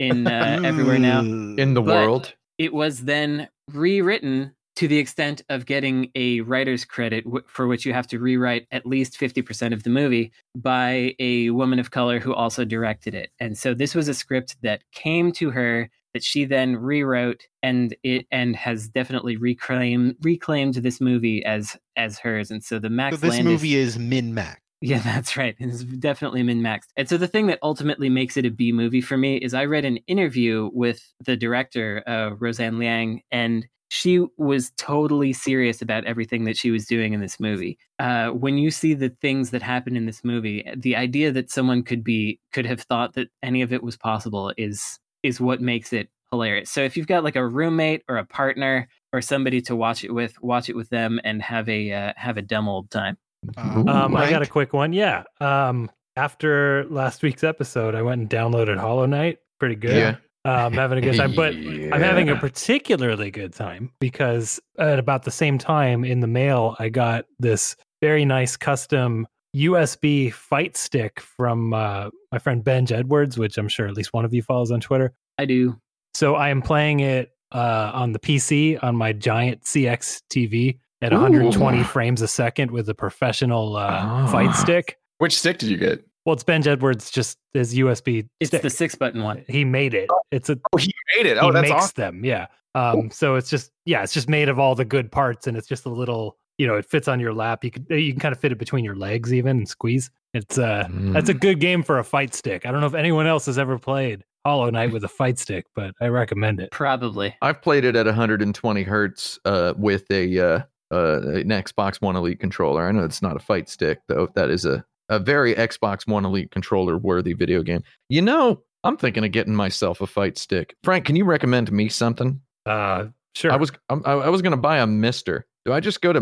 [0.00, 2.34] in uh, everywhere now in the But- world.
[2.56, 7.84] it was then rewritten to the extent of getting a writer's credit w- for which
[7.84, 12.20] you have to rewrite at least 50% of the movie by a woman of color
[12.20, 13.30] who also directed it.
[13.40, 17.96] And so this was a script that came to her that she then rewrote and
[18.04, 22.52] it and has definitely reclaimed reclaimed this movie as as hers.
[22.52, 24.60] And so the Max So this Landis movie is min max.
[24.80, 25.56] yeah, that's right.
[25.58, 26.90] It's definitely min maxed.
[26.96, 29.64] And so the thing that ultimately makes it a B movie for me is I
[29.64, 36.04] read an interview with the director, uh, Roseanne Liang, and she was totally serious about
[36.04, 37.78] everything that she was doing in this movie.
[37.98, 41.82] Uh, when you see the things that happen in this movie, the idea that someone
[41.82, 45.92] could be could have thought that any of it was possible is is what makes
[45.92, 46.70] it hilarious.
[46.70, 50.12] So if you've got like a roommate or a partner or somebody to watch it
[50.12, 53.16] with, watch it with them and have a uh, have a dumb old time.
[53.56, 53.88] Uh, Ooh.
[53.88, 54.92] Um, I got a quick one.
[54.92, 55.24] Yeah.
[55.40, 59.38] Um, after last week's episode, I went and downloaded Hollow Knight.
[59.58, 59.96] Pretty good.
[59.96, 60.16] Yeah.
[60.48, 65.24] Um, having a good time, but I'm having a particularly good time because at about
[65.24, 69.26] the same time in the mail, I got this very nice custom
[69.56, 74.24] USB fight stick from uh, my friend Benj Edwards, which I'm sure at least one
[74.24, 75.12] of you follows on Twitter.
[75.38, 75.76] I do.
[76.14, 81.12] So I am playing it uh, on the PC on my giant CX TV at
[81.12, 81.16] Ooh.
[81.16, 84.28] 120 frames a second with a professional uh, Ah.
[84.30, 84.98] fight stick.
[85.18, 86.04] Which stick did you get?
[86.28, 88.28] Well, it's Benj Edwards, just his USB.
[88.38, 88.60] It's stick.
[88.60, 89.46] the six button one.
[89.48, 90.10] He made it.
[90.30, 91.38] It's a Oh, he made it.
[91.38, 91.94] he Oh, that's makes awesome.
[92.20, 92.24] them.
[92.26, 92.48] Yeah.
[92.74, 93.10] Um.
[93.10, 95.86] So it's just yeah, it's just made of all the good parts, and it's just
[95.86, 96.36] a little.
[96.58, 97.64] You know, it fits on your lap.
[97.64, 100.10] You can you can kind of fit it between your legs even and squeeze.
[100.34, 101.40] It's uh that's a Mm.
[101.40, 102.66] good game for a fight stick.
[102.66, 105.64] I don't know if anyone else has ever played Hollow Knight with a fight stick,
[105.74, 106.70] but I recommend it.
[106.72, 107.34] Probably.
[107.40, 110.60] I've played it at 120 hertz uh, with a uh,
[110.90, 112.86] uh, an Xbox One Elite controller.
[112.86, 114.28] I know it's not a fight stick though.
[114.34, 117.82] That is a a very Xbox One Elite controller worthy video game.
[118.08, 120.76] You know, I'm thinking of getting myself a fight stick.
[120.84, 122.40] Frank, can you recommend me something?
[122.66, 123.52] Uh, sure.
[123.52, 125.46] I was I'm- I, I was going to buy a Mister.
[125.64, 126.20] Do I just go to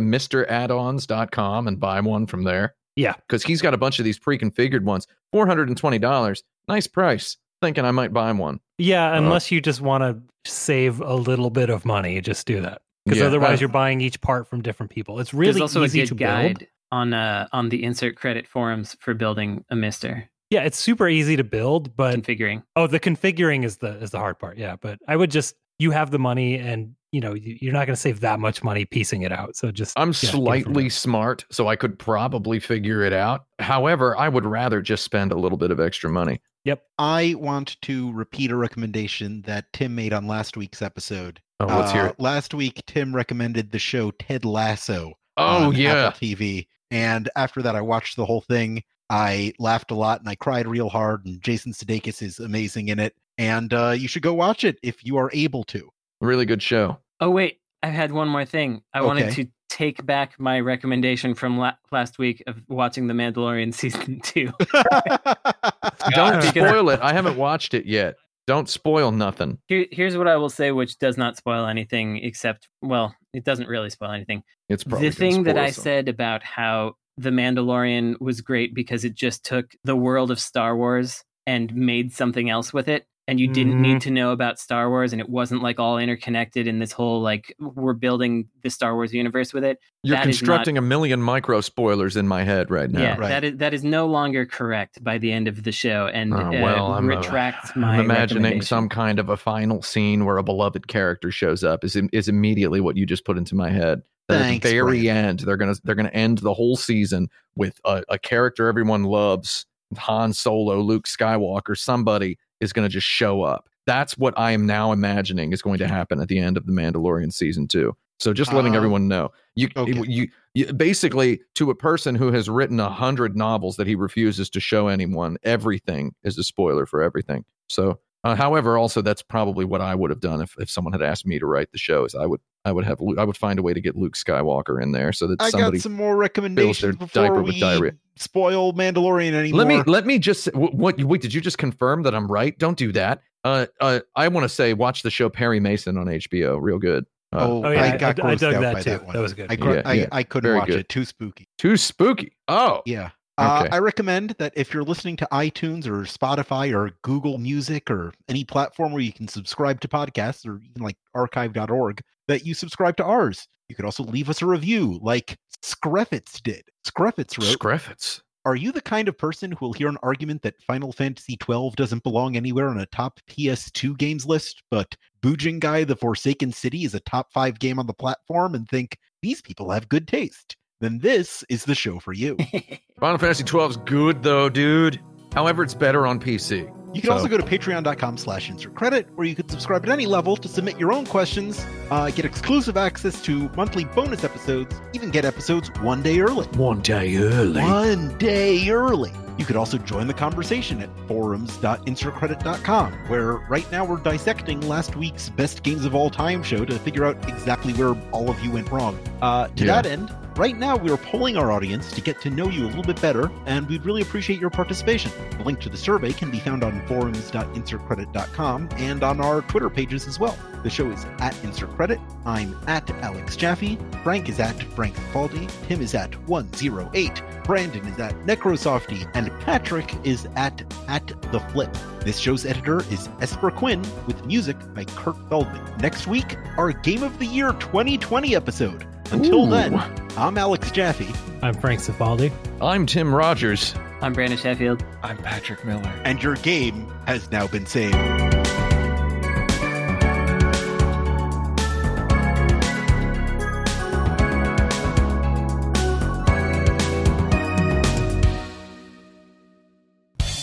[0.81, 2.75] misteraddons.com and buy one from there?
[2.97, 3.13] Yeah.
[3.29, 5.07] because he's got a bunch of these pre-configured ones.
[5.31, 7.37] Four hundred and twenty dollars, nice price.
[7.61, 8.61] Thinking I might buy one.
[8.79, 12.61] Yeah, Uh, unless you just want to save a little bit of money, just do
[12.63, 12.81] that.
[13.05, 15.21] Because Yeah, otherwise, I- you're buying each part from different people.
[15.21, 16.69] It's really There's also easy a to good build.
[16.91, 21.09] Guide on uh on the insert credit forums for building a Mister Yeah, it's super
[21.09, 22.63] easy to build, but configuring.
[22.77, 24.59] oh, the configuring is the is the hard part.
[24.59, 27.87] Yeah, but I would just you have the money, and you know you- you're not
[27.87, 29.57] going to save that much money piecing it out.
[29.57, 33.13] So just I'm yeah, get it from slightly smart, so I could probably figure it
[33.13, 33.45] out.
[33.59, 36.41] However, I would rather just spend a little bit of extra money.
[36.65, 36.83] Yep.
[36.99, 41.41] I want to repeat a recommendation that Tim made on last week's episode.
[41.61, 42.19] Oh, let's hear Uh, it.
[42.21, 45.13] Last week, Tim recommended the show Ted Lasso.
[45.37, 46.67] Oh on yeah, Apple TV.
[46.91, 48.83] And after that, I watched the whole thing.
[49.11, 51.27] I laughed a lot and I cried real hard.
[51.27, 53.15] And Jason Sudeikis is amazing in it.
[53.39, 55.89] And uh, you should go watch it if you are able to.
[56.21, 56.99] really good show.
[57.21, 58.83] Oh wait, I had one more thing.
[58.93, 63.75] I wanted to take back my recommendation from la- last week of watching The Mandalorian
[63.75, 64.53] season two.
[66.15, 67.01] Don't spoil it.
[67.01, 68.17] I haven't watched it yet.
[68.47, 69.59] Don't spoil nothing.
[69.67, 73.69] Here, here's what I will say, which does not spoil anything, except well, it doesn't
[73.69, 74.43] really spoil anything.
[74.69, 75.83] It's probably the thing that I some.
[75.83, 80.77] said about how The Mandalorian was great because it just took the world of Star
[80.77, 83.07] Wars and made something else with it.
[83.29, 83.81] And you didn't Mhm.
[83.81, 87.21] need to know about Star Wars, and it wasn't like all interconnected in this whole
[87.21, 89.79] like we're building the Star Wars universe with it.
[90.05, 93.01] You're that is constructing a million micro spoilers in my head right now.
[93.01, 93.29] yeah, Right.
[93.29, 96.37] that is that is no longer correct by the end of the show, and Oh,
[96.37, 97.95] uh, well, I'm, uh, retracts my.
[97.97, 101.83] I'm imagining some kind of a final scene where a beloved character shows up.
[101.83, 104.03] Is is immediately what you just put into my head.
[104.29, 105.17] Thanks, at the very Brandon.
[105.25, 109.67] end, they're gonna they're gonna end the whole season with a, a character everyone loves,
[109.99, 111.77] Han Solo, Luke Skywalker.
[111.77, 113.69] Somebody is gonna just show up.
[113.87, 116.73] That's what I am now imagining is going to happen at the end of the
[116.73, 117.97] Mandalorian season two.
[118.19, 120.03] So just letting Uh, everyone know, you, okay.
[120.09, 124.49] you you basically to a person who has written a hundred novels that he refuses
[124.51, 127.45] to show anyone, everything is a spoiler for everything.
[127.69, 131.03] So, uh, however, also that's probably what I would have done if, if someone had
[131.03, 132.05] asked me to write the show.
[132.05, 134.83] Is I would I would have I would find a way to get Luke Skywalker
[134.83, 137.61] in there so that I somebody got some more recommendations their before diaper we with
[137.61, 137.93] diarrhea.
[138.17, 139.59] spoil Mandalorian anymore.
[139.65, 142.59] Let me let me just say- what wait did you just confirm that I'm right?
[142.59, 143.21] Don't do that.
[143.45, 146.59] Uh, uh I want to say watch the show Perry Mason on HBO.
[146.61, 147.05] Real good.
[147.33, 148.91] Uh, oh, Oh, yeah, I I- got I grossed dug out that by too.
[148.91, 149.13] that one.
[149.15, 149.51] That was good.
[149.53, 150.09] I, gr- Yeah, I.
[150.13, 150.81] I couldn't Very watch good.
[150.81, 150.89] it.
[150.89, 151.49] Too spooky.
[151.59, 152.37] too spooky.
[152.49, 153.11] Oh, Yeah.
[153.39, 153.75] Uh, Okay.
[153.75, 158.45] I recommend that if you're listening to iTunes or Spotify or Google Music or any
[158.45, 163.05] platform where you can subscribe to podcasts or even like archive.org, that you subscribe to
[163.05, 163.47] ours.
[163.69, 166.63] You could also leave us a review like Screffitz did.
[166.87, 168.21] Screffitz wrote, Screffits.
[168.45, 171.73] Are you the kind of person who will hear an argument that Final Fantasy XII
[171.75, 176.95] doesn't belong anywhere on a top PS2 games list, but Bujingai The Forsaken City is
[176.95, 180.57] a top five game on the platform and think these people have good taste?
[180.81, 182.37] Then this is the show for you.
[183.01, 185.01] Final Fantasy 12 is good though, dude.
[185.33, 186.71] However, it's better on PC.
[186.95, 189.91] You can So- also go to patreon.com slash insert credit, where you can subscribe at
[189.91, 194.75] any level to submit your own questions, uh, get exclusive access to monthly bonus episodes,
[194.95, 196.47] even get episodes one day early.
[196.57, 197.61] One day early.
[197.61, 199.13] One day early.
[199.37, 205.29] You could also join the conversation at forums.insertcredit.com, where right now we're dissecting last week's
[205.29, 208.71] best games of all time show to figure out exactly where all of you went
[208.71, 208.99] wrong.
[209.21, 209.83] Uh, to Yeah.
[209.83, 212.83] that end, right now we're polling our audience to get to know you a little
[212.83, 215.11] bit better, and we'd really appreciate your participation.
[215.39, 220.07] The link to the survey can be found on forums.insertcredit.com and on our Twitter pages
[220.07, 220.37] as well.
[220.63, 222.01] The show is at Insert Credit.
[222.25, 223.79] I'm at Alex Jaffe.
[224.03, 225.51] Frank is at Frank Faldi.
[225.69, 227.23] Tim is at 108.
[227.45, 229.09] Brandon is at Necrosofty.
[229.15, 231.73] And Patrick is at at the Flip.
[232.01, 235.77] This show's editor is Esper Quinn with music by Kurt Feldman.
[235.79, 238.96] Next week, our Game of the Year 2020 episode.
[239.13, 239.51] Until Ooh.
[239.51, 239.75] then,
[240.17, 241.09] I'm Alex Jaffe,
[241.43, 242.33] I'm Frank Cifaldi.
[242.61, 243.75] I'm Tim Rogers.
[244.01, 244.85] I'm Brandon Sheffield.
[245.03, 245.93] I'm Patrick Miller.
[246.05, 247.95] and your game has now been saved.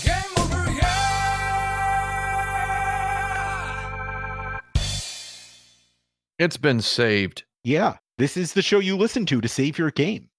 [0.03, 0.89] Game over here.
[6.39, 7.43] It's been saved.
[7.63, 10.29] Yeah, this is the show you listen to to save your game.